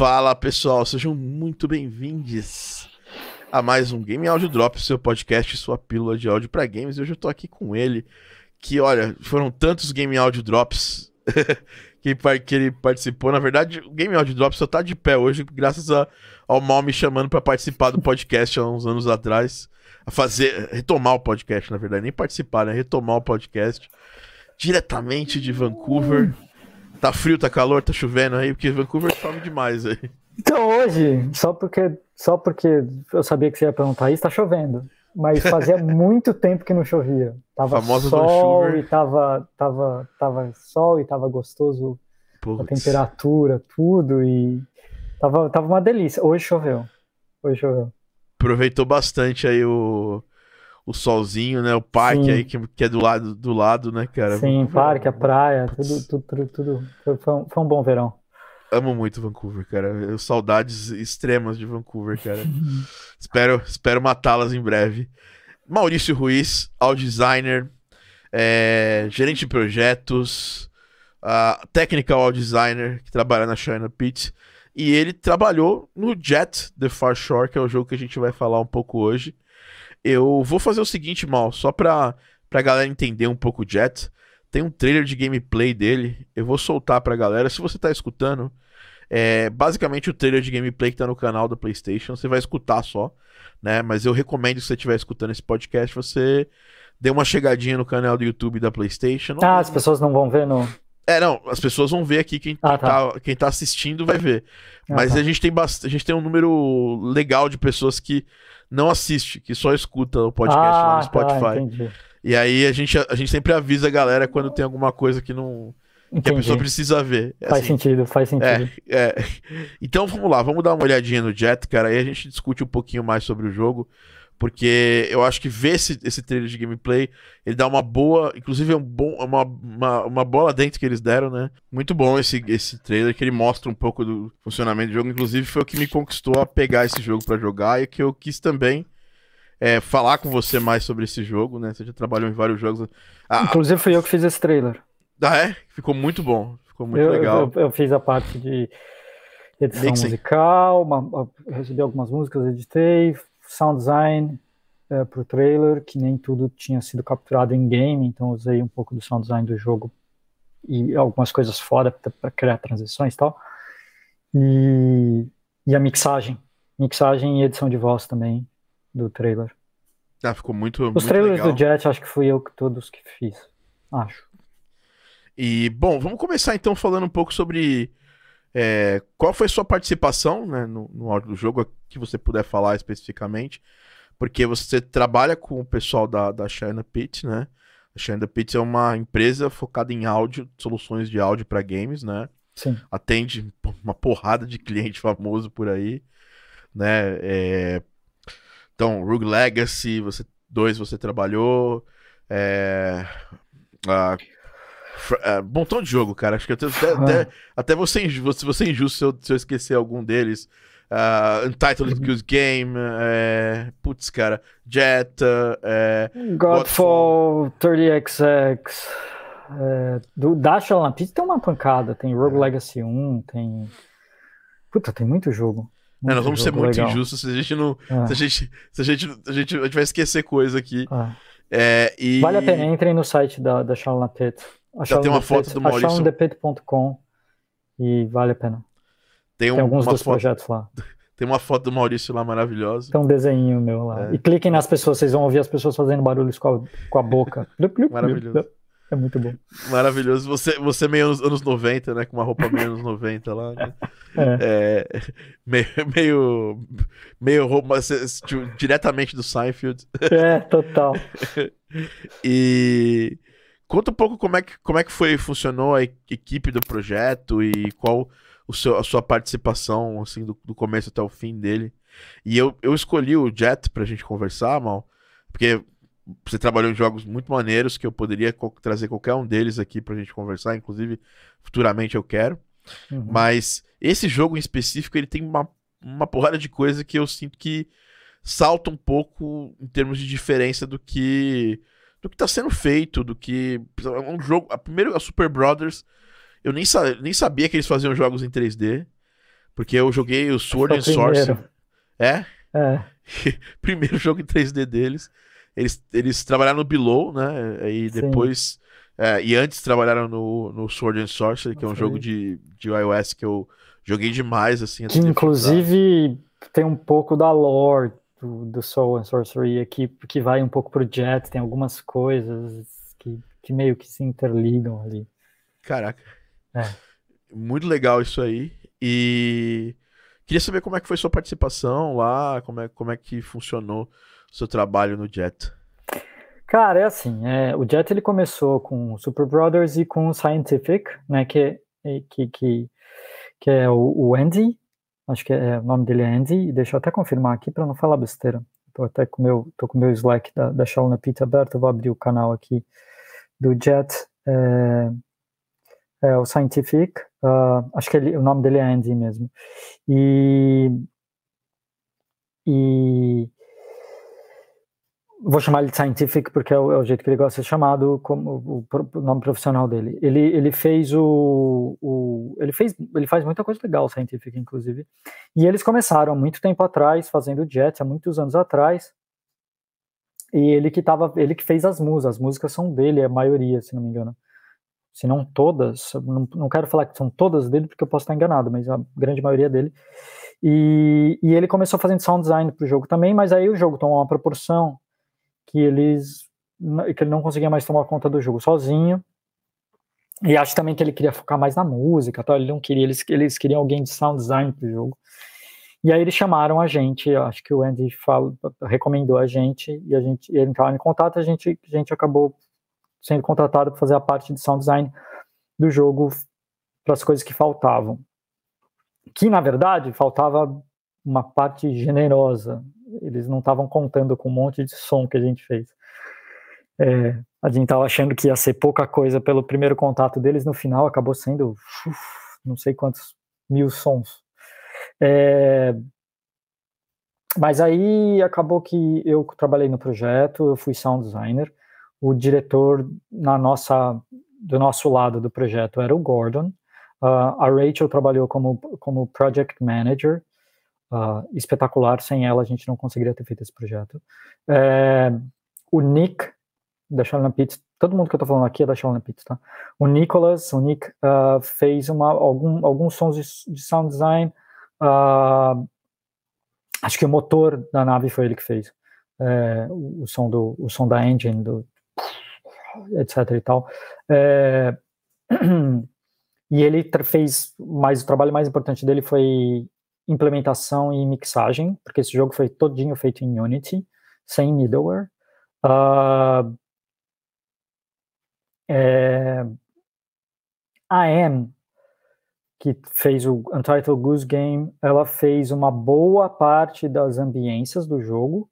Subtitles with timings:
[0.00, 2.88] Fala pessoal, sejam muito bem-vindos
[3.52, 6.98] a mais um Game Audio Drop, seu podcast, sua pílula de áudio para games.
[6.98, 8.06] Hoje eu tô aqui com ele,
[8.58, 11.12] que olha, foram tantos Game Audio Drops
[12.00, 12.16] que,
[12.46, 13.30] que ele participou.
[13.30, 16.08] Na verdade, o Game Audio Drop só tá de pé hoje, graças a,
[16.48, 19.68] ao Mal me chamando para participar do podcast há uns anos atrás.
[20.06, 22.72] A fazer, retomar o podcast, na verdade, nem participar, né?
[22.72, 23.90] Retomar o podcast
[24.56, 26.32] diretamente de Vancouver.
[27.00, 29.98] Tá frio, tá calor, tá chovendo aí, porque Vancouver chove demais aí.
[30.38, 34.86] Então hoje, só porque, só porque eu sabia que você ia perguntar isso, tá chovendo.
[35.14, 37.34] Mas fazia muito tempo que não chovia.
[37.56, 41.98] Tava sol e tava, tava, tava sol e tava gostoso
[42.40, 42.60] Puts.
[42.60, 44.22] a temperatura, tudo.
[44.22, 44.62] E
[45.20, 46.24] tava, tava uma delícia.
[46.24, 46.84] Hoje choveu.
[47.42, 47.92] Hoje choveu.
[48.38, 50.22] Aproveitou bastante aí o,
[50.86, 51.74] o solzinho, né?
[51.74, 52.30] O parque Sim.
[52.30, 54.38] aí que, que é do lado, do lado, né, cara?
[54.38, 57.18] Sim, parque, a praia, tudo, tudo, tudo, tudo.
[57.22, 58.12] Foi, um, foi um bom verão.
[58.72, 59.88] Amo muito Vancouver, cara.
[59.88, 62.44] Eu, saudades extremas de Vancouver, cara.
[63.18, 65.08] espero espero matá-las em breve.
[65.68, 67.70] Maurício Ruiz, ao designer,
[68.32, 70.70] é, gerente de projetos,
[71.22, 74.32] uh, technical ao designer, que trabalha na China Pit.
[74.74, 78.18] E ele trabalhou no Jet The Far Shore, que é o jogo que a gente
[78.18, 79.34] vai falar um pouco hoje.
[80.04, 82.14] Eu vou fazer o seguinte, mal, só pra,
[82.48, 84.10] pra galera entender um pouco o Jet.
[84.50, 86.26] Tem um trailer de gameplay dele.
[86.34, 87.48] Eu vou soltar pra galera.
[87.48, 88.50] Se você tá escutando,
[89.08, 92.16] é basicamente o trailer de gameplay que tá no canal da PlayStation.
[92.16, 93.12] Você vai escutar só,
[93.62, 93.82] né?
[93.82, 96.48] Mas eu recomendo que você estiver escutando esse podcast, você
[97.00, 99.36] dê uma chegadinha no canal do YouTube da PlayStation.
[99.42, 100.68] Ah, as pessoas não vão ver no.
[101.06, 103.10] É, não, as pessoas vão ver aqui, quem, ah, tá.
[103.10, 103.20] tá.
[103.20, 104.44] quem tá assistindo vai ver.
[104.88, 105.18] Ah, Mas tá.
[105.18, 105.84] a, gente tem bast...
[105.84, 108.24] a gente tem um número legal de pessoas que
[108.70, 111.76] não assiste, que só escuta o podcast ah, lá no tá, Spotify.
[111.76, 115.20] Tá, e aí a gente, a gente sempre avisa a galera quando tem alguma coisa
[115.20, 115.74] que não.
[116.12, 116.22] Entendi.
[116.22, 117.34] Que a pessoa precisa ver.
[117.40, 118.70] É faz assim, sentido, faz sentido.
[118.88, 119.24] É, é.
[119.80, 121.88] Então vamos lá, vamos dar uma olhadinha no Jet, cara.
[121.88, 123.88] Aí a gente discute um pouquinho mais sobre o jogo.
[124.40, 127.10] Porque eu acho que ver esse, esse trailer de gameplay,
[127.44, 128.32] ele dá uma boa.
[128.34, 131.50] Inclusive, é um bom, uma, uma, uma bola dentro que eles deram, né?
[131.70, 135.10] Muito bom esse, esse trailer, que ele mostra um pouco do funcionamento do jogo.
[135.10, 138.14] Inclusive, foi o que me conquistou a pegar esse jogo para jogar e que eu
[138.14, 138.86] quis também
[139.60, 141.74] é, falar com você mais sobre esse jogo, né?
[141.74, 142.88] Você já trabalhou em vários jogos.
[143.28, 144.80] Ah, Inclusive, fui eu que fiz esse trailer.
[145.20, 145.56] Ah, é?
[145.68, 146.56] Ficou muito bom.
[146.66, 147.52] Ficou muito eu, legal.
[147.54, 148.70] Eu, eu, fiz a parte de
[149.60, 150.04] edição Mixing.
[150.04, 153.14] musical, uma, recebi algumas músicas, editei,
[153.50, 154.38] sound design
[154.88, 158.68] é, para o trailer, que nem tudo tinha sido capturado em game, então usei um
[158.68, 159.90] pouco do sound design do jogo
[160.68, 163.40] e algumas coisas fora para criar transições e tal.
[164.32, 165.26] E,
[165.66, 166.38] e a mixagem,
[166.78, 168.46] mixagem e edição de voz também
[168.94, 169.52] do trailer.
[170.22, 171.52] Ah, ficou muito Os muito trailers legal.
[171.52, 173.36] do Jet, acho que fui eu que todos que fiz,
[173.90, 174.28] acho.
[175.36, 177.90] E, bom, vamos começar então falando um pouco sobre
[178.54, 182.76] é, qual foi sua participação né, no, no áudio do jogo, que você puder falar
[182.76, 183.62] especificamente,
[184.18, 187.46] porque você trabalha com o pessoal da, da China Pit, né?
[187.94, 192.28] A China Pit é uma empresa focada em áudio, soluções de áudio para games, né?
[192.54, 192.78] Sim.
[192.90, 193.52] Atende
[193.82, 196.02] uma porrada de cliente famoso por aí,
[196.74, 197.18] né?
[197.22, 197.82] É...
[198.74, 201.86] Então, Rogue Legacy, você dois você trabalhou,
[202.28, 203.06] é...
[203.88, 204.18] A
[205.12, 206.36] Uh, montão de jogo, cara.
[206.36, 209.74] Acho que até, até, até você, você, você é injusto se eu, se eu esquecer
[209.74, 210.48] algum deles.
[210.90, 212.06] Uh, Untitled uhum.
[212.06, 215.22] Goose Game, é, putz, cara, Jet,
[215.62, 218.58] é, Godfall, 30XX,
[219.58, 222.40] é, do Dash Pizza tem uma pancada, tem Rogue é.
[222.40, 223.68] Legacy 1, tem.
[224.72, 225.70] Puta, tem muito jogo.
[226.02, 226.90] Muito é, nós vamos ser muito legal.
[226.90, 227.76] injustos se a gente não.
[227.88, 228.06] É.
[228.06, 229.56] Se, a gente, se a gente, a gente.
[229.56, 230.86] A gente vai esquecer coisa aqui.
[231.50, 231.94] É.
[231.98, 232.20] e...
[232.20, 234.34] Vale a pena, entrem no site da, da Charlotte
[234.72, 234.88] Pit.
[234.88, 235.86] Já tem uma foto do Maurício.
[235.86, 235.96] Achar
[237.78, 238.64] e vale a pena.
[239.38, 240.12] Tem, um, tem alguns dos foto...
[240.12, 240.68] projetos lá.
[241.16, 242.90] Tem uma foto do Maurício lá maravilhosa.
[242.90, 244.08] Tem um desenho meu lá.
[244.08, 244.14] É.
[244.14, 247.02] E cliquem nas pessoas, vocês vão ouvir as pessoas fazendo barulhos com a, com a
[247.02, 247.46] boca.
[247.92, 248.48] Maravilhoso.
[248.90, 249.34] É muito bom.
[249.68, 250.26] Maravilhoso.
[250.30, 252.06] Você, você meio anos, anos 90, né?
[252.06, 253.74] Com uma roupa meio anos 90 lá, né?
[254.16, 254.86] É.
[254.94, 255.00] é
[255.46, 256.58] meio, meio,
[257.20, 257.78] meio roupa
[258.24, 259.86] tipo, diretamente do Seinfeld.
[260.00, 260.94] É, total.
[262.24, 263.18] e
[263.70, 267.40] conta um pouco como é que, como é que foi, funcionou a equipe do projeto
[267.40, 268.10] e qual
[268.46, 271.72] o seu, a sua participação, assim, do, do começo até o fim dele.
[272.26, 274.88] E eu, eu escolhi o Jet pra gente conversar, mal,
[275.30, 275.62] porque
[276.24, 279.94] você trabalhou em jogos muito maneiros que eu poderia trazer qualquer um deles aqui pra
[279.94, 280.98] gente conversar, inclusive
[281.40, 282.40] futuramente eu quero.
[282.90, 283.06] Uhum.
[283.08, 285.48] Mas esse jogo em específico, ele tem uma,
[285.80, 287.68] uma porrada de coisa que eu sinto que
[288.20, 291.62] salta um pouco em termos de diferença do que
[292.00, 295.84] do que tá sendo feito, do que é um jogo, a primeiro a Super Brothers
[296.42, 298.86] eu nem, sa nem sabia que eles faziam jogos em 3D.
[299.54, 301.38] Porque eu joguei o Sword and Sorcery.
[301.98, 302.24] É?
[302.54, 302.82] É.
[303.60, 305.10] primeiro jogo em 3D deles.
[305.54, 307.70] Eles, eles trabalharam no Below, né?
[307.70, 308.58] E depois.
[308.96, 312.68] É, e antes trabalharam no, no Sword and Sorcery, que é um jogo de, de
[312.68, 313.48] iOS que eu
[313.82, 314.86] joguei demais, assim.
[314.86, 316.18] Que inclusive
[316.52, 320.70] tem um pouco da lore do, do Soul and Sorcery aqui, que vai um pouco
[320.70, 325.06] pro Jet, tem algumas coisas que, que meio que se interligam ali.
[325.62, 326.02] Caraca.
[326.54, 326.62] É.
[327.32, 328.52] Muito legal isso aí.
[328.80, 329.74] E
[330.26, 333.84] queria saber como é que foi sua participação lá, como é, como é que funcionou
[334.30, 335.52] o seu trabalho no Jet.
[336.46, 341.24] Cara, é assim, é, o Jet ele começou com Super Brothers e com Scientific, né,
[341.24, 341.60] que,
[342.10, 342.70] que, que,
[343.38, 344.58] que é o, o Andy,
[345.10, 347.74] acho que é, o nome dele é Andy, deixa eu até confirmar aqui para não
[347.74, 348.42] falar besteira.
[348.72, 351.90] Tô até com meu, tô com meu Slack da, da Shauna Pita aberto, vou abrir
[351.90, 352.64] o canal aqui
[353.38, 353.92] do Jet.
[354.26, 354.90] É,
[356.02, 359.30] é o Scientific, uh, acho que ele, o nome dele é Andy mesmo.
[359.88, 360.70] E,
[362.46, 363.28] e
[365.22, 367.44] vou chamar ele de Scientific porque é o, é o, jeito que ele gosta de
[367.44, 369.98] ser chamado como o, o, nome profissional dele.
[370.02, 374.86] Ele, ele fez o, o, ele fez ele faz muita coisa legal Scientific inclusive.
[375.36, 378.92] E eles começaram há muito tempo atrás fazendo Jet há muitos anos atrás.
[380.32, 383.60] E ele que tava, ele que fez as músicas, as músicas são dele, a maioria,
[383.60, 384.16] se não me engano
[384.92, 388.14] se não todas, não, não quero falar que são todas dele, porque eu posso estar
[388.14, 389.72] enganado, mas a grande maioria dele.
[390.42, 393.78] E, e ele começou fazendo sound design para o jogo também, mas aí o jogo
[393.78, 394.78] tomou uma proporção
[395.50, 396.28] que eles
[396.94, 399.02] que ele não conseguia mais tomar conta do jogo sozinho.
[400.22, 402.36] E acho também que ele queria focar mais na música, tal.
[402.36, 404.98] ele não queria, eles, eles queriam alguém de sound design para o jogo.
[405.82, 409.94] E aí eles chamaram a gente, acho que o Andy fala, recomendou a gente, e
[409.94, 412.36] a gente ele entrava em contato, a gente, a gente acabou
[413.00, 414.92] sendo contratado para fazer a parte de sound design
[415.58, 416.10] do jogo
[416.84, 417.98] para as coisas que faltavam.
[419.14, 420.62] Que, na verdade, faltava
[421.02, 422.62] uma parte generosa.
[423.02, 425.66] Eles não estavam contando com um monte de som que a gente fez.
[426.78, 430.54] É, a gente estava achando que ia ser pouca coisa pelo primeiro contato deles, no
[430.54, 431.98] final acabou sendo uf,
[432.44, 433.14] não sei quantos
[433.48, 434.22] mil sons.
[435.00, 435.74] É,
[437.38, 441.52] mas aí acabou que eu trabalhei no projeto, eu fui sound designer,
[442.00, 444.00] o diretor na nossa
[444.40, 446.50] do nosso lado do projeto era o Gordon.
[447.02, 450.22] Uh, a Rachel trabalhou como como project manager.
[450.92, 452.00] Uh, espetacular.
[452.00, 454.02] Sem ela a gente não conseguiria ter feito esse projeto.
[454.48, 455.12] É,
[455.70, 456.28] o Nick
[456.90, 459.38] da Shalina Pitts, todo mundo que eu tô falando aqui é da Shalina Pitts, tá?
[459.78, 464.32] O Nicholas, o Nick uh, fez uma, algum, alguns sons de, de sound design.
[466.82, 468.72] acho que o motor da nave foi ele que fez.
[469.20, 471.64] É, o, o, som do o som da engine do,
[472.92, 473.68] etc e tal.
[474.10, 474.76] É,
[476.50, 479.68] e ele fez mais o trabalho mais importante dele foi
[480.10, 483.86] implementação e mixagem, porque esse jogo foi todinho feito em Unity,
[484.26, 485.08] sem middleware.
[485.64, 486.56] Uh,
[488.68, 489.46] é,
[490.88, 491.52] a AM,
[492.58, 498.50] que fez o Untitled Goose Game, ela fez uma boa parte das ambiências do jogo,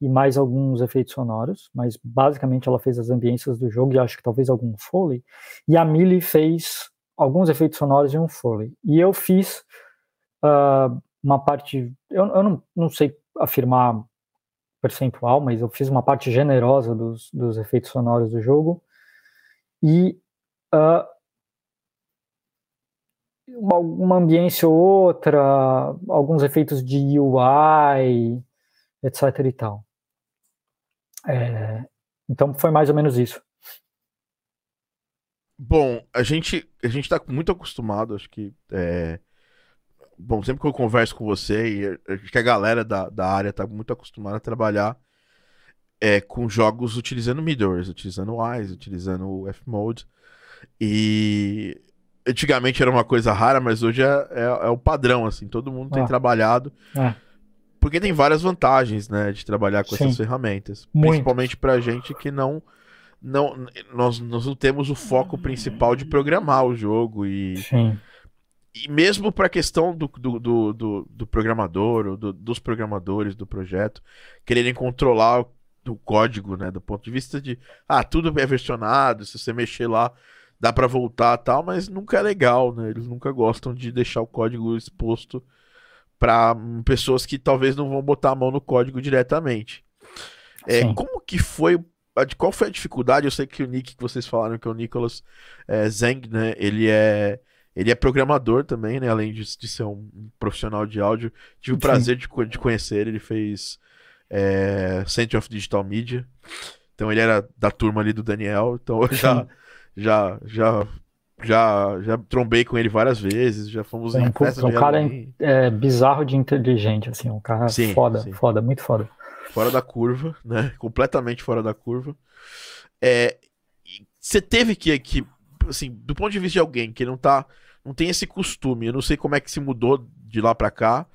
[0.00, 4.18] e mais alguns efeitos sonoros, mas basicamente ela fez as ambiências do jogo e acho
[4.18, 5.24] que talvez algum Foley.
[5.66, 8.74] E a Millie fez alguns efeitos sonoros e um Foley.
[8.84, 9.64] E eu fiz
[10.44, 14.04] uh, uma parte, eu, eu não, não sei afirmar
[14.80, 18.82] percentual, mas eu fiz uma parte generosa dos, dos efeitos sonoros do jogo.
[19.82, 20.20] E
[20.74, 21.06] uh,
[23.46, 25.40] uma ambiência ou outra,
[26.08, 28.42] alguns efeitos de UI,
[29.02, 29.84] etc e tal.
[31.26, 31.84] É,
[32.28, 33.42] então foi mais ou menos isso.
[35.58, 39.20] Bom, a gente a gente está muito acostumado, acho que é...
[40.18, 43.50] bom sempre que eu converso com você e acho que a galera da, da área
[43.50, 44.96] está muito acostumada a trabalhar
[46.00, 50.06] é, com jogos utilizando middlewares, utilizando Wise, utilizando o F-Mode
[50.80, 51.80] e
[52.26, 55.90] antigamente era uma coisa rara, mas hoje é, é, é o padrão assim, todo mundo
[55.90, 56.06] tem ah.
[56.06, 56.72] trabalhado.
[56.96, 57.14] É.
[57.80, 60.04] Porque tem várias vantagens, né, de trabalhar com Sim.
[60.04, 60.88] essas ferramentas.
[60.92, 61.10] Muito.
[61.10, 62.62] Principalmente pra gente que não.
[63.20, 67.58] não nós, nós não temos o foco principal de programar o jogo e.
[67.58, 67.98] Sim.
[68.74, 73.36] E mesmo para a questão do, do, do, do, do programador, ou do, dos programadores
[73.36, 74.02] do projeto,
[74.44, 75.52] quererem controlar o,
[75.88, 76.70] o código, né?
[76.70, 80.12] Do ponto de vista de, ah, tudo é versionado, se você mexer lá,
[80.58, 82.90] dá para voltar tal, mas nunca é legal, né?
[82.90, 85.42] Eles nunca gostam de deixar o código exposto
[86.18, 89.84] para pessoas que talvez não vão botar a mão no código diretamente.
[90.66, 91.78] É, como que foi
[92.38, 93.26] qual foi a dificuldade?
[93.26, 95.22] Eu sei que o Nick que vocês falaram que é o Nicholas
[95.66, 96.54] é, Zeng, né?
[96.56, 97.40] Ele é
[97.74, 99.08] Ele é programador também, né?
[99.08, 101.32] Além de, de ser um profissional de áudio.
[101.60, 103.10] Tive o prazer de, de conhecer ele.
[103.10, 103.78] Ele fez
[104.30, 106.26] é, Center of Digital Media.
[106.94, 108.78] Então ele era da turma ali do Daniel.
[108.80, 109.46] Então eu já,
[109.96, 110.86] já, já,
[111.42, 113.68] já, já trombei com ele várias vezes.
[113.68, 115.00] Já fomos é, em festas Um cara
[115.40, 117.28] é, bizarro de inteligente, assim.
[117.28, 118.32] Um cara sim, foda, sim.
[118.32, 119.08] foda, muito foda.
[119.50, 120.72] Fora da curva, né?
[120.78, 122.16] Completamente fora da curva.
[123.00, 123.36] É,
[124.18, 125.26] você teve que, que,
[125.68, 127.44] assim, do ponto de vista de alguém que não tá,
[127.84, 130.70] não tem esse costume, eu não sei como é que se mudou de lá para
[130.70, 131.06] cá,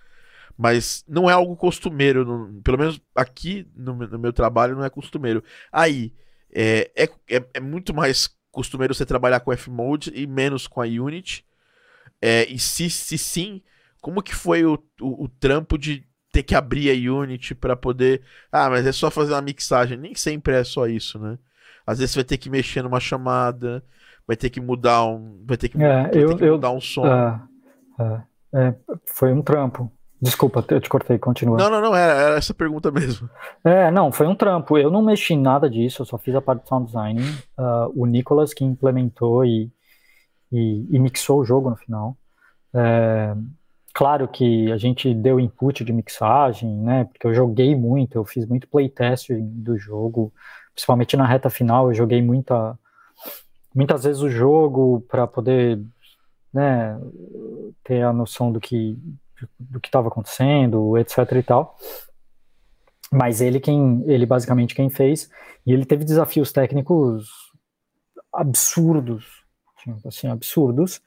[0.58, 4.90] mas não é algo costumeiro, no, pelo menos aqui no, no, meu trabalho não é
[4.90, 5.44] costumeiro.
[5.72, 6.14] Aí,
[6.54, 10.86] é, é, é, é muito mais costumeiro você trabalhar com Fmode e menos com a
[10.86, 11.46] Unity.
[12.22, 13.62] É, e se, se sim,
[14.02, 18.22] como que foi o, o, o trampo de ter que abrir a Unity para poder.
[18.52, 19.98] Ah, mas é só fazer uma mixagem.
[19.98, 21.40] Nem sempre é só isso, né?
[21.86, 23.84] Às vezes você vai ter que mexer numa chamada,
[24.30, 25.44] vai ter que mudar um.
[25.44, 27.04] Vai ter que, é, vai eu, ter que mudar um som.
[27.04, 28.22] Uh,
[28.54, 29.92] uh, foi um trampo.
[30.22, 31.58] Desculpa, eu te cortei, continua.
[31.58, 33.28] Não, não, não, era, era, essa pergunta mesmo.
[33.64, 34.78] É, não, foi um trampo.
[34.78, 37.22] Eu não mexi em nada disso, eu só fiz a parte de sound design.
[37.58, 39.72] Uh, o Nicolas que implementou e,
[40.52, 42.16] e, e, mixou o jogo no final.
[42.72, 43.34] É,
[43.96, 47.06] claro que a gente deu input de mixagem, né?
[47.06, 50.32] Porque eu joguei muito, eu fiz muito playtest do jogo,
[50.76, 52.78] principalmente na reta final, eu joguei muita,
[53.80, 55.82] muitas vezes o jogo para poder
[56.54, 57.00] né,
[57.82, 58.98] ter a noção do que
[59.58, 61.78] do que estava acontecendo, etc e tal.
[63.10, 65.30] Mas ele quem, ele basicamente quem fez,
[65.66, 67.30] e ele teve desafios técnicos
[68.34, 69.26] absurdos,
[69.78, 71.02] tipo assim, absurdos,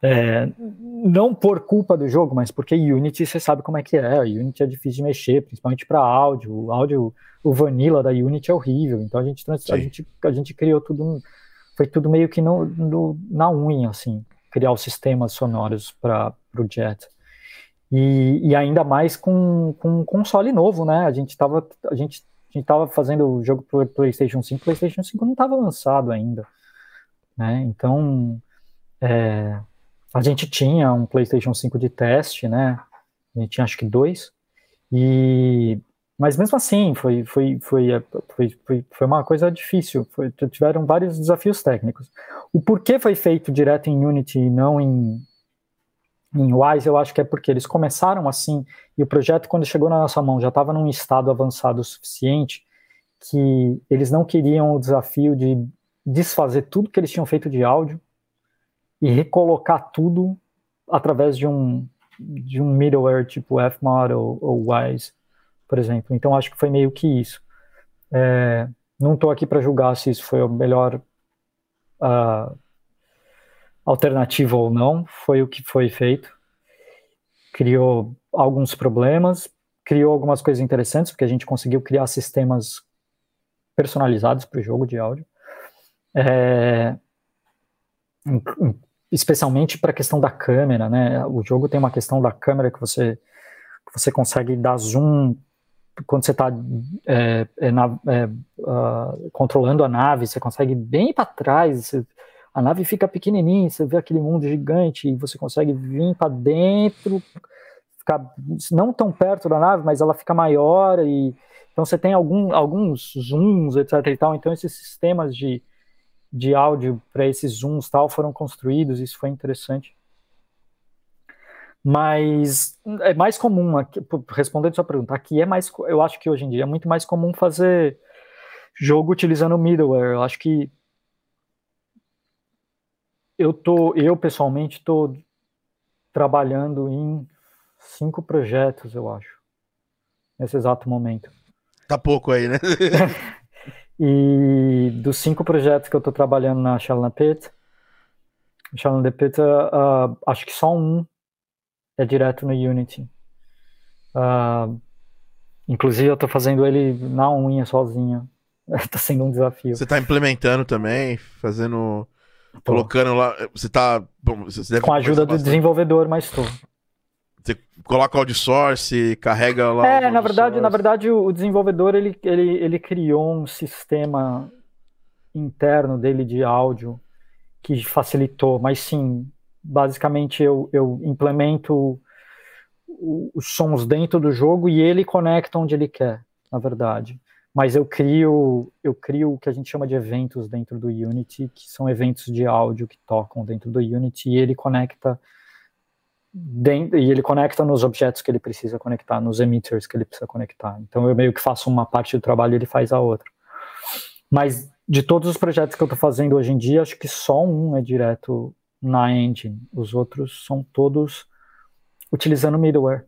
[0.00, 4.20] é, não por culpa do jogo, mas porque Unity você sabe como é que é,
[4.20, 7.12] Unity é difícil de mexer, principalmente para áudio, o áudio,
[7.42, 11.20] o vanilla da Unity é horrível, então a gente, a gente, a gente criou tudo,
[11.82, 16.66] foi tudo meio que no, no na unha, assim, criar os sistemas sonoros para o
[16.70, 17.08] Jet.
[17.90, 21.04] E, e, ainda mais com, com um console novo, né?
[21.04, 25.02] A gente estava a gente, a gente tava fazendo o jogo pro PlayStation 5, PlayStation
[25.02, 26.46] 5 não estava lançado ainda,
[27.36, 27.60] né?
[27.62, 28.40] Então,
[29.00, 29.58] é,
[30.14, 32.78] a gente tinha um PlayStation 5 de teste, né?
[33.36, 34.30] A gente tinha acho que dois.
[34.90, 35.78] E
[36.22, 37.88] mas mesmo assim, foi, foi, foi,
[38.36, 40.06] foi, foi, foi uma coisa difícil.
[40.12, 42.12] Foi, tiveram vários desafios técnicos.
[42.52, 45.18] O porquê foi feito direto em Unity e não em,
[46.36, 48.64] em Wise, eu acho que é porque eles começaram assim,
[48.96, 52.64] e o projeto, quando chegou na nossa mão, já estava num estado avançado o suficiente
[53.28, 55.66] que eles não queriam o desafio de
[56.06, 58.00] desfazer tudo que eles tinham feito de áudio
[59.00, 60.38] e recolocar tudo
[60.88, 61.84] através de um,
[62.16, 65.10] de um middleware tipo Fmod ou, ou Wise,
[65.72, 66.14] por exemplo.
[66.14, 67.40] Então, acho que foi meio que isso.
[68.12, 68.68] É,
[69.00, 70.96] não estou aqui para julgar se isso foi o melhor
[71.98, 72.58] uh,
[73.82, 76.30] alternativa ou não, foi o que foi feito.
[77.54, 79.48] Criou alguns problemas,
[79.82, 82.82] criou algumas coisas interessantes, porque a gente conseguiu criar sistemas
[83.74, 85.24] personalizados para o jogo de áudio.
[86.14, 86.98] É,
[89.10, 91.24] especialmente para a questão da câmera, né?
[91.24, 93.16] O jogo tem uma questão da câmera que você,
[93.86, 95.34] que você consegue dar zoom
[96.06, 96.48] quando você está
[97.06, 102.06] é, é, uh, controlando a nave, você consegue bem para trás, você,
[102.54, 107.22] a nave fica pequenininha, você vê aquele mundo gigante e você consegue vir para dentro,
[107.98, 108.34] ficar
[108.70, 111.34] não tão perto da nave, mas ela fica maior e
[111.72, 114.34] então você tem algum, alguns zooms, etc e tal.
[114.34, 115.62] Então esses sistemas de,
[116.30, 119.96] de áudio para esses zooms tal foram construídos, isso foi interessante.
[121.84, 126.44] Mas é mais comum, aqui, respondendo sua pergunta, aqui é mais, eu acho que hoje
[126.44, 127.98] em dia é muito mais comum fazer
[128.78, 130.14] jogo utilizando middleware.
[130.14, 130.70] Eu acho que
[133.36, 135.16] eu tô, eu pessoalmente estou
[136.12, 137.26] trabalhando em
[137.78, 139.36] cinco projetos, eu acho,
[140.38, 141.30] nesse exato momento.
[141.88, 142.58] Tá pouco aí, né?
[143.98, 147.50] e dos cinco projetos que eu estou trabalhando na Shalom Pit,
[148.76, 151.04] Shalom Pit, uh, acho que só um
[151.98, 153.08] é direto no Unity.
[154.14, 154.80] Uh,
[155.68, 158.28] inclusive eu estou fazendo ele na unha sozinho.
[158.68, 159.76] Está sendo um desafio.
[159.76, 162.06] Você está implementando também, fazendo
[162.64, 163.34] Colocando lá.
[163.54, 164.04] Você tá.
[164.44, 166.44] Você Com a ajuda do desenvolvedor, mas estou.
[167.42, 169.86] Você coloca o audio source, carrega lá.
[169.86, 174.52] É, na verdade, na verdade, o desenvolvedor ele, ele, ele criou um sistema
[175.34, 177.00] interno dele de áudio
[177.62, 179.26] que facilitou, mas sim,
[179.62, 182.00] basicamente eu, eu implemento
[183.34, 187.20] os sons dentro do jogo e ele conecta onde ele quer, na verdade.
[187.54, 191.50] mas eu crio eu crio o que a gente chama de eventos dentro do Unity,
[191.54, 195.20] que são eventos de áudio que tocam dentro do Unity e ele conecta
[196.32, 200.26] dentro, e ele conecta nos objetos que ele precisa conectar, nos emitters que ele precisa
[200.26, 200.78] conectar.
[200.80, 203.30] Então eu meio que faço uma parte do trabalho e ele faz a outra.
[204.30, 207.44] Mas de todos os projetos que eu estou fazendo hoje em dia, acho que só
[207.44, 209.60] um é direto na engine.
[209.72, 211.26] Os outros são todos
[212.12, 213.04] utilizando middleware.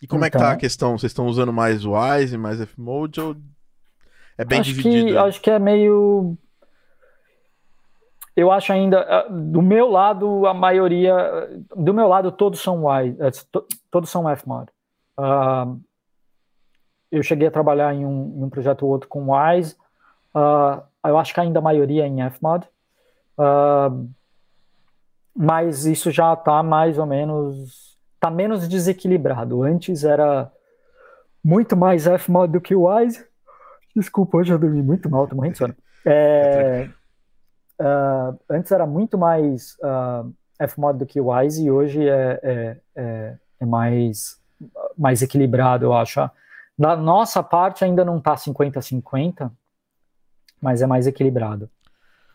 [0.00, 0.98] E como então, é que tá a então questão?
[0.98, 3.36] Vocês estão usando mais Wise, mais Fmode ou
[4.36, 5.08] é bem acho dividido?
[5.08, 6.36] Que, acho que é meio
[8.36, 13.16] eu acho ainda ah, do meu lado a maioria do meu lado todos são Wise,
[13.20, 13.30] eh,
[13.90, 14.70] todos são Fmod.
[15.18, 15.80] Uh,
[17.10, 19.74] eu cheguei a trabalhar em um, em um projeto ou outro com Wise.
[20.32, 22.64] Uh, eu acho que ainda a maioria é em Fmod.
[23.36, 24.08] Uh,
[25.40, 29.62] mas isso já está mais ou menos está menos desequilibrado.
[29.62, 30.50] Antes era
[31.44, 33.24] muito mais Fmod do que o Wise.
[33.94, 35.74] Desculpa, hoje eu dormi muito mal, tô morrendo de sono.
[36.10, 36.88] É,
[37.80, 40.32] uh, antes era muito mais uh,
[40.68, 44.40] Fmod do que o Wise e hoje é, é, é, é, mais,
[44.96, 46.18] mais equilibrado, eu acho.
[46.78, 49.50] Da nossa parte ainda não está 50-50,
[50.62, 51.68] mas é mais equilibrado.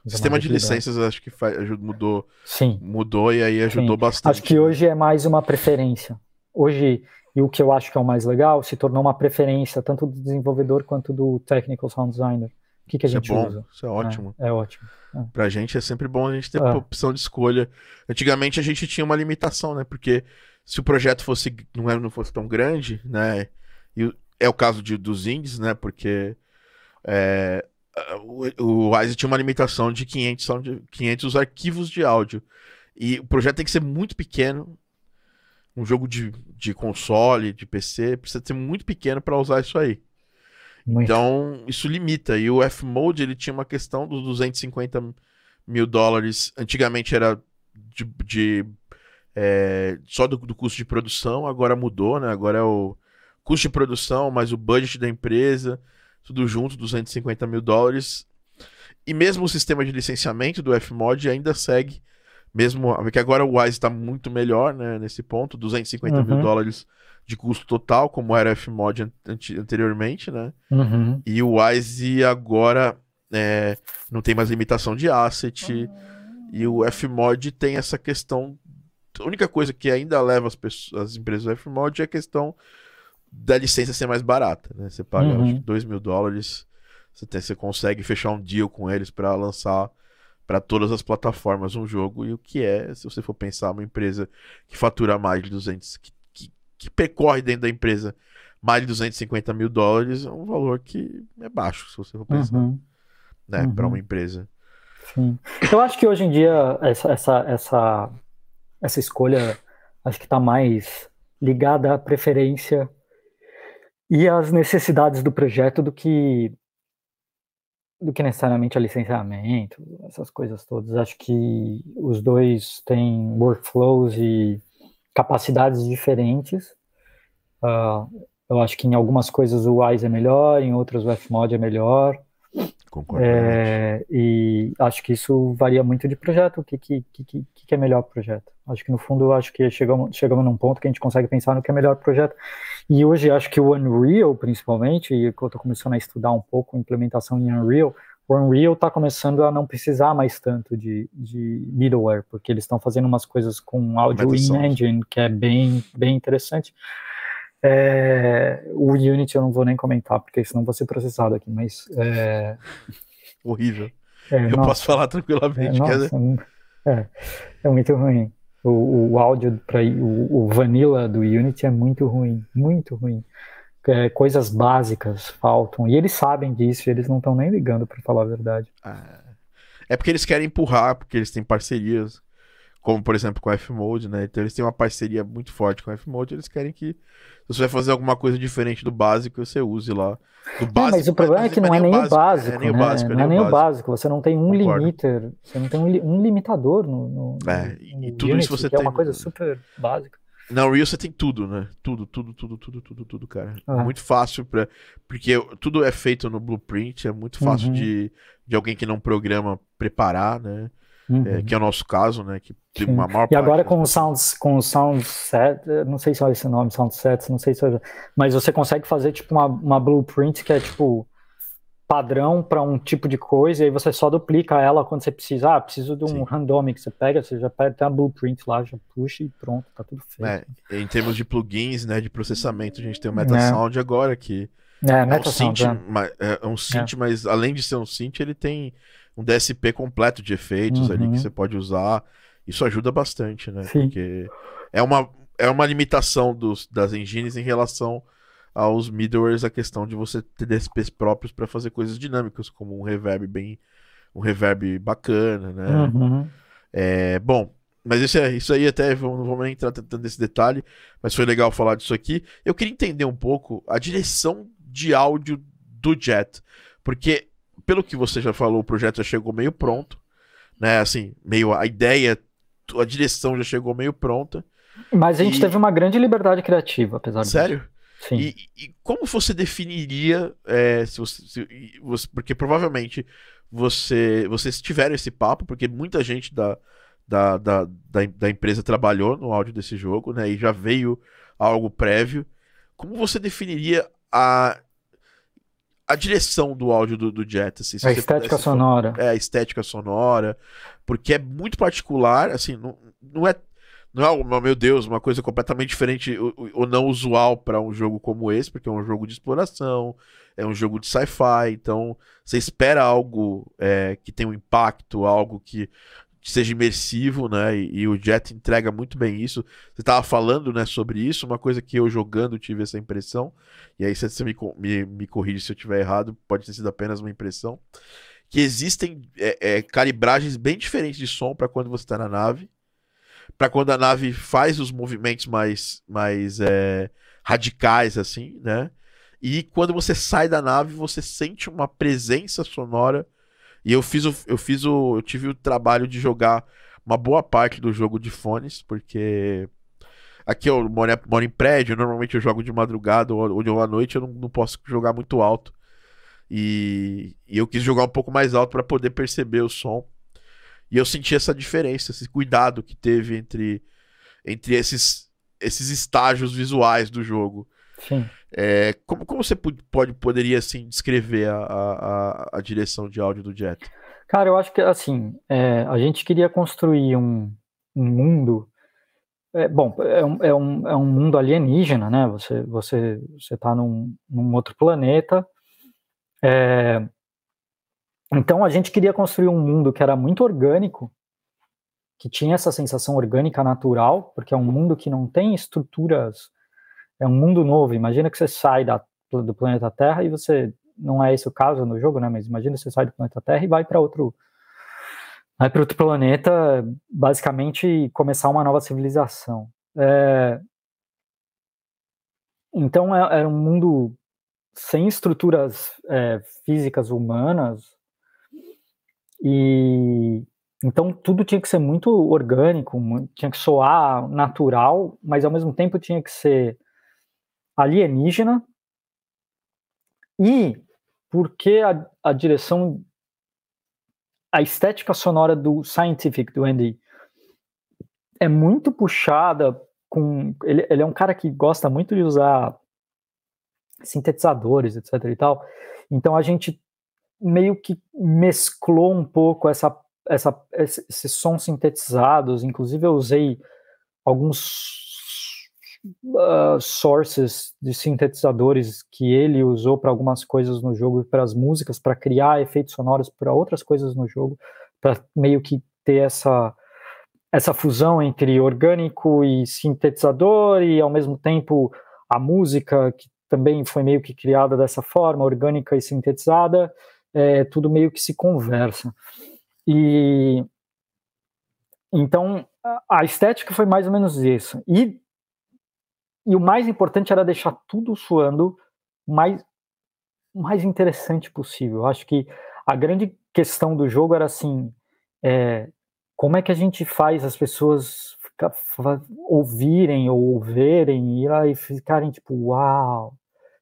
[0.05, 1.31] O sistema de licenças acho que
[1.79, 2.27] mudou.
[2.43, 2.77] Sim.
[2.81, 3.99] Mudou e aí ajudou Sim.
[3.99, 4.31] bastante.
[4.31, 6.19] Acho que hoje é mais uma preferência.
[6.53, 7.03] Hoje,
[7.35, 10.05] e o que eu acho que é o mais legal, se tornou uma preferência tanto
[10.05, 12.51] do desenvolvedor quanto do technical sound designer.
[12.85, 13.65] O que, que a gente isso é bom, usa?
[13.71, 14.35] Isso é ótimo.
[14.37, 14.89] É, é ótimo.
[15.15, 15.23] É.
[15.31, 16.71] Pra gente é sempre bom a gente ter é.
[16.71, 17.69] opção de escolha.
[18.09, 19.85] Antigamente a gente tinha uma limitação, né?
[19.85, 20.23] Porque
[20.65, 23.47] se o projeto fosse não, não fosse tão grande, né?
[23.95, 25.73] E é o caso de, dos indies, né?
[25.73, 26.35] Porque
[27.05, 27.65] é,
[28.59, 30.47] o, Wise tinha uma limitação de 500,
[30.91, 32.41] 500 arquivos de áudio.
[32.95, 34.77] E o projeto tem que ser muito pequeno.
[35.75, 40.01] Um jogo de, de console, de PC, precisa ser muito pequeno para usar isso aí.
[40.85, 41.03] Muito.
[41.03, 42.37] Então, isso limita.
[42.37, 45.13] E o F-Mode, ele tinha uma questão dos 250
[45.67, 46.51] mil dólares.
[46.57, 47.41] Antigamente era
[47.73, 48.65] de, de
[49.35, 52.29] é, só do, do, custo de produção, agora mudou, né?
[52.29, 52.95] Agora é o
[53.43, 55.81] custo de produção, mais o budget da empresa
[56.23, 58.25] tudo junto, 250 mil dólares.
[59.05, 62.01] E mesmo o sistema de licenciamento do Fmod ainda segue,
[62.53, 66.23] mesmo porque agora o Wise está muito melhor né, nesse ponto, 250 uhum.
[66.23, 66.85] mil dólares
[67.25, 69.11] de custo total, como era o Fmod
[69.57, 70.53] anteriormente, né?
[70.69, 71.21] Uhum.
[71.25, 72.97] E o Wise agora
[73.31, 73.77] é,
[74.11, 75.89] não tem mais limitação de asset.
[76.51, 78.57] E o Fmod tem essa questão.
[79.19, 82.55] A única coisa que ainda leva as, pessoas, as empresas do Fmod é a questão
[83.35, 84.89] da licença ser mais barata, né?
[84.89, 85.43] Você paga uhum.
[85.43, 86.67] acho que 2 mil dólares,
[87.11, 89.89] você, tem, você consegue fechar um deal com eles para lançar
[90.45, 92.25] para todas as plataformas um jogo.
[92.25, 94.29] E o que é, se você for pensar, uma empresa
[94.67, 98.15] que fatura mais de 200, que, que, que percorre dentro da empresa
[98.61, 102.55] mais de 250 mil dólares, é um valor que é baixo, se você for pensar,
[102.55, 102.79] uhum.
[103.47, 103.63] né?
[103.63, 103.75] Uhum.
[103.75, 104.47] Para uma empresa.
[105.13, 105.37] Sim.
[105.69, 108.09] Eu acho que hoje em dia essa, essa, essa,
[108.81, 109.57] essa escolha
[110.05, 111.09] acho que está mais
[111.41, 112.89] ligada à preferência
[114.09, 116.51] e as necessidades do projeto do que
[118.01, 120.93] do que necessariamente a licenciamento, essas coisas todas.
[120.95, 124.61] Acho que os dois têm workflows e
[125.13, 126.67] capacidades diferentes.
[127.63, 131.55] Uh, eu acho que em algumas coisas o WISE é melhor, em outras o Fmod
[131.55, 132.21] é melhor.
[132.93, 133.25] Concordo.
[133.25, 137.75] É, e acho que isso varia muito de projeto, o que, que, que, que é
[137.75, 138.51] melhor projeto.
[138.67, 141.55] Acho que no fundo acho que chegamos, chegamos num ponto que a gente consegue pensar
[141.55, 142.35] no que é melhor projeto.
[142.87, 146.77] E hoje acho que o Unreal, principalmente, e eu estou começando a estudar um pouco
[146.77, 147.95] implementação em Unreal,
[148.27, 152.79] o Unreal está começando a não precisar mais tanto de, de middleware, porque eles estão
[152.79, 156.75] fazendo umas coisas com áudio in engine, que é bem, bem interessante.
[157.65, 161.85] É, o Unity eu não vou nem comentar, porque senão vou ser processado aqui, mas.
[161.97, 162.57] É...
[163.41, 163.89] Horrível.
[164.29, 165.77] É, eu nossa, posso falar tranquilamente.
[165.77, 166.09] É, nossa,
[166.85, 167.05] é,
[167.63, 168.31] é muito ruim.
[168.63, 173.23] O, o áudio para o, o vanilla do Unity é muito ruim, muito ruim.
[173.87, 178.01] É, coisas básicas faltam e eles sabem disso, e eles não estão nem ligando para
[178.01, 178.71] falar a verdade.
[178.81, 179.19] Ah,
[179.89, 182.21] é porque eles querem empurrar, porque eles têm parcerias,
[182.83, 184.25] como por exemplo com a F-Mode, né?
[184.25, 187.61] Então eles têm uma parceria muito forte com a F-Mode, eles querem que se você
[187.61, 190.17] vai fazer alguma coisa diferente do básico, você use lá.
[190.59, 192.55] Do básico, é, mas o problema mas, é que não é, nem o básico.
[192.55, 193.15] É, nem o básico, né?
[193.15, 193.91] não é nem o básico.
[193.91, 194.79] Você não tem um Concordo.
[194.79, 198.57] limiter, você não tem um, um limitador no, no, é, no e tudo Unity, isso
[198.57, 198.77] você tem.
[198.77, 200.19] É uma coisa super básica.
[200.51, 201.69] Na Unreal você tem tudo, né?
[201.81, 203.55] Tudo, tudo, tudo, tudo, tudo, tudo, cara.
[203.65, 203.83] É.
[203.83, 204.67] Muito fácil para
[205.07, 207.73] porque tudo é feito no blueprint, é muito fácil uhum.
[207.73, 208.11] de,
[208.45, 210.69] de alguém que não programa preparar, né?
[211.09, 211.23] Uhum.
[211.27, 212.39] é, que é o nosso caso, né?
[212.39, 216.13] Que tem uma maior E agora com o sounds, com o sound set, não sei
[216.13, 217.81] se é esse nome, sound sets, não sei se é,
[218.15, 221.07] mas você consegue fazer tipo uma, uma blueprint que é tipo
[221.87, 225.55] padrão para um tipo de coisa e aí você só duplica ela quando você precisa.
[225.55, 226.23] Ah, preciso de um Sim.
[226.23, 229.65] random que você pega, você já pega tem uma blueprint lá, já puxa e pronto,
[229.75, 230.45] tá tudo feito.
[230.71, 233.81] É, em termos de plugins, né, de processamento, a gente tem o MetaSound é.
[233.81, 234.49] agora que
[234.85, 236.39] é, é um synth, é.
[236.41, 236.97] é um synth, é.
[236.97, 238.73] mas além de ser um synth, ele tem
[239.15, 240.93] um DSP completo de efeitos uhum.
[240.93, 242.03] ali que você pode usar.
[242.47, 243.63] Isso ajuda bastante, né?
[243.63, 243.81] Sim.
[243.83, 244.29] Porque
[244.71, 248.03] é uma, é uma limitação dos, das engines em relação
[248.53, 252.83] aos middlewares a questão de você ter DSPs próprios para fazer coisas dinâmicas, como um
[252.83, 253.59] reverb bem.
[254.13, 255.91] um reverb bacana, né?
[255.93, 256.27] Uhum.
[256.71, 260.63] É, bom, mas isso, é, isso aí até não vamos entrar tanto nesse detalhe,
[261.01, 262.23] mas foi legal falar disso aqui.
[262.45, 265.43] Eu queria entender um pouco a direção de áudio
[265.81, 266.41] do Jet,
[266.83, 267.27] porque
[267.65, 269.97] pelo que você já falou, o projeto já chegou meio pronto,
[270.59, 270.79] né?
[270.79, 272.17] Assim, meio a ideia,
[272.79, 274.43] a direção já chegou meio pronta.
[274.91, 275.41] Mas a gente e...
[275.41, 277.59] teve uma grande liberdade criativa, apesar Sério?
[277.59, 277.73] disso.
[278.07, 278.15] Sim.
[278.17, 283.05] E, e como você definiria, é, se você, se você, porque provavelmente
[283.49, 286.57] você, vocês tiveram esse papo, porque muita gente da,
[287.07, 290.29] da, da, da, da empresa trabalhou no áudio desse jogo, né?
[290.29, 290.99] E já veio
[291.39, 292.25] algo prévio.
[292.75, 294.59] Como você definiria a
[295.87, 298.93] a direção do áudio do, do Jet, assim, a estética sonora.
[298.97, 300.37] É, a estética sonora,
[300.85, 303.35] porque é muito particular, assim, não, não é
[303.93, 308.31] não é, meu Deus, uma coisa completamente diferente ou, não usual para um jogo como
[308.31, 309.95] esse, porque é um jogo de exploração,
[310.35, 315.39] é um jogo de sci-fi, então você espera algo é, que tenha um impacto, algo
[315.45, 315.69] que
[316.23, 317.55] seja imersivo, né?
[317.57, 319.43] E, e, o Jet entrega muito bem isso.
[319.73, 323.33] Você estava falando, né, sobre isso, uma coisa que eu jogando tive essa impressão.
[323.77, 327.01] E aí você me, me, me corrige se eu estiver errado, pode ter sido apenas
[327.01, 327.59] uma impressão.
[328.29, 332.49] Que existem é, é, calibragens bem diferentes de som para quando você está na nave,
[333.37, 336.89] para quando a nave faz os movimentos mais, mais é,
[337.23, 338.71] radicais, assim, né?
[339.21, 343.07] E quando você sai da nave, você sente uma presença sonora
[343.65, 346.45] e eu fiz o, eu fiz o, eu tive o trabalho de jogar
[346.85, 349.47] uma boa parte do jogo de fones, porque
[350.25, 353.95] aqui eu moro, moro em prédio, normalmente eu jogo de madrugada ou, ou à noite,
[353.95, 355.53] eu não, não posso jogar muito alto.
[356.29, 359.87] E, e eu quis jogar um pouco mais alto para poder perceber o som.
[360.71, 363.61] E eu senti essa diferença, esse cuidado que teve entre,
[364.25, 367.47] entre esses, esses estágios visuais do jogo.
[367.87, 368.09] Sim.
[368.35, 373.37] É, como, como você pode, poderia assim, descrever a, a, a direção de áudio do
[373.37, 373.69] Jet?
[374.07, 377.31] Cara, eu acho que assim, é, a gente queria construir um,
[377.75, 378.49] um mundo.
[379.33, 382.07] É, bom, é um, é, um, é um mundo alienígena, né?
[382.07, 385.25] Você você você está num, num outro planeta.
[386.23, 386.87] É,
[388.13, 390.91] então a gente queria construir um mundo que era muito orgânico,
[391.99, 396.29] que tinha essa sensação orgânica natural, porque é um mundo que não tem estruturas
[397.03, 397.73] é um mundo novo.
[397.73, 401.65] Imagina que você sai da, do planeta Terra e você não é esse o caso
[401.65, 402.09] no jogo, né?
[402.09, 404.13] Mas imagina você sai do planeta Terra e vai para outro
[405.37, 409.49] vai para outro planeta, basicamente começar uma nova civilização.
[409.75, 410.39] É...
[412.53, 413.93] Então é, era um mundo
[414.53, 417.63] sem estruturas é, físicas humanas
[419.21, 420.23] e
[420.63, 422.79] então tudo tinha que ser muito orgânico,
[423.15, 426.57] tinha que soar natural, mas ao mesmo tempo tinha que ser
[427.55, 428.43] alienígena
[430.19, 430.61] e
[431.09, 432.83] porque a, a direção,
[434.31, 436.79] a estética sonora do Scientific, do Andy,
[438.19, 440.33] é muito puxada com.
[440.43, 442.57] Ele, ele é um cara que gosta muito de usar
[443.83, 445.45] sintetizadores, etc e tal.
[445.91, 446.59] Então a gente
[447.21, 452.43] meio que mesclou um pouco essa, essa, esses sons sintetizados.
[452.43, 453.39] Inclusive eu usei
[454.03, 454.92] alguns
[455.83, 461.79] uh, sources de sintetizadores que ele usou para algumas coisas no jogo, para as músicas,
[461.79, 464.37] para criar efeitos sonoros para outras coisas no jogo,
[464.81, 466.53] para meio que ter essa
[467.31, 471.73] essa fusão entre orgânico e sintetizador e ao mesmo tempo
[472.07, 476.71] a música que também foi meio que criada dessa forma, orgânica e sintetizada,
[477.11, 478.93] é, tudo meio que se conversa.
[479.65, 480.45] E
[481.91, 482.45] então
[482.87, 484.61] a estética foi mais ou menos isso.
[484.67, 485.01] E
[486.25, 488.57] e o mais importante era deixar tudo suando
[489.07, 489.43] mais
[490.33, 491.79] mais interessante possível.
[491.79, 492.27] Eu acho que
[492.65, 494.73] a grande questão do jogo era assim,
[495.21, 495.69] é,
[496.15, 498.51] como é que a gente faz as pessoas ficar,
[499.27, 503.13] ouvirem ou verem e e ficarem tipo, uau,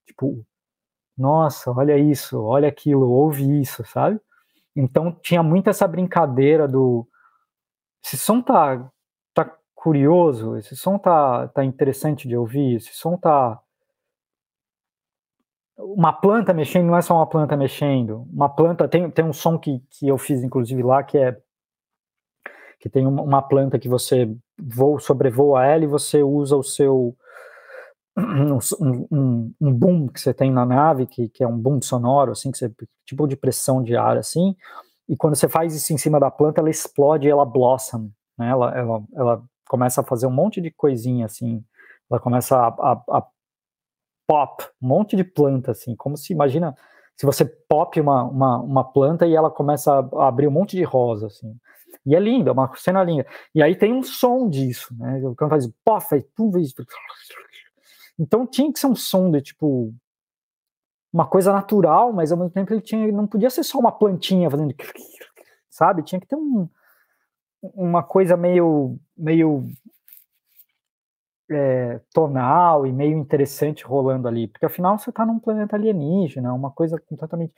[0.06, 0.46] tipo,
[1.18, 4.20] nossa, olha isso, olha aquilo, ouve isso, sabe?
[4.76, 7.08] Então tinha muito essa brincadeira do
[8.04, 8.90] esse som tá
[9.82, 13.60] curioso, esse som tá, tá interessante de ouvir, esse som tá.
[15.76, 18.28] Uma planta mexendo não é só uma planta mexendo.
[18.32, 21.36] Uma planta tem, tem um som que, que eu fiz, inclusive, lá, que é
[22.80, 27.16] que tem uma planta que você voa, sobrevoa ela e você usa o seu
[28.18, 28.58] um,
[29.12, 32.52] um, um, boom que você tem na nave, que, que é um boom sonoro, assim,
[32.52, 32.72] que você,
[33.06, 34.56] tipo de pressão de ar, assim,
[35.08, 38.50] e quando você faz isso em cima da planta, ela explode e ela blossom, né,
[38.50, 41.64] ela, ela, ela começa a fazer um monte de coisinha, assim,
[42.10, 43.28] ela começa a, a, a
[44.28, 46.76] pop, um monte de planta, assim, como se, imagina,
[47.16, 50.84] se você pop uma, uma, uma planta e ela começa a abrir um monte de
[50.84, 51.56] rosa, assim,
[52.06, 53.26] e é lindo, é uma cena linda.
[53.56, 55.22] E aí tem um som disso, né?
[55.26, 56.52] O canto faz pof, aí pum,
[58.20, 59.94] então tinha que ser um som de tipo
[61.14, 64.50] uma coisa natural, mas ao mesmo tempo ele tinha, não podia ser só uma plantinha
[64.50, 64.76] fazendo,
[65.70, 66.04] sabe?
[66.04, 66.68] Tinha que ter um,
[67.62, 69.66] uma coisa meio meio
[71.50, 76.72] é, tonal e meio interessante rolando ali, porque afinal você está num planeta alienígena, uma
[76.72, 77.54] coisa completamente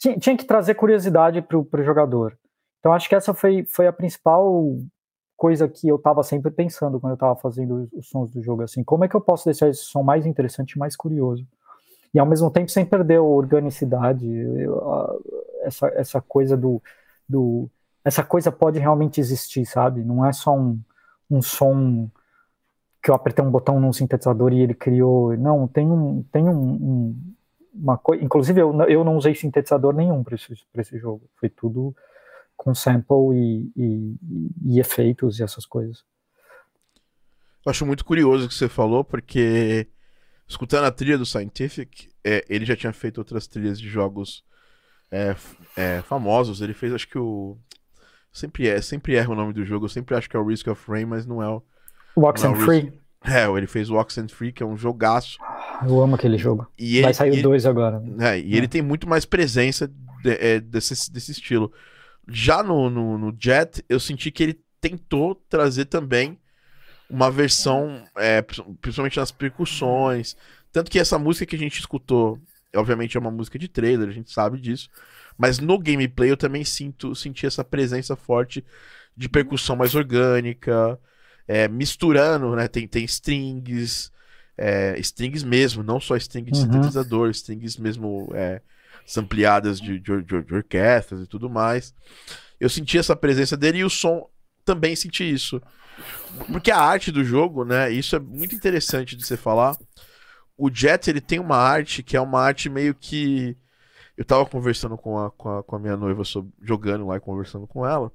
[0.00, 2.36] tinha, tinha que trazer curiosidade para o jogador.
[2.78, 4.78] Então acho que essa foi, foi a principal
[5.36, 8.84] coisa que eu estava sempre pensando quando eu estava fazendo os, sons do jogo, assim,
[8.84, 11.46] como é que eu posso deixar esse som mais interessante e mais curioso?
[12.12, 14.26] E ao mesmo tempo sem perder a organicidade,
[15.62, 16.82] essa, essa coisa do,
[17.28, 17.70] do...
[18.04, 20.02] Essa coisa pode realmente existir, sabe?
[20.02, 20.80] Não é só um,
[21.30, 22.10] um som
[23.02, 25.36] que eu apertei um botão num sintetizador e ele criou.
[25.36, 27.34] Não, tem um, tem um, um
[27.72, 28.22] uma coisa.
[28.22, 31.28] Inclusive, eu, eu não usei sintetizador nenhum para esse, esse jogo.
[31.38, 31.94] Foi tudo
[32.56, 34.16] com sample e, e,
[34.66, 36.04] e, efeitos e essas coisas.
[37.64, 39.88] Eu acho muito curioso o que você falou, porque
[40.46, 44.44] escutando a trilha do Scientific, é, ele já tinha feito outras trilhas de jogos
[45.10, 45.34] é,
[45.76, 46.60] é, famosos.
[46.60, 47.56] Ele fez, acho que o.
[48.32, 49.86] Sempre é, sempre erra o nome do jogo.
[49.86, 51.62] Eu sempre acho que é o Risk of Rain, mas não é o.
[52.16, 52.92] Walks and Free.
[53.24, 55.38] É, ele fez Walks and Free, que é um jogaço.
[55.86, 56.66] Eu amo aquele jogo.
[56.78, 58.02] E Vai sair o 2 agora.
[58.18, 58.68] É, e ele é.
[58.68, 59.90] tem muito mais presença
[60.22, 61.72] de, é, desse, desse estilo.
[62.28, 66.38] Já no, no, no, Jet, eu senti que ele tentou trazer também
[67.10, 68.40] uma versão, é,
[68.80, 70.36] principalmente nas percussões.
[70.72, 72.38] Tanto que essa música que a gente escutou,
[72.74, 74.88] obviamente é uma música de trailer, a gente sabe disso.
[75.40, 78.62] Mas no gameplay eu também sinto, senti essa presença forte
[79.16, 81.00] de percussão mais orgânica,
[81.48, 82.68] é, misturando, né?
[82.68, 84.12] Tem, tem strings,
[84.58, 86.64] é, strings mesmo, não só string de uhum.
[86.66, 88.60] sintetizador, strings mesmo é,
[89.16, 91.94] ampliadas de, de, de, de orquestras e tudo mais.
[92.60, 94.28] Eu senti essa presença dele e o som
[94.62, 95.58] também senti isso.
[96.52, 97.90] Porque a arte do jogo, né?
[97.90, 99.74] Isso é muito interessante de você falar.
[100.54, 103.56] O Jet, ele tem uma arte que é uma arte meio que.
[104.16, 107.20] Eu tava conversando com a, com a, com a minha noiva, sobre, jogando lá e
[107.20, 108.12] conversando com ela.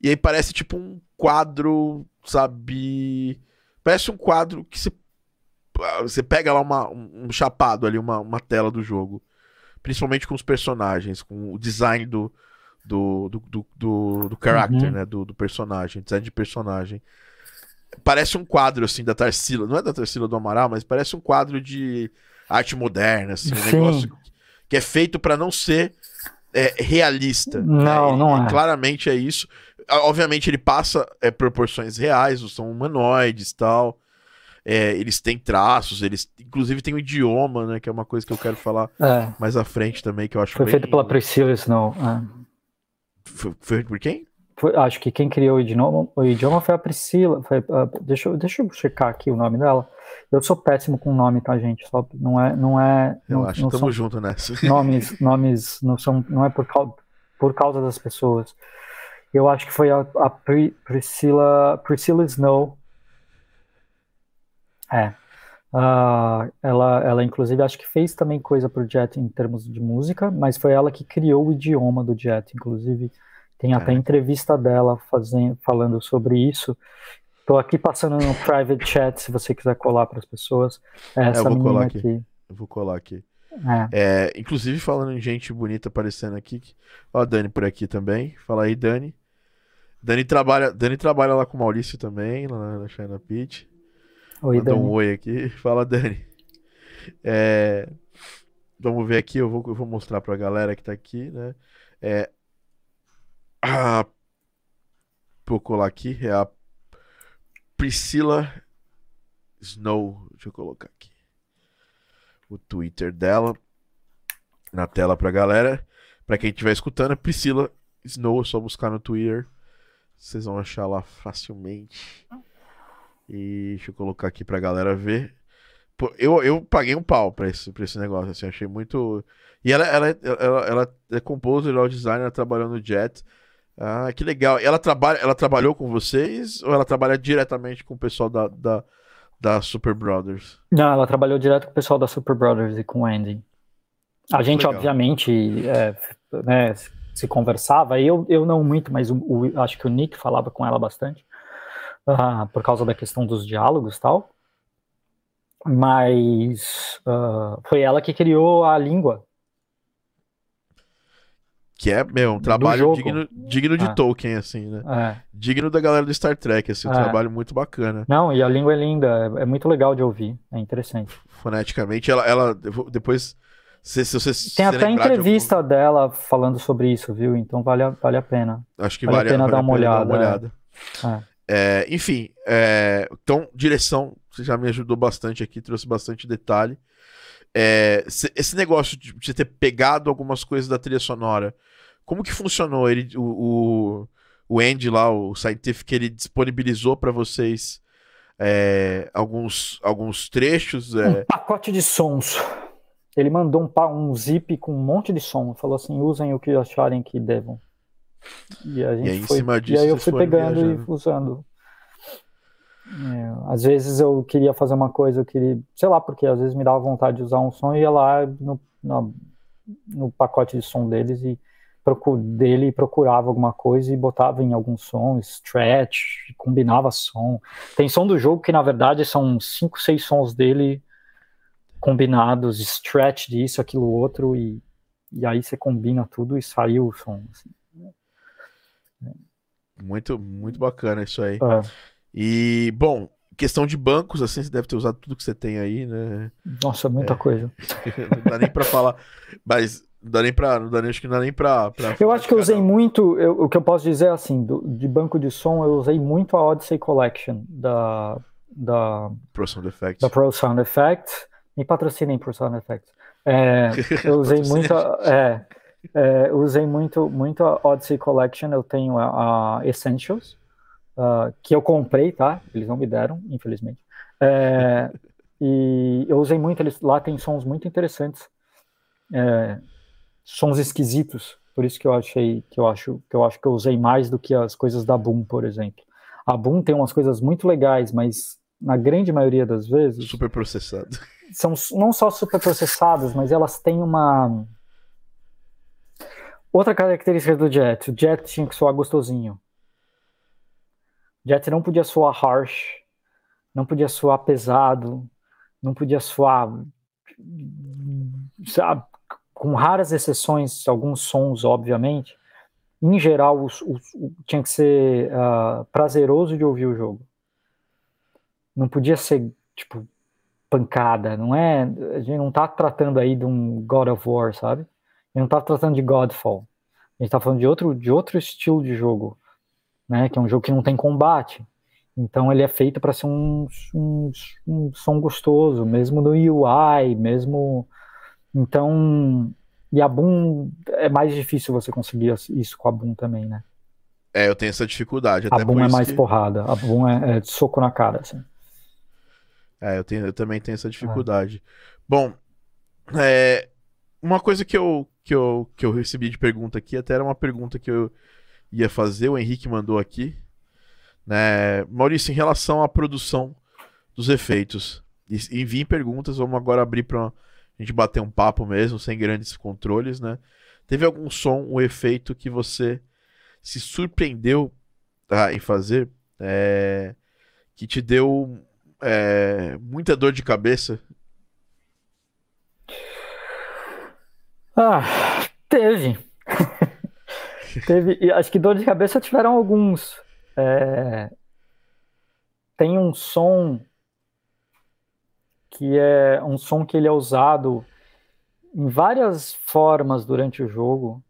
[0.00, 3.40] E aí parece tipo um quadro, sabe?
[3.82, 4.92] Parece um quadro que você,
[6.02, 9.22] você pega lá uma, um chapado ali, uma, uma tela do jogo
[9.82, 12.32] principalmente com os personagens, com o design do,
[12.84, 14.90] do, do, do, do, do character, uhum.
[14.90, 15.04] né?
[15.04, 17.02] Do, do personagem, design de personagem.
[18.04, 19.66] Parece um quadro, assim, da Tarsila.
[19.66, 22.10] Não é da Tarsila do Amaral, mas parece um quadro de
[22.48, 23.52] arte moderna, assim.
[23.52, 24.16] Um negócio
[24.72, 25.92] que é feito para não ser
[26.54, 27.60] é, realista.
[27.60, 28.16] Não, né?
[28.16, 28.48] não é.
[28.48, 29.46] Claramente é isso.
[29.90, 33.98] Obviamente ele passa é, proporções reais, são humanoides tal.
[34.64, 37.80] É, eles têm traços, eles inclusive tem o um idioma, né?
[37.80, 39.28] Que é uma coisa que eu quero falar é.
[39.38, 40.72] mais à frente também, que eu acho Foi bem...
[40.72, 41.94] feito pela Priscila Snow.
[41.98, 42.22] É.
[43.26, 44.26] Foi, foi por quem?
[44.56, 47.42] Foi, acho que quem criou o idioma, o idioma foi a Priscila.
[47.42, 49.86] Foi, uh, deixa, deixa eu checar aqui o nome dela.
[50.32, 51.86] Eu sou péssimo com nome, tá, gente?
[51.88, 52.56] Só, não é.
[52.56, 54.54] Não é eu não, acho, não tamo junto nessa.
[54.66, 56.24] Nomes, nomes não são.
[56.28, 56.94] Não é por causa,
[57.38, 58.54] por causa das pessoas.
[59.32, 62.78] Eu acho que foi a, a Priscila, Priscilla Snow
[64.92, 65.14] é.
[65.72, 70.30] Uh, ela, ela, inclusive, acho que fez também coisa pro Jet em termos de música,
[70.30, 72.54] mas foi ela que criou o idioma do Jet.
[72.54, 73.10] Inclusive,
[73.58, 76.76] tem até entrevista dela fazendo, falando sobre isso.
[77.42, 80.80] Estou aqui passando no private chat, se você quiser colar para as pessoas.
[81.16, 81.98] É essa é, eu vou colar aqui.
[81.98, 82.24] aqui.
[82.48, 83.24] Eu vou colar aqui.
[83.90, 84.28] É.
[84.30, 86.62] É, inclusive, falando em gente bonita aparecendo aqui.
[87.12, 88.36] Ó, a Dani por aqui também.
[88.46, 89.12] Fala aí, Dani.
[90.00, 93.64] Dani trabalha, Dani trabalha lá com o Maurício também, lá na China Pitch.
[94.40, 94.78] Oi, Dani.
[94.78, 95.48] um oi aqui.
[95.58, 96.24] Fala, Dani.
[97.24, 97.88] É...
[98.78, 101.56] Vamos ver aqui, eu vou, eu vou mostrar pra galera que tá aqui, né?
[102.00, 102.30] É...
[103.60, 104.06] Ah,
[105.44, 106.16] vou colar aqui.
[106.22, 106.48] É a
[107.82, 108.48] Priscila
[109.60, 110.28] Snow.
[110.30, 111.10] Deixa eu colocar aqui.
[112.48, 113.56] O Twitter dela
[114.72, 115.84] na tela pra galera.
[116.24, 117.72] Pra quem estiver escutando, é Priscila
[118.04, 118.40] Snow.
[118.40, 119.48] É só buscar no Twitter.
[120.16, 122.24] Vocês vão achar lá facilmente.
[123.28, 125.34] E deixa eu colocar aqui pra galera ver.
[126.18, 129.24] Eu, eu paguei um pau pra esse, pra esse negócio, assim, achei muito.
[129.64, 133.24] E ela, ela, ela, ela é composer, ela é designer, trabalhou no Jet.
[133.84, 134.60] Ah, que legal.
[134.60, 138.84] Ela, trabalha, ela trabalhou com vocês ou ela trabalha diretamente com o pessoal da, da,
[139.40, 140.60] da Super Brothers?
[140.70, 143.42] Não, ela trabalhou direto com o pessoal da Super Brothers e com o Andy.
[144.32, 144.74] A gente, legal.
[144.74, 145.96] obviamente, é,
[146.44, 146.74] né,
[147.12, 150.64] se conversava, eu, eu não muito, mas o, o, acho que o Nick falava com
[150.64, 151.26] ela bastante,
[152.06, 154.30] uh, por causa da questão dos diálogos e tal.
[155.66, 159.24] Mas uh, foi ela que criou a língua
[161.82, 163.92] que é, meu, um trabalho digno, digno de é.
[163.92, 164.82] Tolkien, assim, né?
[164.86, 165.16] É.
[165.34, 166.94] Digno da galera do Star Trek, assim, um é.
[166.94, 168.04] trabalho muito bacana.
[168.06, 171.12] Não, e a língua é linda, é, é muito legal de ouvir, é interessante.
[171.42, 172.54] Foneticamente, ela, ela
[172.88, 173.36] depois,
[173.82, 175.68] se, se você Tem até entrevista algum...
[175.70, 177.34] dela falando sobre isso, viu?
[177.34, 178.64] Então vale a, vale a pena.
[178.78, 180.52] Acho que vale, vale a pena, vale dar, uma pena olhada, dar uma olhada.
[181.48, 181.84] É.
[181.92, 182.28] enfim,
[183.24, 186.78] então, direção, você já me ajudou bastante aqui, trouxe bastante detalhe.
[188.36, 191.52] esse negócio de você ter pegado algumas coisas da trilha sonora
[192.12, 192.90] como que funcionou?
[192.90, 194.08] Ele, o, o,
[194.46, 197.80] o Andy lá, o Scientific, ele disponibilizou para vocês
[198.38, 200.94] é, alguns, alguns trechos?
[200.94, 201.08] É...
[201.08, 202.36] Um pacote de sons.
[203.16, 205.54] Ele mandou um, um zip com um monte de som.
[205.54, 207.58] Falou assim: usem o que acharem que devam.
[208.62, 210.84] E, a gente e aí, foi, e aí eu fui pegando viajando.
[210.86, 211.44] e usando.
[212.88, 216.54] É, às vezes eu queria fazer uma coisa, eu queria, sei lá, porque às vezes
[216.54, 219.14] me dava vontade de usar um som e ia lá no, no,
[219.86, 221.38] no pacote de som deles e
[222.18, 227.40] dele procurava alguma coisa e botava em algum som, stretch, combinava som.
[227.76, 230.82] Tem som do jogo que na verdade são cinco, seis sons dele
[231.80, 234.62] combinados, stretch disso, aquilo outro e,
[235.10, 237.22] e aí você combina tudo e saiu o som.
[237.32, 237.50] Assim.
[239.82, 241.36] Muito, muito bacana isso aí.
[241.36, 241.70] É.
[242.14, 245.84] E bom, questão de bancos, assim, você deve ter usado tudo que você tem aí,
[245.86, 246.30] né?
[246.62, 247.16] Nossa, muita é.
[247.16, 247.52] coisa.
[248.16, 248.96] Não dá nem para falar,
[249.44, 250.58] mas não dá nem pra.
[250.58, 251.70] Não dá nem, acho que não dá nem pra.
[251.70, 253.18] pra eu acho que eu usei muito.
[253.18, 256.36] Eu, o que eu posso dizer assim, do, de banco de som, eu usei muito
[256.36, 258.18] a Odyssey Collection da.
[258.54, 260.00] Da Pro Sound Effects.
[260.00, 261.26] Da Pro Sound Effects.
[261.56, 262.92] Me patrocinem por Sound Effects.
[263.24, 263.70] É,
[264.04, 264.74] eu usei muito.
[265.04, 265.46] É,
[265.94, 268.52] é, usei muito, muito a Odyssey Collection.
[268.52, 270.36] Eu tenho a, a Essentials,
[270.96, 272.40] uh, que eu comprei, tá?
[272.52, 273.78] Eles não me deram, infelizmente.
[274.20, 274.90] É,
[275.40, 278.28] e eu usei muito, eles, lá tem sons muito interessantes.
[279.14, 279.58] É,
[280.24, 281.36] sons esquisitos.
[281.54, 284.08] Por isso que eu achei que eu acho que eu acho que eu usei mais
[284.08, 285.84] do que as coisas da Boom, por exemplo.
[286.26, 290.88] A Boom tem umas coisas muito legais, mas na grande maioria das vezes super processado.
[291.32, 294.46] São não só super processadas, mas elas têm uma
[296.52, 297.90] outra característica do Jet.
[297.90, 299.40] O Jet tinha que soar gostosinho.
[301.24, 302.66] O Jet não podia soar harsh,
[303.54, 305.08] não podia soar pesado,
[305.62, 306.52] não podia soar
[308.46, 308.82] sabe,
[309.42, 312.16] com raras exceções, alguns sons, obviamente,
[312.80, 313.82] em geral, os, os,
[314.24, 317.04] tinha que ser uh, prazeroso de ouvir o jogo.
[318.54, 319.84] Não podia ser, tipo,
[320.48, 321.62] pancada, não é?
[321.92, 324.62] A gente não tá tratando aí de um God of War, sabe?
[324.62, 326.46] A gente não tá tratando de Godfall.
[327.00, 329.18] A gente tá falando de outro, de outro estilo de jogo,
[329.88, 330.08] né?
[330.08, 331.44] Que é um jogo que não tem combate.
[331.96, 334.12] Então ele é feito para ser um, um,
[334.46, 337.66] um som gostoso, mesmo no UI, mesmo
[338.34, 339.32] então,
[339.72, 343.42] e a Boom é mais difícil você conseguir isso com a Boom também, né?
[344.14, 345.28] É, eu tenho essa dificuldade.
[345.30, 345.94] a Boom é mais que...
[345.94, 348.22] porrada, a Boom é, é soco na cara, assim.
[349.60, 351.42] É, eu, tenho, eu também tenho essa dificuldade.
[351.88, 352.12] Bom,
[352.94, 353.48] é,
[354.02, 357.14] uma coisa que eu, que, eu, que eu recebi de pergunta aqui, até era uma
[357.14, 357.90] pergunta que eu
[358.50, 360.16] ia fazer, o Henrique mandou aqui.
[361.06, 361.64] Né?
[361.64, 363.34] Maurício, em relação à produção
[363.94, 367.12] dos efeitos, enviem perguntas, vamos agora abrir para
[367.58, 370.18] a gente bater um papo mesmo, sem grandes controles, né?
[370.66, 372.80] Teve algum som, um efeito que você
[373.42, 374.52] se surpreendeu
[375.06, 375.88] tá, em fazer,
[376.18, 376.94] é,
[377.54, 378.38] que te deu
[378.80, 380.80] é, muita dor de cabeça?
[384.56, 384.82] Ah,
[385.48, 385.98] teve.
[387.66, 388.12] teve.
[388.12, 390.00] Acho que dor de cabeça tiveram alguns.
[390.36, 391.10] É,
[392.56, 393.60] tem um som
[395.52, 397.64] que é um som que ele é usado
[398.54, 401.02] em várias formas durante o jogo,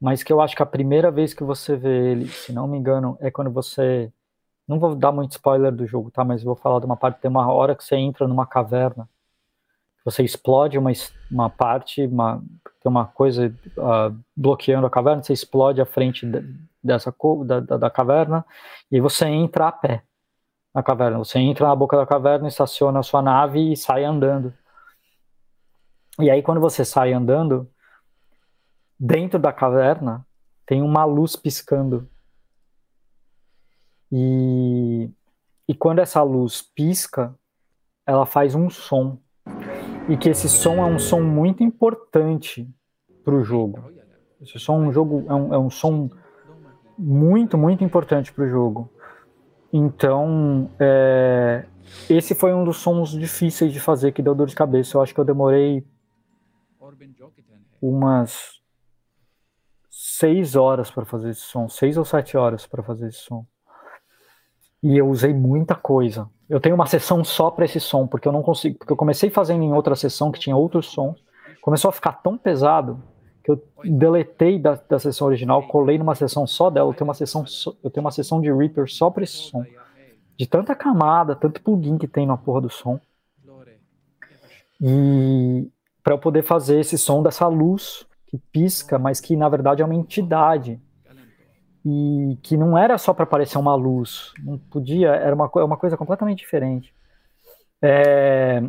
[0.00, 2.78] mas que eu acho que a primeira vez que você vê ele, se não me
[2.78, 4.12] engano, é quando você
[4.66, 6.24] não vou dar muito spoiler do jogo, tá?
[6.24, 7.20] Mas vou falar de uma parte.
[7.20, 9.08] Tem uma hora que você entra numa caverna,
[10.04, 10.90] você explode uma,
[11.30, 12.42] uma parte, uma,
[12.80, 16.42] tem uma coisa uh, bloqueando a caverna, você explode a frente de,
[16.82, 17.14] dessa
[17.46, 18.44] da, da, da caverna
[18.90, 20.02] e você entra a pé
[20.74, 21.18] na caverna.
[21.18, 24.52] Você entra na boca da caverna, estaciona a sua nave e sai andando.
[26.18, 27.70] E aí, quando você sai andando,
[28.98, 30.26] dentro da caverna
[30.66, 32.08] tem uma luz piscando.
[34.10, 35.10] E,
[35.68, 37.34] e quando essa luz pisca,
[38.06, 39.18] ela faz um som.
[40.08, 42.68] E que esse som é um som muito importante
[43.24, 43.92] para o jogo.
[44.40, 46.10] Esse som é um, jogo, é um, é um som
[46.98, 48.90] muito, muito importante para o jogo.
[49.76, 51.64] Então, é,
[52.08, 54.96] esse foi um dos sons difíceis de fazer que deu dor de cabeça.
[54.96, 55.84] Eu acho que eu demorei
[57.82, 58.60] umas
[59.90, 63.44] seis horas para fazer esse som, seis ou sete horas para fazer esse som.
[64.80, 66.30] E eu usei muita coisa.
[66.48, 69.28] Eu tenho uma sessão só para esse som, porque eu não consigo, porque eu comecei
[69.28, 71.20] fazendo em outra sessão que tinha outros sons,
[71.60, 73.02] começou a ficar tão pesado
[73.44, 76.88] que eu deletei da, da sessão original, colei numa sessão só dela.
[76.88, 77.44] Eu tenho uma sessão,
[77.84, 79.62] eu tenho uma sessão de Reaper só para esse som,
[80.36, 82.98] de tanta camada, tanto plugin que tem na porra do som.
[84.80, 85.70] E
[86.02, 89.84] para eu poder fazer esse som dessa luz que pisca, mas que na verdade é
[89.84, 90.80] uma entidade.
[91.86, 95.98] E que não era só para parecer uma luz, não podia, era uma, uma coisa
[95.98, 96.94] completamente diferente.
[97.82, 98.62] É,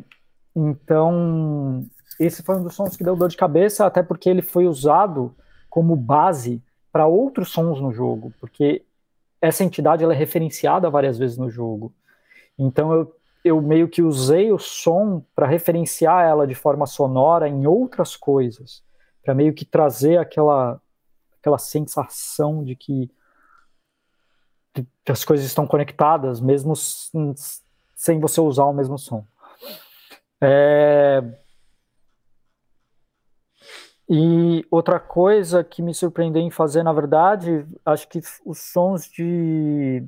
[0.54, 1.86] então,
[2.20, 5.36] esse foi um dos sons que deu dor de cabeça, até porque ele foi usado
[5.70, 6.62] como base
[6.92, 8.84] para outros sons no jogo, porque
[9.42, 11.94] essa entidade ela é referenciada várias vezes no jogo.
[12.58, 17.68] Então eu, eu meio que usei o som para referenciar ela de forma sonora em
[17.68, 18.84] outras coisas,
[19.24, 20.82] para meio que trazer aquela
[21.46, 23.12] aquela sensação de que,
[24.74, 29.24] que as coisas estão conectadas, mesmo sem você usar o mesmo som.
[30.42, 31.24] É...
[34.08, 40.08] E outra coisa que me surpreendeu em fazer, na verdade, acho que os sons de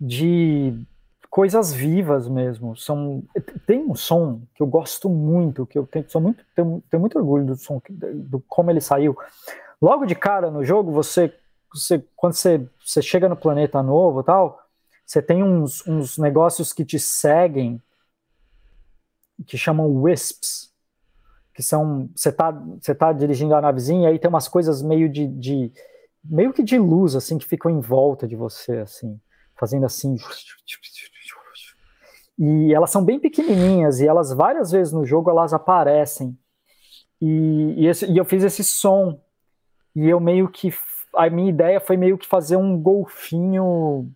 [0.00, 0.86] de
[1.28, 2.76] coisas vivas mesmo.
[2.76, 3.22] São,
[3.66, 7.18] tem um som que eu gosto muito, que eu tenho, sou muito, tenho, tenho muito
[7.18, 9.16] orgulho do som, do como ele saiu.
[9.80, 11.32] Logo de cara no jogo, você,
[11.72, 14.60] você quando você, você chega no planeta novo tal,
[15.06, 17.80] você tem uns, uns negócios que te seguem,
[19.46, 20.69] que chamam wisps,
[21.60, 22.50] que são, você tá,
[22.80, 25.70] você tá dirigindo a navezinha e aí tem umas coisas meio de, de
[26.24, 29.20] meio que de luz, assim, que ficam em volta de você, assim,
[29.58, 30.16] fazendo assim,
[32.38, 36.34] e elas são bem pequenininhas e elas várias vezes no jogo elas aparecem.
[37.20, 39.20] E, e, esse, e, eu fiz esse som.
[39.94, 40.72] E eu meio que.
[41.14, 44.10] A minha ideia foi meio que fazer um golfinho.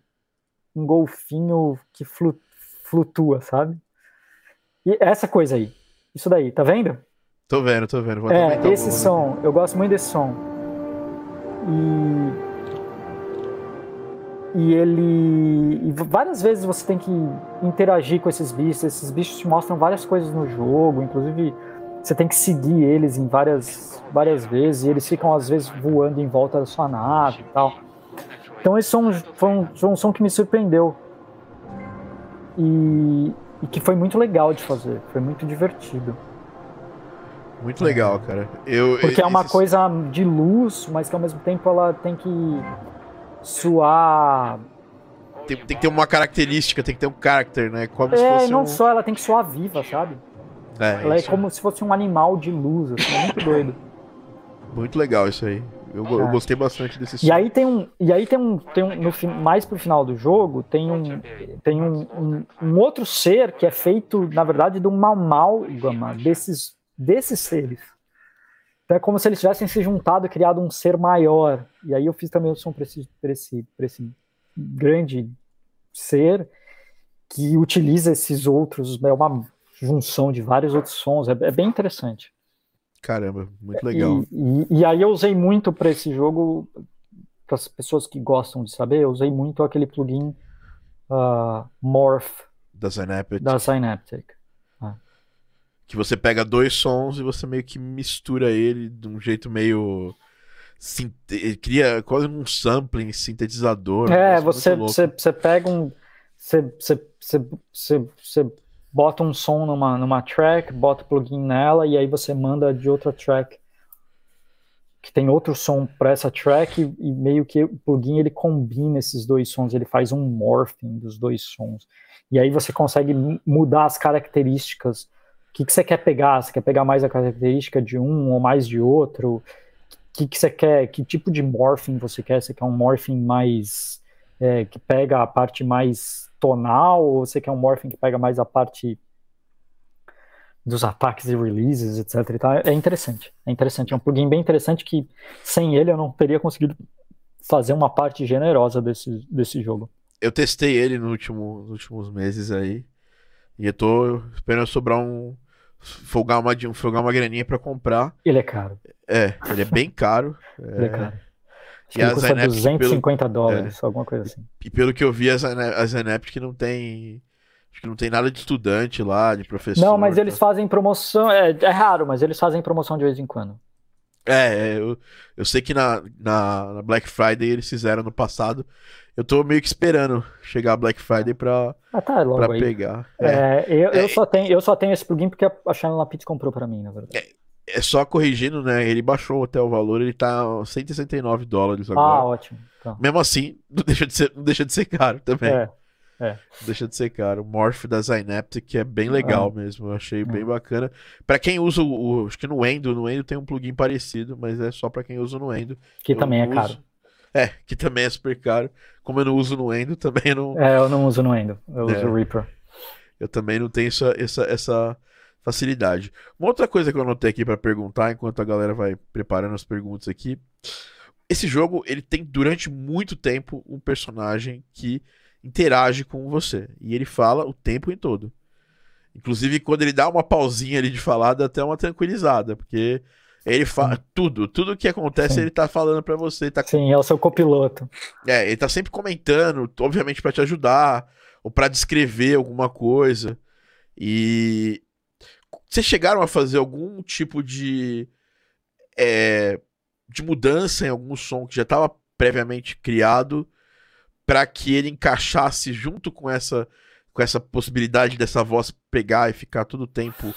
[0.75, 3.77] Um golfinho que flutua, sabe?
[4.83, 5.71] E essa coisa aí.
[6.15, 6.97] Isso daí, tá vendo?
[7.47, 8.21] Tô vendo, tô vendo.
[8.21, 9.37] Vou é, esse som.
[9.43, 10.33] Eu gosto muito desse som.
[11.67, 12.55] E
[14.55, 15.81] e ele.
[15.83, 17.11] E várias vezes você tem que
[17.61, 18.85] interagir com esses bichos.
[18.85, 21.53] Esses bichos te mostram várias coisas no jogo, inclusive
[22.01, 24.85] você tem que seguir eles em várias, várias vezes.
[24.85, 27.73] E eles ficam, às vezes, voando em volta da sua nave e tal.
[28.61, 30.95] Então, esse som foi um, foi um som que me surpreendeu.
[32.57, 35.01] E, e que foi muito legal de fazer.
[35.09, 36.15] Foi muito divertido.
[37.65, 38.47] Muito legal, cara.
[38.67, 42.29] Eu, Porque é uma coisa de luz, mas que ao mesmo tempo ela tem que
[43.41, 44.59] suar.
[45.47, 47.87] Tem, tem, que ter uma característica, tem que ter um caráter, né?
[47.87, 48.65] Como é, não um...
[48.67, 50.15] só, ela tem que soar viva, sabe?
[50.79, 53.75] É, ela é como se fosse um animal de luz, assim, é muito doido.
[54.75, 55.63] Muito legal isso aí.
[55.91, 56.11] Eu, é.
[56.11, 57.25] eu gostei bastante desse som.
[57.25, 60.17] E aí tem um, e aí tem um, tem um no, mais pro final do
[60.17, 61.21] jogo tem um,
[61.63, 66.74] tem um, um, um outro ser que é feito na verdade de uma amálgama desses
[66.97, 67.79] desses seres.
[68.85, 71.65] Então é como se eles tivessem se juntado e criado um ser maior.
[71.83, 74.11] E aí eu fiz também o som para esse, esse, esse
[74.55, 75.29] grande
[75.91, 76.47] ser
[77.29, 79.45] que utiliza esses outros, é uma
[79.81, 82.31] junção de vários outros sons, é, é bem interessante.
[83.01, 84.23] Caramba, muito legal.
[84.31, 86.69] E, e, e aí eu usei muito para esse jogo,
[87.47, 90.35] para as pessoas que gostam de saber, eu usei muito aquele plugin
[91.09, 92.41] uh, Morph
[92.73, 93.41] da Synaptic.
[93.41, 94.35] Da Synaptic
[95.87, 100.15] que você pega dois sons e você meio que mistura ele de um jeito meio
[101.61, 104.11] cria quase um sampling sintetizador.
[104.11, 105.91] É, você, você, você pega um.
[106.37, 106.99] Você, você,
[107.71, 108.51] você, você,
[108.91, 112.89] bota um som numa, numa track, bota o plugin nela e aí você manda de
[112.89, 113.57] outra track
[115.01, 118.97] que tem outro som para essa track e, e, meio que o plugin ele combina
[118.97, 121.87] esses dois sons, ele faz um morphing dos dois sons.
[122.31, 123.13] E aí você consegue
[123.45, 125.07] mudar as características
[125.55, 126.41] que, que você quer pegar?
[126.41, 129.41] Você quer pegar mais a característica de um ou mais de outro?
[130.15, 132.41] que, que você quer, que tipo de morphing você quer?
[132.41, 134.01] Você quer um morphing mais
[134.39, 138.39] é, que pega a parte mais tonal ou você quer um morphing que pega mais
[138.39, 138.97] a parte
[140.65, 142.63] dos ataques e releases, etc.
[142.63, 145.07] É interessante, é interessante, é um plugin bem interessante que
[145.43, 146.75] sem ele eu não teria conseguido
[147.47, 149.89] fazer uma parte generosa desse, desse jogo.
[150.19, 152.85] Eu testei ele no último, nos últimos meses aí
[153.59, 155.35] e eu tô esperando sobrar um
[155.85, 158.13] folgar uma, folgar uma graninha para comprar.
[158.23, 158.79] Ele é caro.
[159.07, 160.37] É, ele é bem caro.
[160.59, 161.13] ele é, é caro.
[161.87, 164.43] Acho e que custa Zynapt, 250 pelo, dólares, é, alguma coisa assim.
[164.63, 165.37] E pelo que eu vi, a
[165.85, 167.21] Zynapt não tem.
[167.71, 169.85] Acho que não tem nada de estudante lá, de professor.
[169.85, 170.21] Não, mas tá?
[170.21, 171.29] eles fazem promoção.
[171.29, 173.59] É, é raro, mas eles fazem promoção de vez em quando.
[174.25, 174.97] É, é eu,
[175.37, 178.65] eu sei que na, na, na Black Friday eles fizeram no passado.
[179.15, 183.07] Eu tô meio que esperando chegar a Black Friday pra, ah, tá, logo pra pegar.
[183.19, 185.97] É, é eu, eu, é, só tenho, eu só tenho esse plugin porque a Channel
[185.97, 187.17] Lapid comprou pra mim, na verdade.
[187.17, 188.87] É, é, só corrigindo, né?
[188.87, 192.07] Ele baixou até o valor, ele tá 169 dólares agora.
[192.07, 192.59] Ah, ótimo.
[192.83, 192.97] Tá.
[192.99, 195.51] Mesmo assim, não deixa de ser, não deixa de ser caro também.
[195.51, 195.69] É.
[196.19, 196.37] É.
[196.65, 197.41] Deixa de ser caro.
[197.41, 199.59] O Morph da Synaptic é bem legal é.
[199.59, 199.87] mesmo.
[199.87, 200.25] Eu achei é.
[200.25, 200.91] bem bacana.
[201.27, 204.37] Para quem usa o, o, Acho que no Endo, no Endo tem um plugin parecido,
[204.37, 205.77] mas é só para quem usa no Endo.
[206.03, 206.77] Que eu também é caro.
[207.45, 208.69] É, que também é super caro.
[209.03, 210.59] Como eu não uso no Endo, também não.
[210.59, 211.59] É, eu não uso no Endo.
[211.67, 211.97] Eu é.
[211.97, 212.47] uso o Reaper.
[213.19, 214.97] Eu também não tenho essa, essa, essa
[215.43, 216.11] facilidade.
[216.39, 219.63] Uma outra coisa que eu anotei aqui para perguntar, enquanto a galera vai preparando as
[219.63, 220.39] perguntas aqui.
[221.27, 225.01] Esse jogo, ele tem durante muito tempo um personagem que
[225.43, 226.69] interage com você.
[226.79, 228.31] E ele fala o tempo em todo.
[229.15, 233.01] Inclusive, quando ele dá uma pausinha ali de falar, dá até uma tranquilizada, porque
[233.45, 235.41] ele fala tudo, tudo que acontece Sim.
[235.41, 236.49] ele tá falando para você.
[236.49, 236.63] Tá...
[236.63, 237.87] Sim, é o seu copiloto.
[238.25, 241.07] É, ele tá sempre comentando, obviamente para te ajudar,
[241.43, 243.37] ou para descrever alguma coisa.
[243.95, 244.81] E
[245.69, 248.09] vocês chegaram a fazer algum tipo de
[248.97, 249.59] é,
[250.09, 253.47] de mudança em algum som que já estava previamente criado
[254.25, 256.67] para que ele encaixasse junto com essa
[257.13, 260.33] com essa possibilidade dessa voz pegar e ficar todo o tempo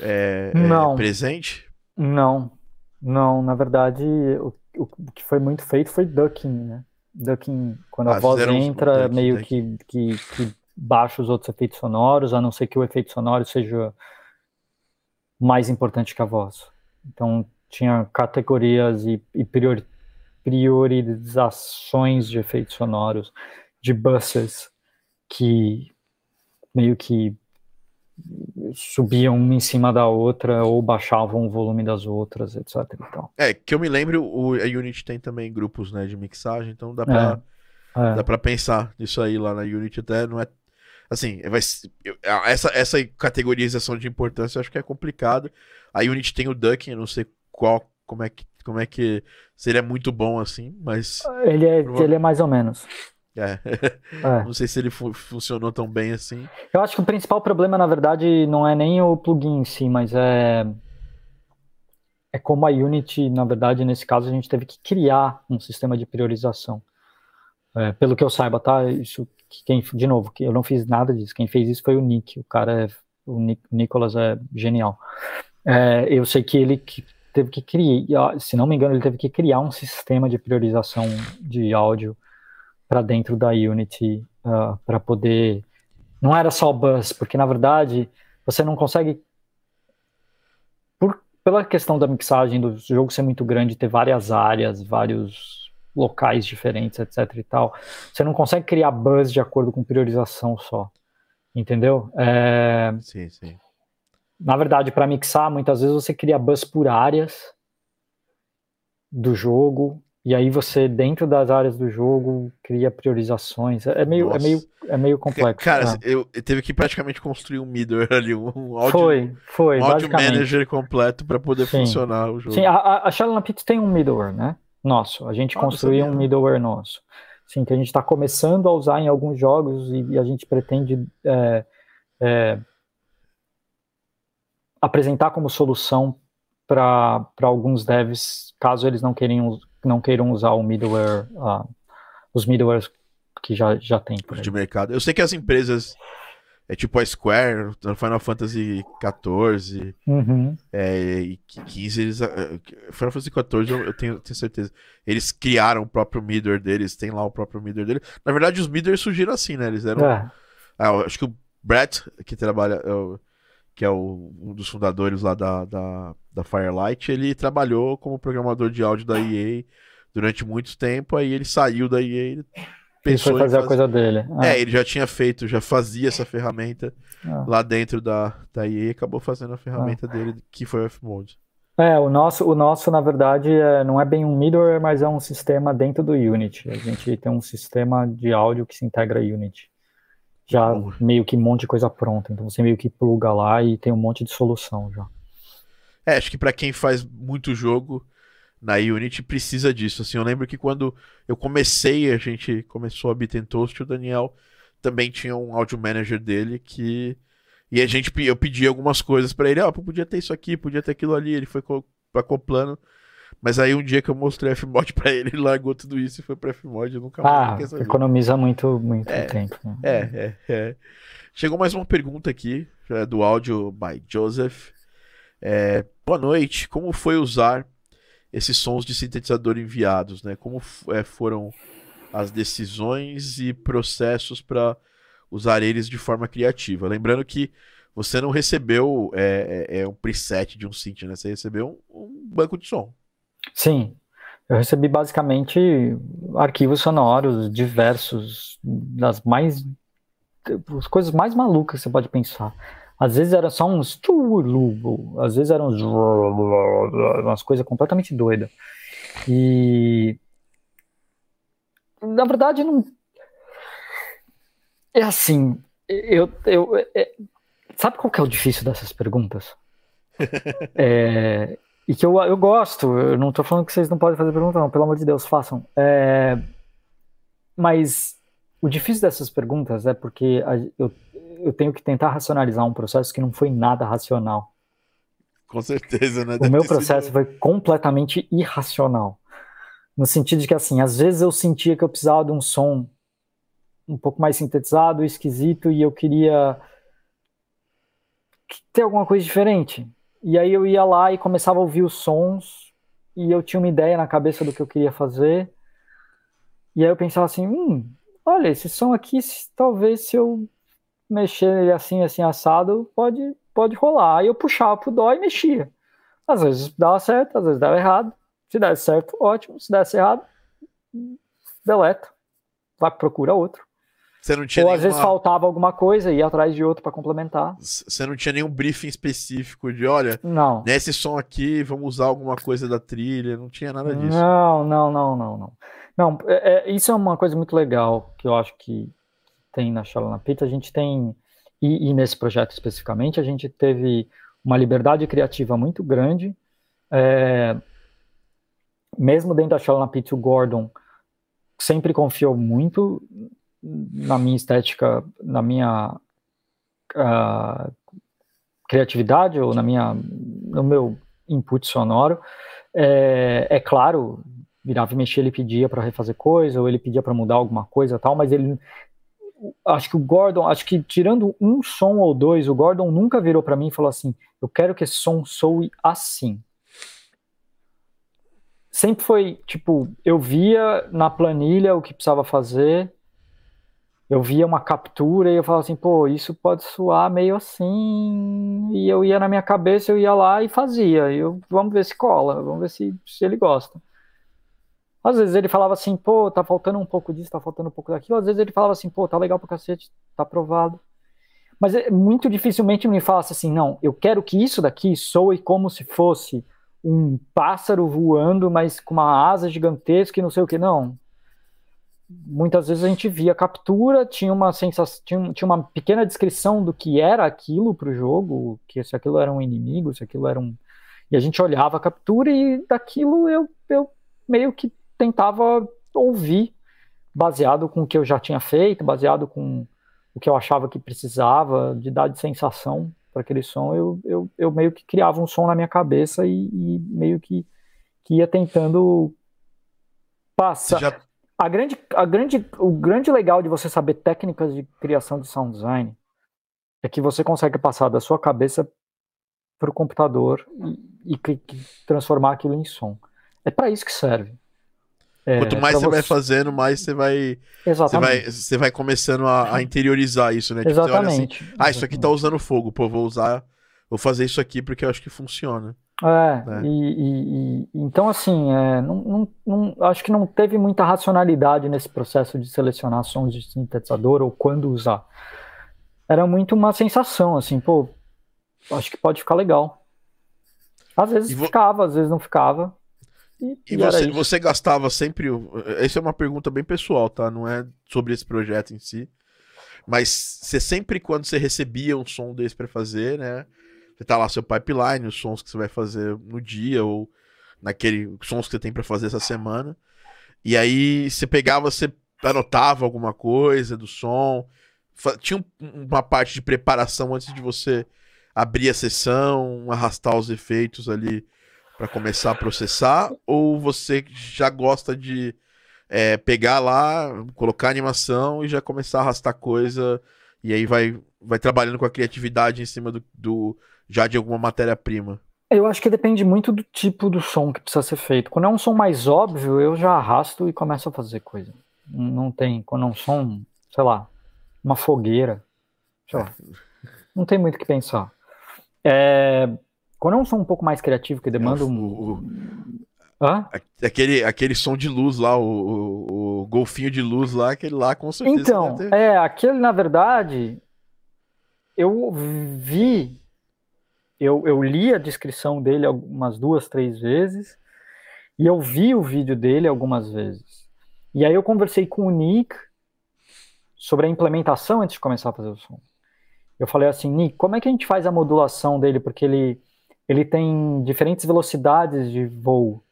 [0.00, 1.71] é, é, presente?
[1.96, 2.52] Não,
[3.00, 3.42] não.
[3.42, 6.84] Na verdade, o, o, que foi muito feito foi ducking, né?
[7.14, 9.76] Ducking, quando ah, a voz entra, ducking, meio ducking.
[9.76, 13.44] Que, que, que baixa os outros efeitos sonoros, a não ser que o efeito sonoro
[13.44, 13.92] seja
[15.38, 16.66] mais importante que a voz.
[17.06, 19.84] Então, tinha categorias e, e priori,
[20.44, 23.32] priorizações de efeitos sonoros,
[23.80, 24.70] de buses
[25.28, 25.90] que
[26.74, 27.36] meio que
[28.74, 32.76] subiam uma em cima da outra ou baixavam o volume das outras, etc.
[32.94, 33.30] Então.
[33.36, 36.94] É, que eu me lembro, o, a Unity tem também grupos né, de mixagem, então
[36.94, 37.40] dá pra,
[37.96, 38.14] é, é.
[38.14, 40.46] Dá pra pensar nisso aí lá na Unity até, não é
[41.10, 41.60] assim, vai,
[42.46, 45.50] essa, essa categorização de importância eu acho que é complicado.
[45.92, 49.22] A Unity tem o ducking, eu não sei qual, como é que como é que
[49.56, 51.20] seria muito bom assim, mas.
[51.44, 52.86] Ele é, ele é mais ou menos.
[53.36, 53.58] É.
[54.22, 54.44] é.
[54.44, 56.46] Não sei se ele fu funcionou tão bem assim.
[56.72, 59.88] Eu acho que o principal problema, na verdade, não é nem o plugin em si,
[59.88, 60.66] mas é.
[62.34, 65.98] É como a Unity, na verdade, nesse caso, a gente teve que criar um sistema
[65.98, 66.82] de priorização.
[67.76, 68.84] É, pelo que eu saiba, tá?
[68.90, 69.28] Isso,
[69.66, 71.34] quem, de novo, que eu não fiz nada disso.
[71.34, 72.40] Quem fez isso foi o Nick.
[72.40, 72.88] O cara, é,
[73.26, 73.38] o
[73.70, 74.98] Nicolas é genial.
[75.64, 76.82] É, eu sei que ele
[77.34, 81.04] teve que criar, se não me engano, ele teve que criar um sistema de priorização
[81.40, 82.16] de áudio
[82.92, 85.64] para dentro da Unity uh, ah, para poder.
[86.20, 88.06] Não era só bus, porque na verdade
[88.44, 89.18] você não consegue.
[90.98, 96.44] Por, pela questão da mixagem do jogo ser muito grande, ter várias áreas, vários locais
[96.44, 97.74] diferentes, etc e tal,
[98.12, 100.90] você não consegue criar bus de acordo com priorização só.
[101.54, 102.12] Entendeu?
[102.18, 102.92] É...
[103.00, 103.56] Sim, sim.
[104.38, 107.54] Na verdade, para mixar, muitas vezes você cria bus por áreas
[109.10, 113.86] do jogo, e aí você, dentro das áreas do jogo, cria priorizações.
[113.88, 115.64] É meio, é meio, é meio complexo.
[115.64, 115.98] Cara, né?
[116.02, 120.08] eu, eu teve que praticamente construir um middleware ali, um áudio, foi, foi, um áudio
[120.10, 121.80] manager completo para poder Sim.
[121.80, 122.54] funcionar o jogo.
[122.54, 124.56] Sim, a, a Shalom tem um middleware, né?
[124.82, 125.28] Nosso.
[125.28, 127.02] A gente ah, construiu um middleware nosso.
[127.46, 130.46] Sim, que a gente está começando a usar em alguns jogos e, e a gente
[130.46, 131.64] pretende é,
[132.20, 132.58] é,
[134.80, 136.16] apresentar como solução
[136.66, 141.68] para alguns devs, caso eles não, queiram, não queiram usar o middleware, uh,
[142.32, 142.90] os middlewares
[143.42, 144.16] que já, já tem.
[144.16, 144.92] de mercado.
[144.92, 145.96] Eu sei que as empresas,
[146.68, 150.56] é tipo a Square, Final Fantasy XIV uhum.
[150.72, 152.60] é, e 15, eles, é,
[152.92, 154.72] Final Fantasy XIV eu, eu tenho, tenho, certeza.
[155.06, 158.02] Eles criaram o próprio middleware deles, tem lá o próprio middleware dele.
[158.24, 159.66] Na verdade, os middlewares surgiram assim, né?
[159.66, 160.08] Eles eram.
[160.08, 160.30] É.
[160.78, 162.80] Ah, acho que o Brett, que trabalha.
[162.84, 163.20] Eu,
[163.74, 168.70] que é o, um dos fundadores lá da, da, da Firelight, ele trabalhou como programador
[168.70, 169.64] de áudio da EA
[170.14, 172.44] durante muito tempo, aí ele saiu da EA
[173.02, 174.24] pensou fazer, fazer a coisa dele.
[174.38, 174.46] Ah.
[174.46, 176.92] É, ele já tinha feito, já fazia essa ferramenta
[177.26, 177.44] ah.
[177.46, 180.08] lá dentro da, da EA e acabou fazendo a ferramenta ah.
[180.08, 181.38] dele, que foi o F-Mode.
[181.78, 185.08] É, o nosso, o nosso na verdade, é, não é bem um middleware, mas é
[185.08, 186.70] um sistema dentro do Unity.
[186.70, 189.71] A gente tem um sistema de áudio que se integra a Unity.
[190.46, 192.32] Já meio que um monte de coisa pronta.
[192.32, 195.06] Então você meio que pluga lá e tem um monte de solução já.
[196.04, 198.04] É, acho que para quem faz muito jogo,
[198.60, 200.02] na Unity precisa disso.
[200.02, 200.94] Assim, eu lembro que quando
[201.26, 204.34] eu comecei, a gente começou a Bit Toast, o Daniel
[204.80, 207.16] também tinha um audio manager dele que
[207.70, 210.58] e a gente eu pedi algumas coisas para ele, ó, oh, podia ter isso aqui,
[210.58, 211.62] podia ter aquilo ali, ele foi
[212.14, 212.78] acoplando.
[213.42, 216.24] Mas aí um dia que eu mostrei Fmod para ele, ele largou tudo isso e
[216.24, 219.58] foi para Fmod, eu nunca ah, mais economiza muito muito é, tempo.
[219.64, 219.76] Né?
[219.82, 220.76] É, é, é.
[221.34, 224.70] Chegou mais uma pergunta aqui, é do áudio by Joseph.
[225.40, 227.66] É, boa noite, como foi usar
[228.32, 230.36] esses sons de sintetizador enviados, né?
[230.36, 231.52] Como é, foram
[232.12, 234.76] as decisões e processos para
[235.30, 236.86] usar eles de forma criativa.
[236.86, 237.50] Lembrando que
[237.94, 241.16] você não recebeu é, é, é um preset de um synth, né?
[241.16, 242.94] Você recebeu um, um, banco de som.
[243.54, 243.96] Sim,
[244.48, 245.96] eu recebi basicamente
[246.36, 249.64] arquivos sonoros diversos, das mais
[250.78, 252.54] as coisas mais malucas que você pode pensar.
[252.98, 254.00] Às vezes era só uns
[255.18, 258.50] às vezes eram uns umas coisas completamente doidas.
[259.28, 260.18] E
[262.00, 262.84] na verdade não
[264.94, 267.12] é assim, eu, eu é...
[267.76, 269.54] sabe qual que é o difícil dessas perguntas?
[270.74, 271.58] é...
[271.86, 274.58] E que eu, eu gosto, eu não estou falando que vocês não podem fazer pergunta,
[274.58, 275.66] não, pelo amor de Deus, façam.
[275.76, 276.38] É...
[277.56, 278.16] Mas
[278.60, 280.42] o difícil dessas perguntas é porque
[280.78, 280.92] eu,
[281.38, 284.52] eu tenho que tentar racionalizar um processo que não foi nada racional.
[285.48, 286.38] Com certeza, né?
[286.40, 287.12] O meu processo sido...
[287.12, 289.18] foi completamente irracional.
[289.96, 292.88] No sentido de que, assim, às vezes eu sentia que eu precisava de um som
[293.86, 296.58] um pouco mais sintetizado, esquisito, e eu queria
[298.72, 299.86] ter alguma coisa diferente.
[300.22, 302.72] E aí eu ia lá e começava a ouvir os sons,
[303.16, 305.52] e eu tinha uma ideia na cabeça do que eu queria fazer.
[306.74, 307.90] E aí eu pensava assim, hum,
[308.24, 309.18] olha, esse som aqui,
[309.54, 310.48] talvez se eu
[311.08, 313.20] mexer ele assim, assim, assado, pode,
[313.52, 314.18] pode rolar.
[314.18, 315.70] Aí eu puxava pro dó e mexia.
[316.26, 318.12] Às vezes dava certo, às vezes dava errado.
[318.48, 319.60] Se desse certo, ótimo.
[319.60, 320.24] Se desse errado,
[321.64, 322.08] deleta.
[322.78, 323.64] Vai procura outro.
[324.22, 324.76] Você não tinha Ou nenhuma...
[324.76, 327.56] às vezes faltava alguma coisa e ia atrás de outro para complementar.
[327.58, 330.62] Você não tinha nenhum briefing específico de, olha, não.
[330.64, 334.16] nesse som aqui vamos usar alguma coisa da trilha, não tinha nada disso.
[334.16, 335.52] Não, não, não, não, não.
[335.98, 338.88] Não, é, é, isso é uma coisa muito legal que eu acho que
[339.52, 341.14] tem na Shalana Pit, a gente tem,
[341.60, 344.08] e, e, nesse projeto especificamente, a gente teve
[344.44, 346.32] uma liberdade criativa muito grande.
[346.92, 347.56] É,
[348.96, 350.70] mesmo dentro da Shalana Pit, o Gordon
[351.60, 353.02] sempre confiou muito
[353.62, 355.96] na minha estética, na minha
[356.96, 357.72] uh,
[358.68, 360.98] criatividade ou na minha, no meu
[361.28, 362.18] input sonoro.
[362.74, 364.22] É, é claro,
[364.64, 367.98] virava e mexia, ele pedia para refazer coisa, ou ele pedia para mudar alguma coisa
[367.98, 368.58] tal, mas ele
[369.66, 373.42] acho que o Gordon, acho que tirando um som ou dois, o Gordon nunca virou
[373.42, 376.40] para mim e falou assim: "Eu quero que esse som soe assim".
[378.70, 382.90] Sempre foi, tipo, eu via na planilha o que precisava fazer,
[384.12, 388.86] eu via uma captura e eu falava assim, pô, isso pode soar meio assim, e
[388.88, 391.96] eu ia na minha cabeça, eu ia lá e fazia, e eu, vamos ver se
[391.96, 393.80] cola, vamos ver se, se ele gosta.
[395.02, 397.90] Às vezes ele falava assim, pô, tá faltando um pouco disso, tá faltando um pouco
[397.90, 398.18] daquilo.
[398.18, 400.78] Às vezes ele falava assim, pô, tá legal pra cacete, tá aprovado.
[401.58, 405.70] Mas é, muito dificilmente me falasse assim, não, eu quero que isso daqui soe como
[405.70, 406.44] se fosse
[406.84, 410.58] um pássaro voando, mas com uma asa gigantesca e não sei o que.
[410.58, 410.98] Não.
[412.26, 416.72] Muitas vezes a gente via captura, tinha uma sensação, tinha, tinha uma pequena descrição do
[416.72, 420.54] que era aquilo pro jogo, que se aquilo era um inimigo, se aquilo era um.
[421.10, 423.90] E a gente olhava a captura e daquilo eu, eu
[424.28, 426.54] meio que tentava ouvir,
[427.14, 429.66] baseado com o que eu já tinha feito, baseado com
[430.14, 434.30] o que eu achava que precisava de dar de sensação para aquele som, eu, eu,
[434.38, 437.46] eu, meio que criava um som na minha cabeça e, e meio que,
[438.04, 439.14] que ia tentando
[440.34, 440.80] passar.
[440.80, 441.00] Já...
[441.42, 445.52] A grande, a grande, o grande legal de você saber técnicas de criação de sound
[445.52, 445.92] design
[446.82, 448.68] é que você consegue passar da sua cabeça
[449.58, 450.46] para o computador
[451.04, 451.40] e, e,
[451.86, 452.96] transformar aquilo em som.
[453.44, 454.34] É para isso que serve.
[455.26, 457.38] É, Quanto mais você, vai fazendo, mais você vai.
[457.66, 457.90] Exatamente.
[457.90, 460.62] Você vai, você vai começando a, a interiorizar isso, né?
[460.62, 461.42] Tipo, Exatamente.
[461.42, 463.44] Assim, ah, isso aqui tá usando fogo, pô, vou usar
[463.92, 465.76] vou fazer isso aqui porque eu acho que funciona.
[466.02, 466.62] É, né?
[466.64, 471.68] e, e, e, então assim, é, não, não, não, acho que não teve muita racionalidade
[471.68, 475.06] nesse processo de selecionar sons de sintetizador ou quando usar.
[476.08, 477.88] Era muito uma sensação, assim, pô,
[478.72, 479.86] acho que pode ficar legal.
[480.96, 481.46] Às vezes vo...
[481.46, 482.76] ficava, às vezes não ficava.
[483.40, 485.28] E, e você, você gastava sempre.
[485.78, 487.30] Essa é uma pergunta bem pessoal, tá?
[487.30, 489.08] Não é sobre esse projeto em si.
[489.86, 493.46] Mas você sempre, quando você recebia um som desse para fazer, né?
[494.04, 497.10] Tá lá seu pipeline, os sons que você vai fazer no dia ou
[497.60, 499.76] naquele sons que você tem para fazer essa semana.
[500.44, 501.92] E aí você pegava, você
[502.22, 504.48] anotava alguma coisa do som.
[505.20, 507.86] Tinha uma parte de preparação antes de você
[508.34, 511.26] abrir a sessão, arrastar os efeitos ali
[511.76, 513.12] para começar a processar?
[513.26, 515.34] Ou você já gosta de
[515.88, 520.00] é, pegar lá, colocar animação e já começar a arrastar coisa
[520.42, 523.56] e aí vai, vai trabalhando com a criatividade em cima do, do
[523.88, 525.20] já de alguma matéria-prima?
[525.50, 528.30] Eu acho que depende muito do tipo do som que precisa ser feito.
[528.30, 531.52] Quando é um som mais óbvio, eu já arrasto e começo a fazer coisa.
[531.86, 532.62] Não tem.
[532.62, 534.08] Quando é um som, sei lá,
[534.64, 535.44] uma fogueira,
[536.10, 536.34] sei lá,
[537.14, 538.10] não tem muito o que pensar.
[538.82, 539.48] É,
[539.98, 541.84] quando é um som um pouco mais criativo, que demanda um.
[541.84, 542.24] O, o,
[543.22, 543.48] Hã?
[543.80, 547.94] Aquele, aquele som de luz lá, o, o, o, golfinho de luz lá, aquele lá
[547.94, 548.40] com certeza.
[548.40, 550.60] Então, é, aquele na verdade,
[551.76, 553.22] eu vi,
[554.18, 557.56] eu, eu li a descrição dele algumas duas, três vezes,
[558.36, 560.68] e eu vi o vídeo dele algumas vezes.
[561.14, 562.56] E aí eu conversei com o Nick
[563.76, 565.80] sobre a implementação antes de começar a fazer o som.
[566.58, 568.98] Eu falei assim, Nick, como é que a gente faz a modulação dele?
[568.98, 569.62] Porque ele,
[570.08, 572.84] ele tem diferentes velocidades de voo.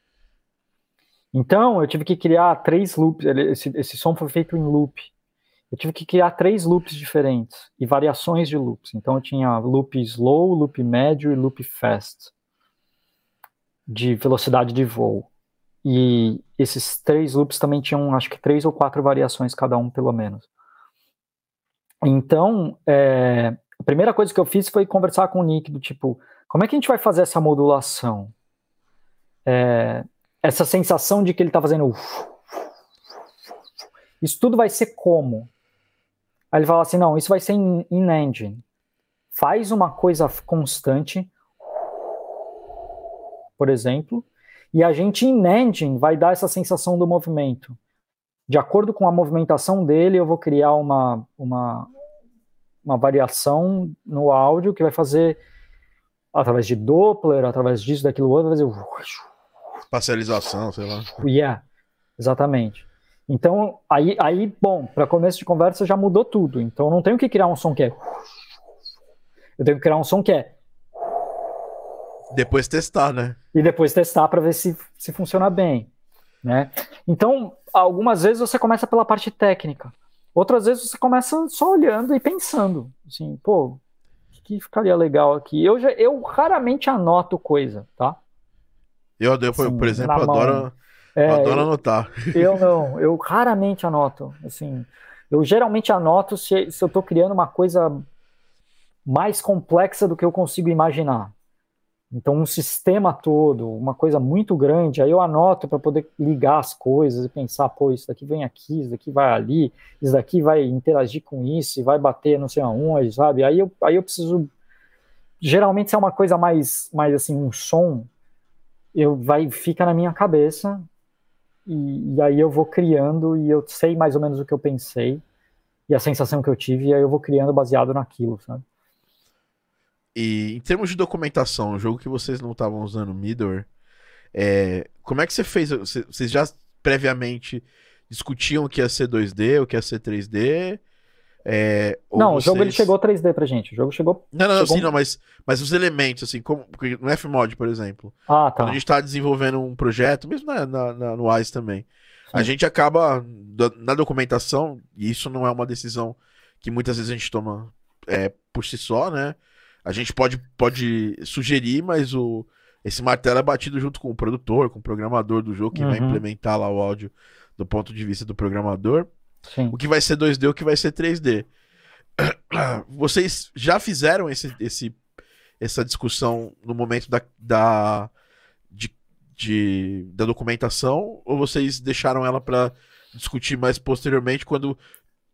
[1.33, 3.25] Então, eu tive que criar três loops.
[3.25, 5.01] Esse, esse som foi feito em loop.
[5.71, 8.93] Eu tive que criar três loops diferentes e variações de loops.
[8.95, 12.33] Então, eu tinha loop slow, loop médio e loop fast
[13.87, 15.31] de velocidade de voo.
[15.85, 20.13] E esses três loops também tinham, acho que, três ou quatro variações cada um, pelo
[20.13, 20.49] menos.
[22.05, 26.19] Então, é, a primeira coisa que eu fiz foi conversar com o Nick do tipo,
[26.49, 28.33] como é que a gente vai fazer essa modulação?
[29.45, 30.05] É,
[30.43, 31.93] essa sensação de que ele está fazendo.
[34.21, 35.49] Isso tudo vai ser como?
[36.51, 38.59] Aí ele fala assim: não, isso vai ser em, in engine.
[39.31, 41.31] Faz uma coisa constante,
[43.57, 44.25] por exemplo,
[44.73, 47.77] e a gente in engine vai dar essa sensação do movimento.
[48.49, 51.89] De acordo com a movimentação dele, eu vou criar uma, uma,
[52.85, 55.39] uma variação no áudio que vai fazer
[56.33, 58.65] através de Doppler, através disso, daquilo outro, vai fazer
[59.91, 61.03] Parcialização, sei lá.
[61.25, 61.63] Yeah,
[62.19, 62.87] exatamente.
[63.29, 66.61] Então, aí, aí bom, para começo de conversa já mudou tudo.
[66.61, 67.97] Então, eu não tenho que criar um som que é.
[69.57, 70.57] Eu tenho que criar um som que é.
[72.35, 73.37] Depois testar, né?
[73.55, 75.91] E depois testar para ver se, se funciona bem.
[76.43, 76.71] Né?
[77.07, 79.93] Então, algumas vezes você começa pela parte técnica.
[80.35, 82.91] Outras vezes você começa só olhando e pensando.
[83.07, 83.81] Assim, pô, o
[84.45, 85.65] que ficaria legal aqui?
[85.65, 88.17] Eu, já, eu raramente anoto coisa, tá?
[89.21, 90.73] Eu, eu assim, por exemplo, adoro,
[91.15, 92.11] é, adoro anotar.
[92.35, 94.35] Eu não, eu raramente anoto.
[94.45, 94.85] Assim,
[95.31, 97.93] eu geralmente anoto se, se eu estou criando uma coisa
[99.05, 101.33] mais complexa do que eu consigo imaginar.
[102.13, 106.75] Então, um sistema todo, uma coisa muito grande, aí eu anoto para poder ligar as
[106.75, 110.65] coisas e pensar, pô, isso daqui vem aqui, isso daqui vai ali, isso daqui vai
[110.65, 113.45] interagir com isso e vai bater não sei aonde, sabe?
[113.45, 114.49] Aí eu, aí eu preciso.
[115.41, 118.05] Geralmente, se é uma coisa mais, mais assim, um som,
[118.95, 120.83] eu vai fica na minha cabeça
[121.67, 124.59] e, e, aí eu vou criando e eu sei mais ou menos o que eu
[124.59, 125.21] pensei
[125.89, 128.63] e a sensação que eu tive e aí eu vou criando baseado naquilo, sabe?
[130.15, 133.65] E em termos de documentação, o jogo que vocês não estavam usando Midor,
[134.35, 135.71] é, como é que você fez?
[135.71, 136.45] Vocês já
[136.83, 137.63] previamente
[138.09, 140.81] discutiam o que ia ser 2D, o que ia ser 3D?
[141.45, 142.45] É, não, vocês...
[142.45, 143.73] o jogo ele chegou 3D pra gente.
[143.73, 144.27] O jogo chegou.
[144.33, 144.77] Não, não, chegou...
[144.77, 146.67] sim, não, mas, mas os elementos, assim, como
[147.01, 148.13] no Fmod, por exemplo.
[148.29, 148.63] Ah, tá.
[148.63, 152.31] Quando a gente tá desenvolvendo um projeto, mesmo na, na, na no Wise também, sim.
[152.33, 153.25] a gente acaba
[153.77, 156.15] na documentação, e isso não é uma decisão
[156.61, 157.73] que muitas vezes a gente toma
[158.07, 159.35] é, por si só, né?
[159.83, 162.47] A gente pode, pode sugerir, mas o,
[162.85, 165.89] esse martelo é batido junto com o produtor, com o programador do jogo, que uhum.
[165.89, 167.11] vai implementar lá o áudio
[167.57, 169.07] do ponto de vista do programador.
[169.43, 169.71] Sim.
[169.73, 171.45] O que vai ser 2D, o que vai ser 3D.
[172.89, 174.95] Vocês já fizeram esse, esse,
[175.59, 178.11] essa discussão no momento da, da,
[178.71, 178.95] de,
[179.35, 182.73] de, da documentação ou vocês deixaram ela para
[183.15, 184.77] discutir mais posteriormente quando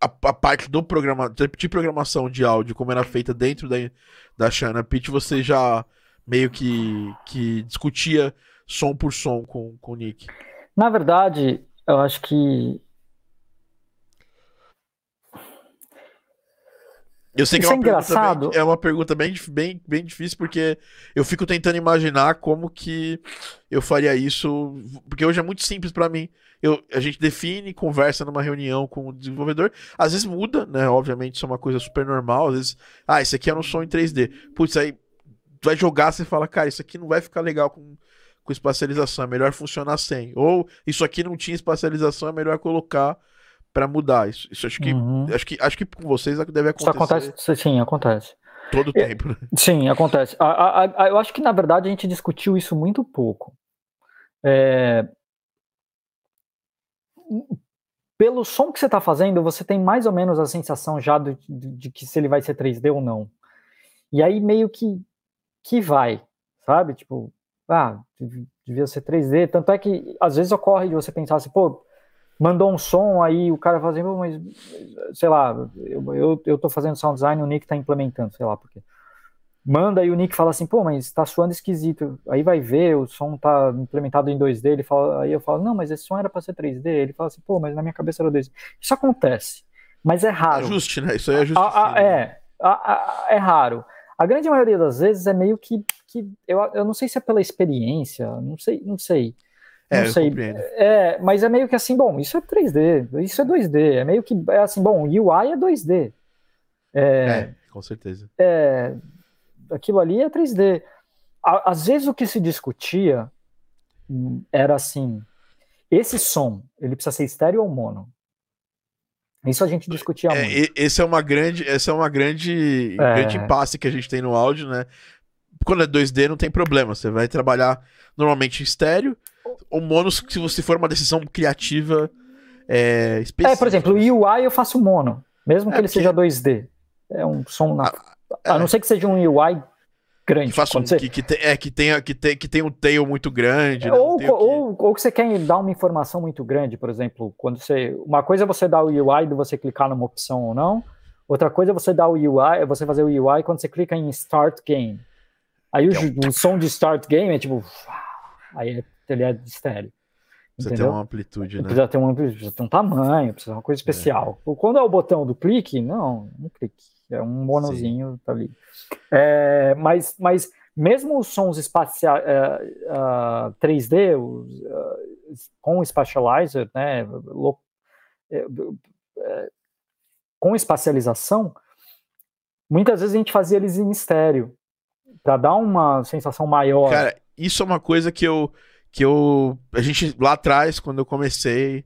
[0.01, 3.77] a, a, parte do programa, de programação de áudio, como era feita dentro da,
[4.37, 5.85] da Shana Pitch, você já
[6.27, 8.35] meio que, que discutia
[8.67, 10.27] som por som com, com o Nick?
[10.77, 12.81] Na verdade, eu acho que
[17.37, 18.51] Eu sei que é, é uma, engraçado.
[18.51, 20.79] Bem, é uma pergunta bem, bem, bem difícil, porque
[21.15, 23.21] eu fico tentando imaginar como que
[23.71, 24.75] eu faria isso.
[25.09, 26.29] Porque hoje é muito simples para mim.
[26.63, 29.71] Eu, a gente define, conversa numa reunião com o desenvolvedor.
[29.99, 30.89] Às vezes muda, né?
[30.89, 32.49] Obviamente, isso é uma coisa super normal.
[32.49, 32.77] Às vezes,
[33.07, 34.31] ah, isso aqui era um som em 3D.
[34.55, 34.97] Putz, aí
[35.63, 37.97] vai jogar, você fala, cara, isso aqui não vai ficar legal com,
[38.43, 40.33] com espacialização, é melhor funcionar sem.
[40.37, 43.19] Ou isso aqui não tinha espacialização, é melhor colocar
[43.77, 44.27] para mudar.
[44.27, 45.27] Isso, isso acho que uhum.
[45.35, 46.91] acho que acho que com vocês deve acontecer.
[46.91, 48.35] Isso acontece, sim, acontece.
[48.73, 49.29] Todo é, tempo.
[49.29, 49.37] Né?
[49.55, 50.35] Sim, acontece.
[50.39, 53.55] A, a, a, eu acho que na verdade a gente discutiu isso muito pouco.
[54.43, 55.07] É...
[58.17, 61.37] Pelo som que você está fazendo, você tem mais ou menos a sensação já de,
[61.47, 63.31] de, de que se ele vai ser 3D ou não.
[64.11, 64.99] E aí meio que
[65.63, 66.23] que vai,
[66.65, 66.95] sabe?
[66.95, 67.31] Tipo,
[67.69, 68.01] ah,
[68.67, 69.51] devia ser 3D.
[69.51, 71.85] Tanto é que às vezes ocorre de você pensar assim, pô,
[72.39, 74.41] mandou um som, aí o cara fala assim, mas
[75.15, 78.57] sei lá, eu, eu, eu tô fazendo sound design, o Nick tá implementando, sei lá
[78.57, 78.83] porque.
[79.69, 82.21] Manda e o Nick fala assim, pô, mas tá suando esquisito.
[82.31, 85.75] Aí vai ver, o som tá implementado em 2D, ele fala, aí eu falo, não,
[85.75, 86.87] mas esse som era para ser 3D.
[86.87, 88.53] Ele fala assim, pô, mas na minha cabeça era 2D.
[88.81, 89.65] Isso acontece,
[90.05, 90.67] mas é raro.
[90.67, 91.17] Ajuste, né?
[91.17, 91.61] Isso aí é ajuste.
[92.01, 92.39] é,
[93.31, 93.85] é raro.
[94.17, 97.21] A grande maioria das vezes é meio que, que eu, eu não sei se é
[97.21, 99.35] pela experiência, não sei, não sei.
[99.89, 100.33] É, não sei.
[100.77, 103.95] É, mas é meio que assim, bom, isso é 3D, isso é 2D.
[103.95, 106.13] É meio que é assim, bom, UI é 2D.
[106.93, 108.29] É, é com certeza.
[108.39, 108.95] É,
[109.71, 110.83] aquilo ali é 3D.
[111.43, 113.31] Às vezes o que se discutia
[114.11, 115.23] hum, era assim:
[115.91, 118.09] esse som, ele precisa ser estéreo ou mono?
[119.45, 120.73] Isso a gente discutia é, muito.
[120.75, 123.15] Esse é uma grande, esse é uma grande, é.
[123.15, 124.87] grande impasse que a gente tem no áudio, né?
[125.65, 127.81] Quando é 2D não tem problema, você vai trabalhar
[128.17, 129.17] normalmente em estéreo
[129.71, 132.11] ou mono se você for uma decisão criativa
[132.69, 133.53] é, específica.
[133.53, 136.67] É, por exemplo, o UI eu faço mono, mesmo que é, ele seja 2D.
[137.11, 137.93] É um som na...
[138.45, 139.63] a, a não ser que seja um UI
[140.27, 140.51] grande.
[140.51, 140.97] Que, faça um, você...
[140.97, 143.89] que, que, tem, é, que, tenha, que, tem, que tem um tail muito grande.
[143.89, 143.97] Né?
[143.97, 147.97] Ou, ou, ou que você quer dar uma informação muito grande, por exemplo, quando você.
[148.05, 150.83] Uma coisa é você dar o UI de você clicar numa opção ou não.
[151.29, 153.97] Outra coisa é você dar o UI, é você fazer o UI quando você clica
[153.97, 155.01] em Start Game.
[155.73, 157.65] Aí o, é o som de Start Game é tipo.
[158.55, 159.93] Aí ele é estéreo.
[160.57, 160.87] Precisa entendeu?
[160.87, 161.63] ter uma amplitude, né?
[161.63, 164.41] Precisa ter, uma, precisa ter um tamanho, precisa ter uma coisa especial.
[164.47, 164.55] É.
[164.57, 166.83] Quando é o botão do clique, não, um clique.
[167.11, 168.21] É um monozinho Sim.
[168.25, 168.51] tá ali.
[169.13, 177.05] É, mas, mas mesmo os sons espaciais uh, uh, 3D os, uh, com spatializer, né,
[177.05, 177.59] lo,
[178.31, 178.45] é,
[179.19, 179.51] é,
[180.39, 181.55] com espacialização,
[182.69, 184.57] muitas vezes a gente fazia eles em estéreo
[185.23, 186.91] para dar uma sensação maior.
[186.91, 188.53] Cara, isso é uma coisa que eu
[188.97, 191.85] que eu a gente lá atrás quando eu comecei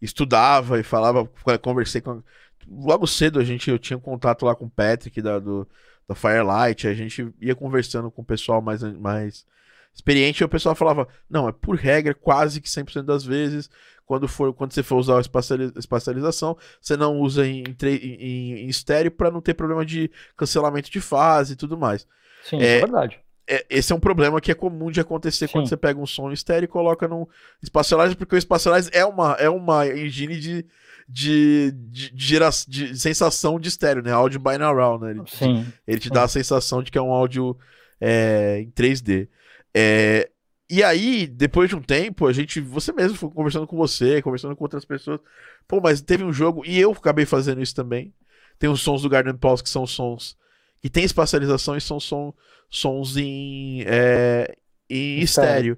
[0.00, 1.26] estudava e falava,
[1.62, 2.22] conversei com
[2.68, 5.66] logo cedo a gente eu tinha contato lá com o Patrick da, do,
[6.06, 9.46] da Firelight, a gente ia conversando com o pessoal mais, mais
[9.94, 13.70] experiente e o pessoal falava: "Não, é por regra, quase que 100% das vezes,
[14.04, 19.10] quando for quando você for usar a espacialização, você não usa em, em, em estéreo
[19.10, 22.06] para não ter problema de cancelamento de fase e tudo mais".
[22.44, 23.18] Sim, é, é verdade
[23.50, 25.52] é, esse é um problema que é comum de acontecer Sim.
[25.52, 27.28] quando você pega um som estéreo e coloca no
[27.64, 30.64] Spatialize, porque o Spatialize é uma, é uma engine de,
[31.08, 34.12] de, de, de, gera, de sensação de estéreo, né?
[34.12, 35.10] Áudio binaural, né?
[35.10, 35.66] Ele, Sim.
[35.84, 37.58] ele te dá a sensação de que é um áudio
[38.00, 39.28] é, em 3D.
[39.74, 40.30] É,
[40.70, 44.54] e aí, depois de um tempo, a gente, você mesmo foi conversando com você, conversando
[44.54, 45.20] com outras pessoas.
[45.66, 48.14] Pô, mas teve um jogo, e eu acabei fazendo isso também.
[48.60, 50.38] Tem os sons do Garden Pulse que são sons
[50.80, 52.32] que tem espacialização e são som,
[52.68, 54.54] sons em, é,
[54.88, 55.76] em estéreo.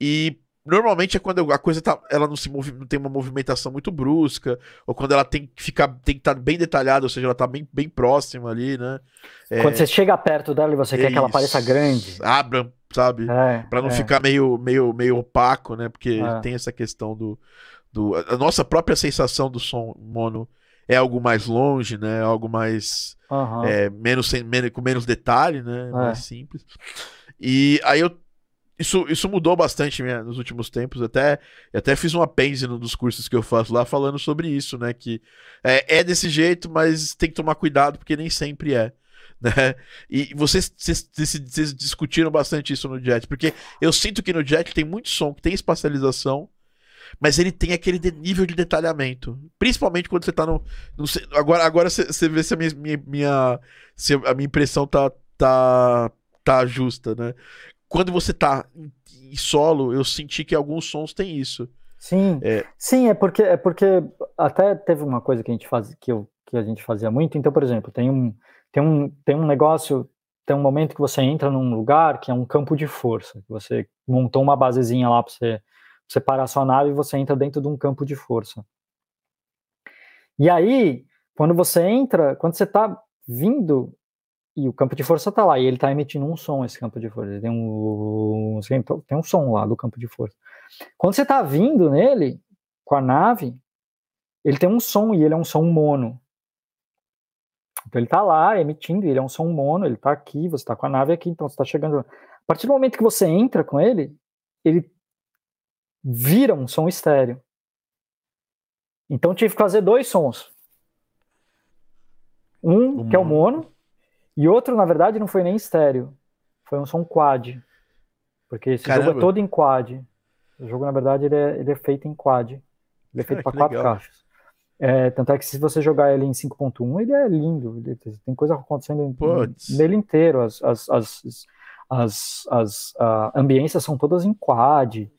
[0.00, 3.72] E normalmente é quando a coisa tá, ela não se move, não tem uma movimentação
[3.72, 7.10] muito brusca, ou quando ela tem que ficar, tem que estar tá bem detalhada, ou
[7.10, 9.00] seja, ela tá bem, bem próxima ali, né?
[9.50, 12.18] É, quando você chega perto dela e você quer que ela pareça grande.
[12.22, 13.24] Abra, sabe?
[13.30, 13.92] É, para não é.
[13.92, 15.88] ficar meio, meio, meio opaco, né?
[15.88, 16.40] Porque é.
[16.40, 17.38] tem essa questão do,
[17.92, 18.14] do.
[18.28, 20.48] A nossa própria sensação do som mono
[20.88, 22.20] é algo mais longe, né?
[22.22, 23.16] Algo mais.
[23.30, 23.64] Uhum.
[23.64, 25.88] É, menos, menos, com menos detalhe, né?
[25.88, 25.90] É.
[25.92, 26.64] Mais simples.
[27.40, 28.18] E aí eu.
[28.78, 31.02] Isso, isso mudou bastante minha, nos últimos tempos.
[31.02, 31.38] Até,
[31.72, 34.94] até fiz um apêndice num dos cursos que eu faço lá falando sobre isso, né?
[34.94, 35.20] Que
[35.62, 38.92] é, é desse jeito, mas tem que tomar cuidado, porque nem sempre é.
[39.40, 39.74] Né?
[40.10, 44.74] E vocês, vocês, vocês discutiram bastante isso no Jet, porque eu sinto que no Jet
[44.74, 46.46] tem muito som que tem espacialização,
[47.18, 49.38] mas ele tem aquele de, nível de detalhamento.
[49.58, 50.62] Principalmente quando você tá no.
[50.96, 53.60] no agora agora você, você vê se a minha, minha, minha,
[53.96, 56.10] se a minha impressão tá, tá,
[56.44, 57.34] tá justa, né?
[57.88, 58.66] Quando você tá
[59.30, 61.68] em solo, eu senti que alguns sons têm isso.
[61.98, 62.64] Sim, é.
[62.78, 63.84] sim, é porque é porque
[64.36, 67.36] até teve uma coisa que a gente faz que, eu, que a gente fazia muito.
[67.36, 68.34] Então, por exemplo, tem um
[68.72, 70.08] tem um tem um negócio,
[70.46, 73.42] tem um momento que você entra num lugar que é um campo de força.
[73.48, 75.60] Você montou uma basezinha lá para você
[76.10, 78.66] você parar sua nave e você entra dentro de um campo de força.
[80.36, 81.06] E aí,
[81.36, 83.94] quando você entra, quando você está vindo
[84.56, 86.98] e o campo de força está lá e ele está emitindo um som esse campo
[86.98, 88.58] de força, tem um
[89.06, 90.36] tem um som lá do campo de força.
[90.98, 92.40] Quando você está vindo nele
[92.84, 93.56] com a nave,
[94.44, 96.20] ele tem um som e ele é um som mono.
[97.86, 100.74] Então ele está lá emitindo, ele é um som mono, ele está aqui, você está
[100.74, 102.00] com a nave aqui, então você está chegando.
[102.00, 102.04] A
[102.46, 104.12] partir do momento que você entra com ele,
[104.64, 104.90] ele
[106.02, 107.40] vira um som estéreo.
[109.08, 110.50] Então tive que fazer dois sons.
[112.62, 113.66] Um, que é o mono,
[114.36, 116.16] e outro, na verdade, não foi nem estéreo.
[116.64, 117.60] Foi um som quad.
[118.48, 119.06] Porque esse Caramba.
[119.06, 120.00] jogo é todo em quad.
[120.58, 122.52] O jogo, na verdade, ele é, ele é feito em quad.
[122.52, 122.62] Ele
[123.14, 123.94] é feito para quatro legal.
[123.94, 124.24] caixas.
[124.78, 127.82] É, tanto é que se você jogar ele em 5.1, ele é lindo.
[127.84, 129.76] Ele, tem coisa acontecendo Puts.
[129.76, 130.40] nele inteiro.
[130.40, 131.46] As, as, as,
[131.90, 135.10] as, as uh, ambiências são todas em quad.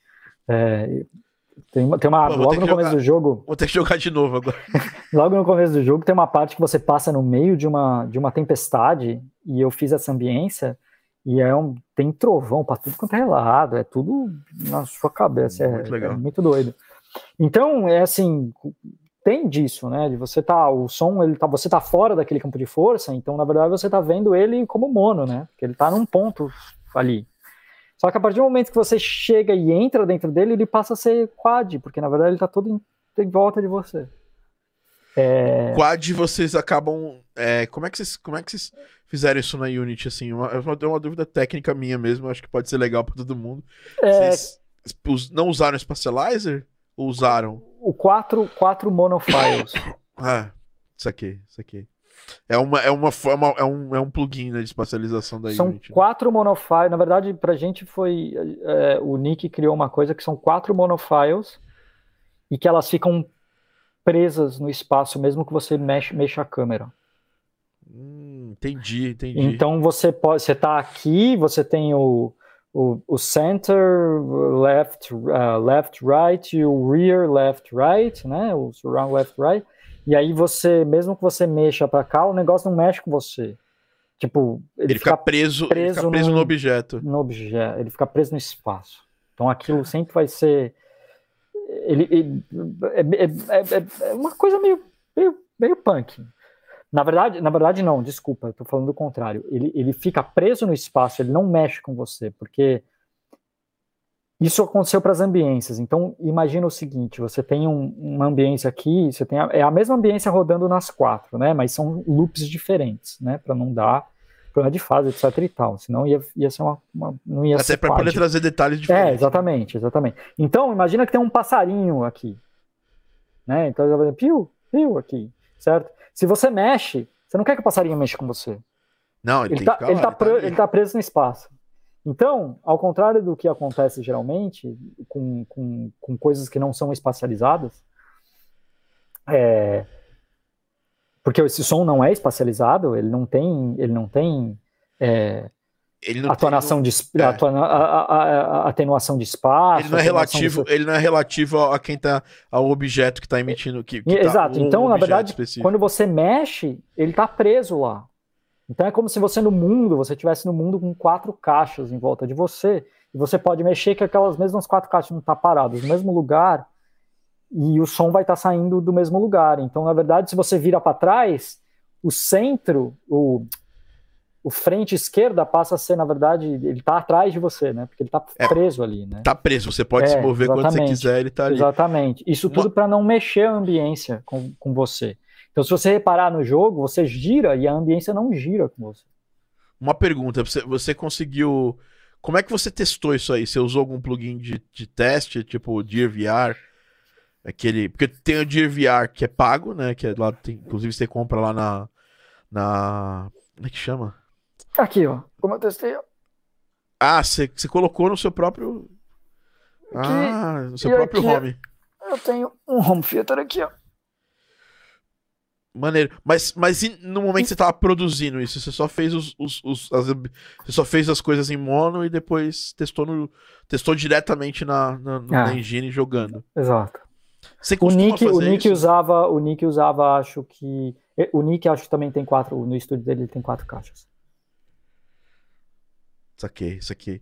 [0.47, 1.05] É,
[1.71, 3.43] tem uma, tem uma Pô, logo no começo jogar, do jogo.
[3.45, 4.57] Vou ter que jogar de novo agora.
[5.13, 8.05] logo no começo do jogo tem uma parte que você passa no meio de uma,
[8.05, 10.77] de uma tempestade e eu fiz essa ambiência
[11.25, 14.31] e é um, tem trovão para tudo quanto é lado, é tudo
[14.67, 16.73] na sua cabeça, é, muito, é muito doido.
[17.39, 18.51] Então é assim,
[19.23, 20.09] tem disso, né?
[20.09, 23.37] De você tá, o som, ele tá, você tá fora daquele campo de força, então
[23.37, 25.47] na verdade você tá vendo ele como mono, né?
[25.51, 26.49] Porque ele tá num ponto
[26.95, 27.27] ali.
[28.01, 30.93] Só que a partir do momento que você chega e entra dentro dele, ele passa
[30.93, 32.81] a ser quad, porque na verdade ele está todo em,
[33.21, 34.09] em, volta de você.
[35.15, 35.71] É...
[35.75, 37.21] Quad vocês acabam.
[37.35, 38.73] É, como, é que vocês, como é que vocês
[39.05, 40.07] fizeram isso na Unity?
[40.07, 43.35] Assim, uma, uma, uma dúvida técnica minha mesmo, acho que pode ser legal para todo
[43.35, 43.63] mundo.
[44.01, 44.31] É...
[44.31, 46.65] Vocês não usaram Spatializer?
[46.97, 47.61] Ou usaram?
[47.79, 49.73] O 4 quatro monofiles.
[50.17, 50.49] ah,
[50.97, 51.87] isso aqui, isso aqui.
[52.47, 55.67] É uma, é uma forma, é um, é um plugin né, de espacialização da são
[55.67, 55.87] Unity.
[55.87, 56.91] São quatro monofiles.
[56.91, 58.33] Na verdade, pra gente foi.
[58.63, 61.59] É, o Nick criou uma coisa que são quatro monofiles
[62.49, 63.25] e que elas ficam
[64.03, 66.91] presas no espaço, mesmo que você mexa, mexa a câmera.
[67.89, 69.39] Hum, entendi, entendi.
[69.39, 70.43] Então você pode.
[70.43, 72.33] Você tá aqui, você tem o.
[72.73, 73.77] O, o center,
[74.61, 78.55] left, uh, left, right, e o rear, left, right, né?
[78.55, 79.67] O surround, left, right.
[80.05, 83.57] E aí você, mesmo que você mexa para cá, o negócio não mexe com você.
[84.19, 87.01] Tipo, ele, ele fica, fica, preso, preso, ele fica preso no, no, objeto.
[87.03, 89.03] No objeto, ele fica preso no espaço.
[89.33, 90.75] Então aquilo sempre vai ser
[91.85, 92.43] ele, ele
[92.93, 94.81] é, é, é, é, uma coisa meio,
[95.15, 96.21] meio, meio punk.
[96.91, 99.43] Na verdade, na verdade não, desculpa, eu tô falando do contrário.
[99.49, 102.83] Ele, ele fica preso no espaço, ele não mexe com você, porque
[104.41, 105.77] isso aconteceu para as ambiências.
[105.77, 109.69] Então, imagina o seguinte: você tem um, uma ambiência aqui, você tem a, é a
[109.69, 111.53] mesma ambiência rodando nas quatro, né?
[111.53, 113.37] Mas são loops diferentes, né?
[113.37, 114.09] Para não dar
[114.51, 115.77] problema de fase, etc e tal.
[115.77, 119.11] Senão ia, ia ser uma, uma não ia Até para poder trazer detalhes é, diferentes.
[119.11, 120.17] É, exatamente, exatamente.
[120.39, 122.35] Então, imagina que tem um passarinho aqui,
[123.45, 123.67] né?
[123.67, 125.87] Então, ele vai fazer piu, piu aqui, certo?
[126.15, 128.57] Se você mexe, você não quer que o passarinho mexa com você.
[129.23, 131.47] Não, ele, ele, tá, ele, tá, ele, tá, ele tá preso no espaço.
[132.05, 134.75] Então, ao contrário do que acontece geralmente
[135.07, 137.83] com, com, com coisas que não são espacializadas,
[139.29, 139.85] é,
[141.23, 144.59] porque esse som não é espacializado, ele não tem, ele não tem
[144.99, 145.49] é,
[146.01, 147.23] ele não atuação tem, de, é.
[147.23, 149.83] atua, a, a, a, atenuação de espaço.
[149.83, 150.73] Ele não é relativo, de...
[150.73, 153.83] ele não é relativo a quem tá ao objeto que está emitindo.
[153.83, 154.55] Que, que Exato.
[154.55, 155.61] Tá, então, na verdade, específico.
[155.61, 158.05] quando você mexe, ele está preso lá.
[158.71, 161.99] Então é como se você no mundo, você estivesse no mundo com quatro caixas em
[161.99, 165.41] volta de você, e você pode mexer que aquelas mesmas quatro caixas não estão tá
[165.41, 166.65] paradas no mesmo lugar,
[167.51, 169.59] e o som vai estar tá saindo do mesmo lugar.
[169.59, 171.59] Então, na verdade, se você vira para trás,
[172.01, 173.45] o centro, o,
[174.41, 177.87] o frente esquerda passa a ser, na verdade, ele está atrás de você, né?
[177.87, 179.19] Porque ele está é, preso ali, né?
[179.21, 181.55] Tá preso, você pode é, se mover quando você quiser, ele está ali.
[181.55, 182.23] Exatamente.
[182.25, 185.17] Isso tudo para não mexer a ambiência com, com você.
[185.51, 189.03] Então, se você reparar no jogo, você gira e a ambiência não gira com você.
[189.79, 191.77] Uma pergunta, você, você conseguiu.
[192.21, 193.45] Como é que você testou isso aí?
[193.45, 196.55] Você usou algum plugin de, de teste, tipo o Dear VR?
[197.43, 197.89] Aquele.
[197.89, 199.95] Porque tem o Dear VR que é pago, né?
[199.95, 201.89] Que é lá, tem, inclusive você compra lá na.
[202.51, 203.31] Na.
[203.55, 204.15] Como é que chama?
[204.77, 205.21] Aqui, ó.
[205.39, 206.01] Como eu testei, ó.
[206.99, 208.87] Ah, você, colocou no seu próprio.
[209.95, 211.59] Ah, no seu e próprio home.
[212.09, 213.69] eu tenho um home theater aqui, ó.
[215.73, 216.11] Maneiro.
[216.23, 219.91] Mas, mas no momento que você tava produzindo isso, você só fez os, os, os
[219.93, 223.31] as, você só fez as coisas em mono e depois testou no,
[223.67, 226.43] testou diretamente na, na, na engine jogando.
[226.55, 226.99] Exato.
[227.59, 228.73] Você o Nick, o Nick isso?
[228.73, 230.95] usava, o Nick usava, acho que
[231.31, 234.07] o Nick acho que também tem quatro, no estúdio dele ele tem quatro caixas.
[236.37, 237.21] Saquei, saquei.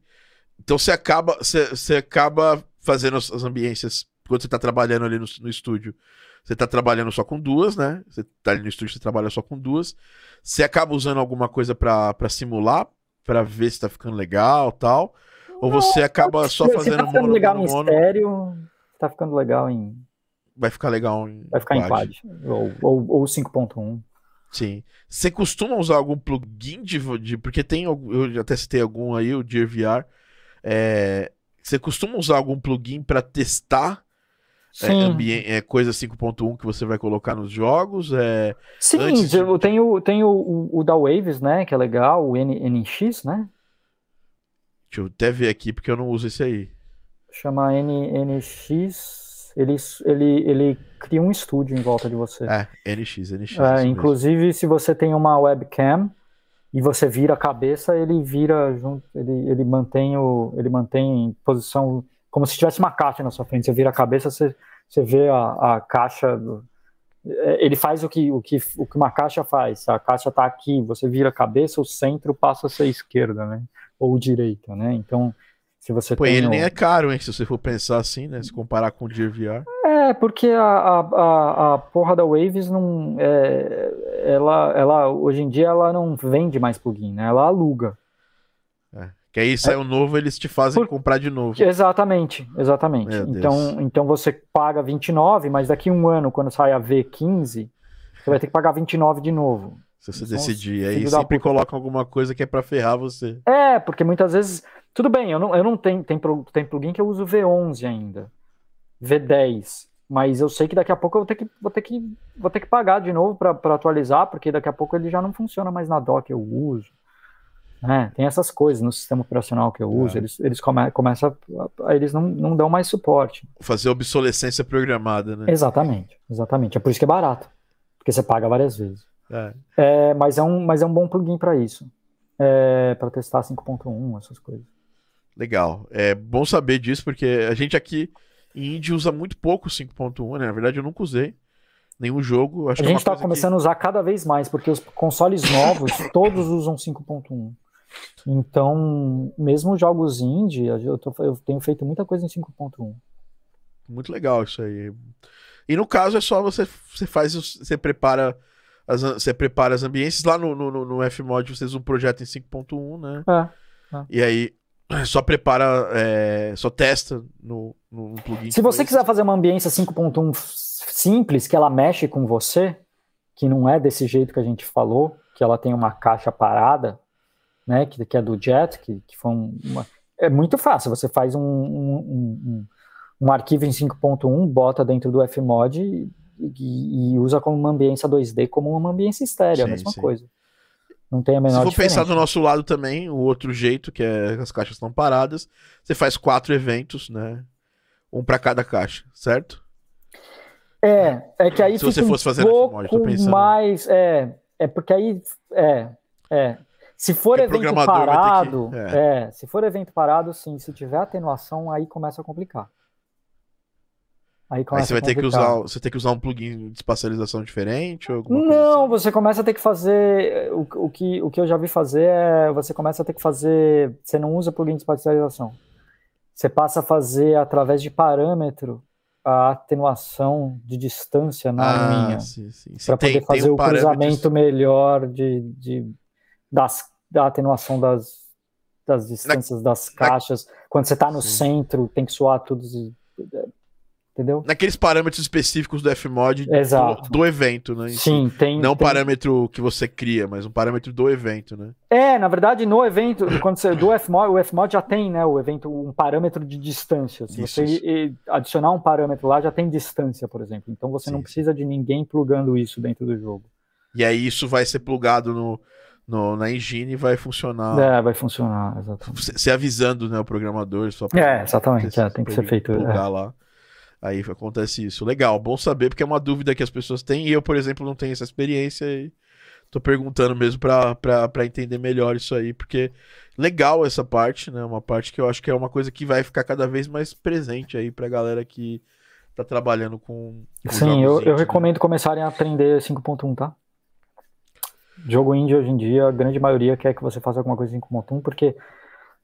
[0.60, 5.20] Então você acaba, você, você acaba fazendo as, as ambiências quando você está trabalhando ali
[5.20, 5.93] no, no estúdio.
[6.43, 8.03] Você está trabalhando só com duas, né?
[8.09, 9.95] Você está ali no estúdio, você trabalha só com duas.
[10.41, 12.87] Você acaba usando alguma coisa para simular,
[13.25, 15.13] para ver se tá ficando legal tal.
[15.61, 17.89] Ou você acaba só fazendo tá ficando mono, legal mono, em mono.
[17.89, 18.57] estéreo,
[18.97, 19.95] tá ficando legal em.
[20.55, 21.45] Vai ficar legal em.
[21.49, 21.85] Vai ficar quad.
[21.85, 22.45] em quad.
[22.45, 24.01] Ou, ou, ou 5.1.
[24.51, 24.83] Sim.
[25.07, 27.37] Você costuma usar algum plugin de, de.
[27.37, 27.83] Porque tem.
[27.83, 30.05] Eu já testei algum aí, o Gear VR.
[30.63, 31.31] É,
[31.61, 34.03] você costuma usar algum plugin para testar
[34.82, 38.13] é, é, coisa 5.1 que você vai colocar nos jogos?
[38.13, 39.38] É, Sim, de...
[39.38, 41.65] eu tenho, tenho o, o, da Waves, né?
[41.65, 43.49] Que é legal, o N, NX, né?
[44.89, 46.70] Deixa eu até ver aqui, porque eu não uso esse aí.
[47.32, 49.53] Chama N, NX.
[49.55, 52.45] Ele, ele, ele cria um estúdio em volta de você.
[52.45, 53.59] É, NX, NX.
[53.59, 54.53] É, inclusive, mesmo.
[54.53, 56.09] se você tem uma webcam
[56.74, 61.36] e você vira a cabeça, ele vira junto, ele, ele mantém o, ele mantém em
[61.43, 62.05] posição
[62.39, 63.65] como se tivesse uma caixa na sua frente.
[63.65, 64.55] Você vira a cabeça, você,
[64.87, 66.37] você vê a, a caixa.
[66.37, 66.63] Do,
[67.27, 69.87] é, ele faz o que, o, que, o que uma caixa faz.
[69.89, 73.61] A caixa está aqui, você vira a cabeça, o centro passa a ser esquerda, né?
[73.99, 74.93] Ou direita, né?
[74.93, 75.35] Então,
[75.81, 77.19] se você Pô, ele nem é caro, hein?
[77.19, 78.41] Se você for pensar assim, né?
[78.41, 79.65] Se comparar com o Gear VR.
[79.85, 83.17] É, porque a, a, a, a porra da Waves não.
[83.19, 83.91] É,
[84.23, 87.25] ela, ela, hoje em dia, ela não vende mais plugin, né?
[87.25, 87.97] Ela aluga.
[89.30, 89.34] É.
[89.34, 89.82] Que aí sai o é.
[89.82, 90.89] um novo, eles te fazem Por...
[90.89, 91.61] comprar de novo.
[91.61, 93.15] Exatamente, exatamente.
[93.15, 97.69] então, então você paga 29, mas daqui a um ano, quando sai a V15,
[98.17, 99.77] você vai ter que pagar 29 de novo.
[99.99, 103.39] Se você decidir, aí sempre colocam alguma coisa que é para ferrar você.
[103.45, 104.63] É, porque muitas vezes.
[104.93, 106.03] Tudo bem, eu não, eu não tenho.
[106.03, 106.19] Tem,
[106.53, 108.32] tem plugin que eu uso V11 ainda.
[109.03, 109.88] V10.
[110.09, 112.49] Mas eu sei que daqui a pouco eu vou ter que, vou ter que, vou
[112.49, 115.69] ter que pagar de novo para atualizar, porque daqui a pouco ele já não funciona
[115.69, 116.89] mais na dock, eu uso.
[117.82, 120.19] É, tem essas coisas no sistema operacional que eu uso, é.
[120.19, 121.36] eles, eles come, começam
[121.86, 123.47] a, eles não, não dão mais suporte.
[123.61, 125.45] Fazer obsolescência programada, né?
[125.47, 126.77] Exatamente, exatamente.
[126.77, 127.49] É por isso que é barato,
[127.97, 129.05] porque você paga várias vezes.
[129.32, 129.53] É.
[129.77, 131.89] É, mas, é um, mas é um bom plugin para isso,
[132.38, 134.65] é, para testar 5.1, essas coisas.
[135.38, 138.11] Legal, é bom saber disso, porque a gente aqui
[138.53, 140.47] em Indie usa muito pouco 5.1, né?
[140.47, 141.34] Na verdade eu nunca usei
[141.99, 142.69] nenhum jogo.
[142.69, 143.55] Acho a gente está começando que...
[143.55, 147.53] a usar cada vez mais, porque os consoles novos todos usam 5.1.
[148.25, 152.93] Então, mesmo jogos indie, eu, tô, eu tenho feito muita coisa em 5.1.
[153.87, 154.93] Muito legal isso aí.
[155.67, 158.37] E no caso é só você, você faz, você prepara
[158.87, 162.99] as, você prepara as ambiências lá no, no, no Fmod, vocês um projeto em 5.1,
[162.99, 163.23] né?
[163.27, 164.05] É, é.
[164.09, 164.53] E aí
[165.05, 168.51] só prepara, é, só testa no, no plugin.
[168.51, 172.75] Se você quiser fazer uma ambiência 5.1 simples, que ela mexe com você,
[173.35, 176.99] que não é desse jeito que a gente falou, que ela tem uma caixa parada,
[177.70, 179.86] né, que, que é do Jet, que, que foi uma,
[180.17, 180.89] é muito fácil.
[180.89, 182.65] Você faz um, um, um,
[183.22, 188.09] um arquivo em 5.1, bota dentro do Fmod e, e, e, usa como uma ambiência
[188.09, 190.01] 2D, como uma ambiência estéreo, sim, a mesma sim.
[190.01, 190.26] coisa.
[191.11, 191.99] Não tem a menor Se for diferença.
[191.99, 195.47] pensar do nosso lado também, o outro jeito, que é as caixas estão paradas,
[195.83, 197.43] você faz quatro eventos, né?
[198.12, 199.63] Um para cada caixa, certo?
[200.82, 205.21] É, é que aí Se você fosse fazer um pouco mais, é, é porque aí,
[205.54, 205.89] é,
[206.32, 206.58] é,
[207.00, 208.76] se for evento parado, que...
[208.76, 209.24] é.
[209.28, 209.32] é.
[209.32, 210.59] se for evento parado, sim.
[210.59, 212.70] Se tiver atenuação, aí começa a complicar.
[214.50, 217.42] Aí, aí você vai ter que usar, você tem que usar um plugin de espacialização
[217.42, 218.89] diferente ou Não, assim?
[218.89, 222.04] você começa a ter que fazer o, o, que, o que eu já vi fazer
[222.04, 225.54] é você começa a ter que fazer, você não usa plugin de espacialização.
[226.36, 228.84] Você passa a fazer através de parâmetro
[229.24, 232.17] a atenuação de distância na ah, arminha
[232.86, 235.93] para poder fazer um o cruzamento melhor de, de
[236.51, 238.20] das, da atenuação das,
[238.86, 239.70] das distâncias Na...
[239.70, 240.46] das caixas.
[240.46, 240.54] Na...
[240.70, 241.30] Quando você está no Sim.
[241.30, 242.63] centro, tem que soar tudo.
[244.20, 244.43] Entendeu?
[244.46, 247.88] Naqueles parâmetros específicos do Fmod do, do, evento, né?
[247.88, 248.55] Sim, tem.
[248.59, 248.86] Não tem...
[248.86, 251.70] um parâmetro que você cria, mas um parâmetro do evento, né?
[251.89, 255.39] É, na verdade, no evento, quando você do Fmod, o Fmod já tem, né, o
[255.39, 257.30] evento, um parâmetro de distância.
[257.30, 258.16] Se isso, você isso.
[258.28, 260.66] adicionar um parâmetro lá, já tem distância, por exemplo.
[260.67, 263.46] Então você sim, não precisa de ninguém plugando isso dentro do jogo.
[263.96, 265.58] E aí isso vai ser plugado no,
[266.09, 267.79] no, na engine vai funcionar.
[267.79, 269.39] É, vai funcionar, exatamente.
[269.39, 270.91] Se, avisando, né, o programador.
[270.91, 272.71] Só é, exatamente, é, tem que ser feito.
[272.71, 273.07] É.
[273.07, 273.33] Lá.
[274.01, 275.05] Aí acontece isso.
[275.05, 277.27] Legal, bom saber, porque é uma dúvida que as pessoas têm.
[277.27, 279.11] E eu, por exemplo, não tenho essa experiência e
[279.69, 282.91] tô perguntando mesmo para entender melhor isso aí, porque
[283.37, 284.63] legal essa parte, né?
[284.63, 287.13] Uma parte que eu acho que é uma coisa que vai ficar cada vez mais
[287.13, 288.81] presente aí pra galera que
[289.36, 290.43] tá trabalhando com.
[290.65, 291.39] com Sim, eu, eu né?
[291.39, 293.55] recomendo começarem a aprender 5.1, tá?
[295.08, 297.80] Jogo indie hoje em dia, a grande maioria quer que você faça alguma coisa em
[297.80, 298.55] 5.1, porque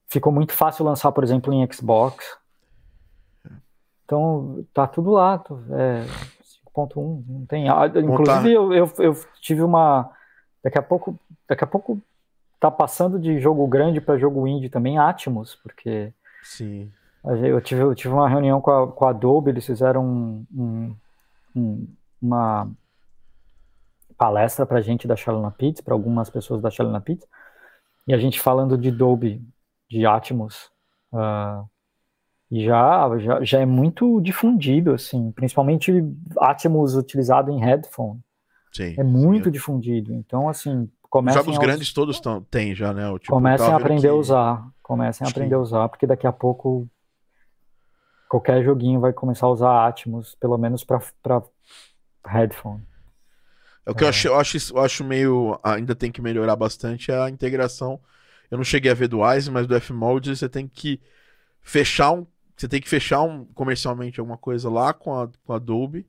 [0.08, 2.38] ficou muito fácil lançar, por exemplo, em Xbox.
[4.06, 5.44] Então, tá tudo lá.
[5.72, 6.04] É,
[6.76, 7.70] 5.1, não tem.
[7.70, 10.12] Ah, inclusive, eu, eu, eu, tive uma.
[10.64, 11.18] Daqui a pouco.
[11.48, 12.00] Daqui a pouco
[12.60, 16.14] tá passando de jogo grande para jogo indie também, Atmos, porque.
[16.44, 16.92] Sim.
[17.24, 20.96] Eu tive, eu tive uma reunião com a, com a Adobe, eles fizeram um, um,
[21.56, 21.88] um,
[22.22, 22.70] uma
[24.18, 27.28] palestra pra gente da Shalona Pitts, para algumas pessoas da Shalona Pitts,
[28.08, 29.42] e a gente falando de Dolby,
[29.90, 30.70] de Atmos.
[31.12, 31.68] Uh,
[32.52, 35.92] e já, já, já é muito difundido, assim, principalmente
[36.38, 38.22] Atmos utilizado em headphone.
[38.72, 39.52] Sim, é muito sim.
[39.52, 40.14] difundido.
[40.14, 43.10] Então, assim, comecem Jogos grandes todos tão, tem já, né?
[43.10, 44.08] O, tipo, comecem a aprender que...
[44.08, 44.68] a usar.
[44.84, 46.88] Comecem a aprender a usar, porque daqui a pouco
[48.30, 51.02] qualquer joguinho vai começar a usar Atmos, pelo menos para
[52.28, 52.84] headphone.
[53.86, 54.06] É o que é.
[54.06, 55.60] Eu, acho, eu, acho, eu acho meio.
[55.64, 58.00] Ainda tem que melhorar bastante a integração.
[58.50, 61.02] Eu não cheguei a ver do Wise, mas do F-Mode você tem que
[61.62, 62.26] fechar um
[62.56, 66.08] você tem que fechar um, comercialmente alguma coisa lá com a, com a Adobe.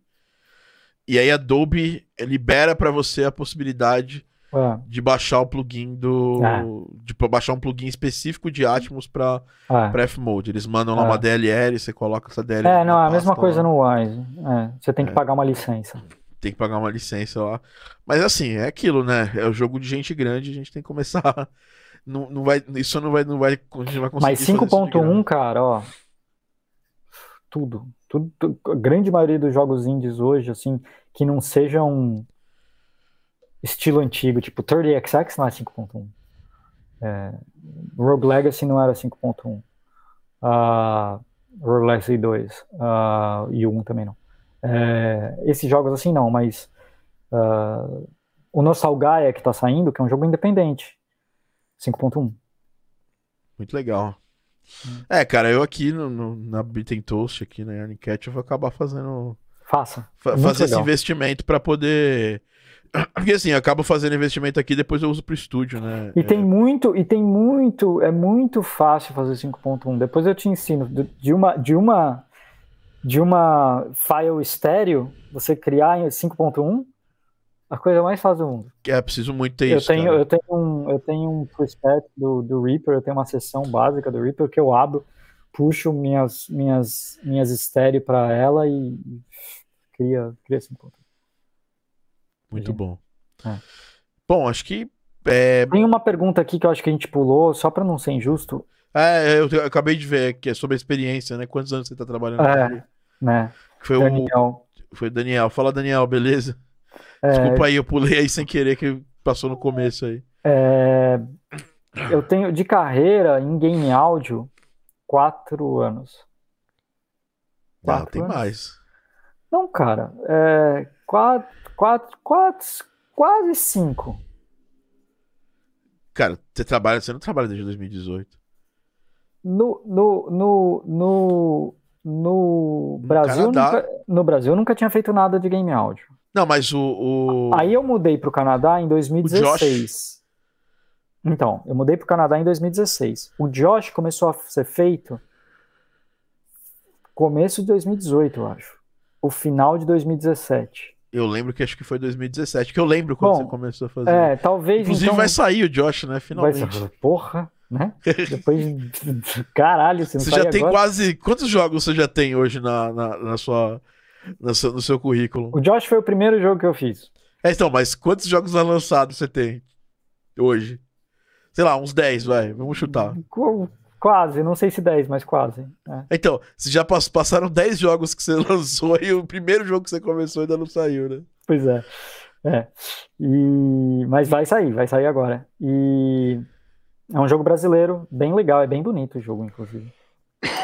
[1.06, 4.24] E aí a Adobe libera para você a possibilidade
[4.54, 4.78] é.
[4.86, 6.40] de baixar o plugin do.
[6.44, 6.62] É.
[7.04, 10.02] De baixar um plugin específico de Atmos para é.
[10.02, 10.50] F-Mode.
[10.50, 12.68] Eles mandam lá uma DLL, você coloca essa DLL.
[12.68, 13.68] É, não, é a mesma coisa lá.
[13.68, 14.20] no Wise.
[14.20, 15.14] É, você tem que é.
[15.14, 16.00] pagar uma licença.
[16.40, 17.60] Tem que pagar uma licença lá.
[18.06, 19.32] Mas assim, é aquilo, né?
[19.34, 21.22] É o jogo de gente grande, a gente tem que começar.
[22.06, 24.30] Não, não vai, isso não vai, não vai, a gente vai conseguir.
[24.30, 25.82] Mas 5.1, cara, ó
[27.56, 30.78] tudo, tudo, tudo, a grande maioria dos jogos indies hoje, assim,
[31.14, 32.26] que não sejam
[33.62, 36.06] estilo antigo, tipo 30XX não é 5.1.
[37.00, 37.34] É,
[37.96, 39.62] Rogue Legacy não era 5.1.
[40.42, 41.24] Uh,
[41.60, 44.16] Rogue Legacy 2 uh, e o 1 também não.
[44.66, 46.68] É, esses jogos assim não, mas
[47.30, 48.08] uh,
[48.52, 50.96] o Nostalgaia que tá saindo, que é um jogo independente,
[51.80, 52.32] 5.1.
[53.58, 54.16] Muito legal.
[55.08, 58.70] É, cara, eu aqui no, no, na Beaten Toast, aqui na Yarncat, eu vou acabar
[58.70, 59.36] fazendo.
[59.64, 60.08] Faça.
[60.16, 62.42] Fa fazer esse investimento para poder.
[63.14, 66.12] Porque assim, eu acabo fazendo investimento aqui depois eu uso pro estúdio, né?
[66.16, 66.22] E é...
[66.22, 69.98] tem muito, e tem muito, é muito fácil fazer 5.1.
[69.98, 72.24] Depois eu te ensino de uma de uma
[73.04, 76.84] de uma file estéreo, você criar em 5.1
[77.68, 78.72] a coisa mais fácil do mundo.
[78.86, 79.88] É, preciso muito ter eu isso.
[79.88, 83.62] Tenho, eu, tenho um, eu tenho um preset do, do Reaper, eu tenho uma seção
[83.62, 85.04] básica do Reaper que eu abro,
[85.52, 88.98] puxo minhas, minhas, minhas estéreo para ela e
[89.92, 90.96] cria, cria esse ponto.
[92.50, 92.98] Muito bom.
[93.44, 93.58] É.
[94.28, 94.88] Bom, acho que.
[95.24, 95.66] É...
[95.66, 98.12] Tem uma pergunta aqui que eu acho que a gente pulou, só para não ser
[98.12, 98.64] injusto.
[98.98, 101.46] É, eu, eu, acabei de ver que é sobre a experiência, né?
[101.46, 102.46] Quantos anos você está trabalhando?
[102.46, 102.82] É,
[103.20, 103.52] né?
[103.78, 104.66] Foi Daniel.
[104.90, 105.50] O, foi Daniel.
[105.50, 106.56] Fala, Daniel, beleza?
[107.22, 107.28] É...
[107.28, 110.24] Desculpa aí, eu pulei aí sem querer que passou no começo aí.
[110.42, 111.20] É...
[112.10, 114.50] Eu tenho de carreira em game áudio
[115.06, 116.26] quatro anos.
[117.82, 118.34] Quatro ah, tem anos?
[118.34, 118.80] mais.
[119.52, 122.66] Não, cara, é quatro, quatro, quatro,
[123.12, 124.18] quase cinco.
[126.14, 128.35] Cara, você trabalha, você não trabalha desde 2018.
[129.48, 131.74] No, no, no, no,
[132.04, 136.04] no Brasil, nunca, no Brasil eu nunca tinha feito nada de game áudio.
[136.34, 136.80] Não, mas o.
[136.80, 137.50] o...
[137.54, 140.20] Aí eu mudei para o Canadá em 2016.
[141.24, 143.32] Então, eu mudei para o Canadá em 2016.
[143.38, 145.20] O Josh começou a ser feito
[147.14, 148.76] começo de 2018, eu acho.
[149.22, 150.96] O final de 2017.
[151.12, 153.88] Eu lembro que acho que foi 2017, que eu lembro quando Bom, você começou a
[153.88, 154.10] fazer.
[154.10, 154.82] É, talvez.
[154.82, 155.16] Inclusive então...
[155.16, 156.18] vai sair o Josh, né?
[156.18, 156.78] Finalmente.
[156.78, 156.88] Vai...
[157.00, 157.92] Porra, né?
[158.28, 158.64] Depois.
[159.54, 160.72] Caralho, você não Você já tem agora?
[160.72, 161.14] quase.
[161.14, 163.80] Quantos jogos você já tem hoje na, na, na sua
[164.40, 165.50] no seu, no seu currículo.
[165.54, 167.10] O Josh foi o primeiro jogo que eu fiz.
[167.44, 169.62] É, então, mas quantos jogos lançados você tem
[170.38, 170.80] hoje?
[171.52, 172.52] Sei lá, uns 10, vai.
[172.52, 173.14] Vamos chutar.
[173.98, 175.62] Quase, não sei se 10, mas quase.
[175.88, 176.16] É.
[176.16, 180.00] Então, se já passaram 10 jogos que você lançou e o primeiro jogo que você
[180.00, 181.22] começou ainda não saiu, né?
[181.46, 181.84] Pois é.
[182.44, 182.66] É.
[183.18, 184.06] E...
[184.06, 185.46] Mas vai sair, vai sair agora.
[185.60, 186.40] E
[187.12, 189.92] é um jogo brasileiro, bem legal, é bem bonito o jogo, inclusive.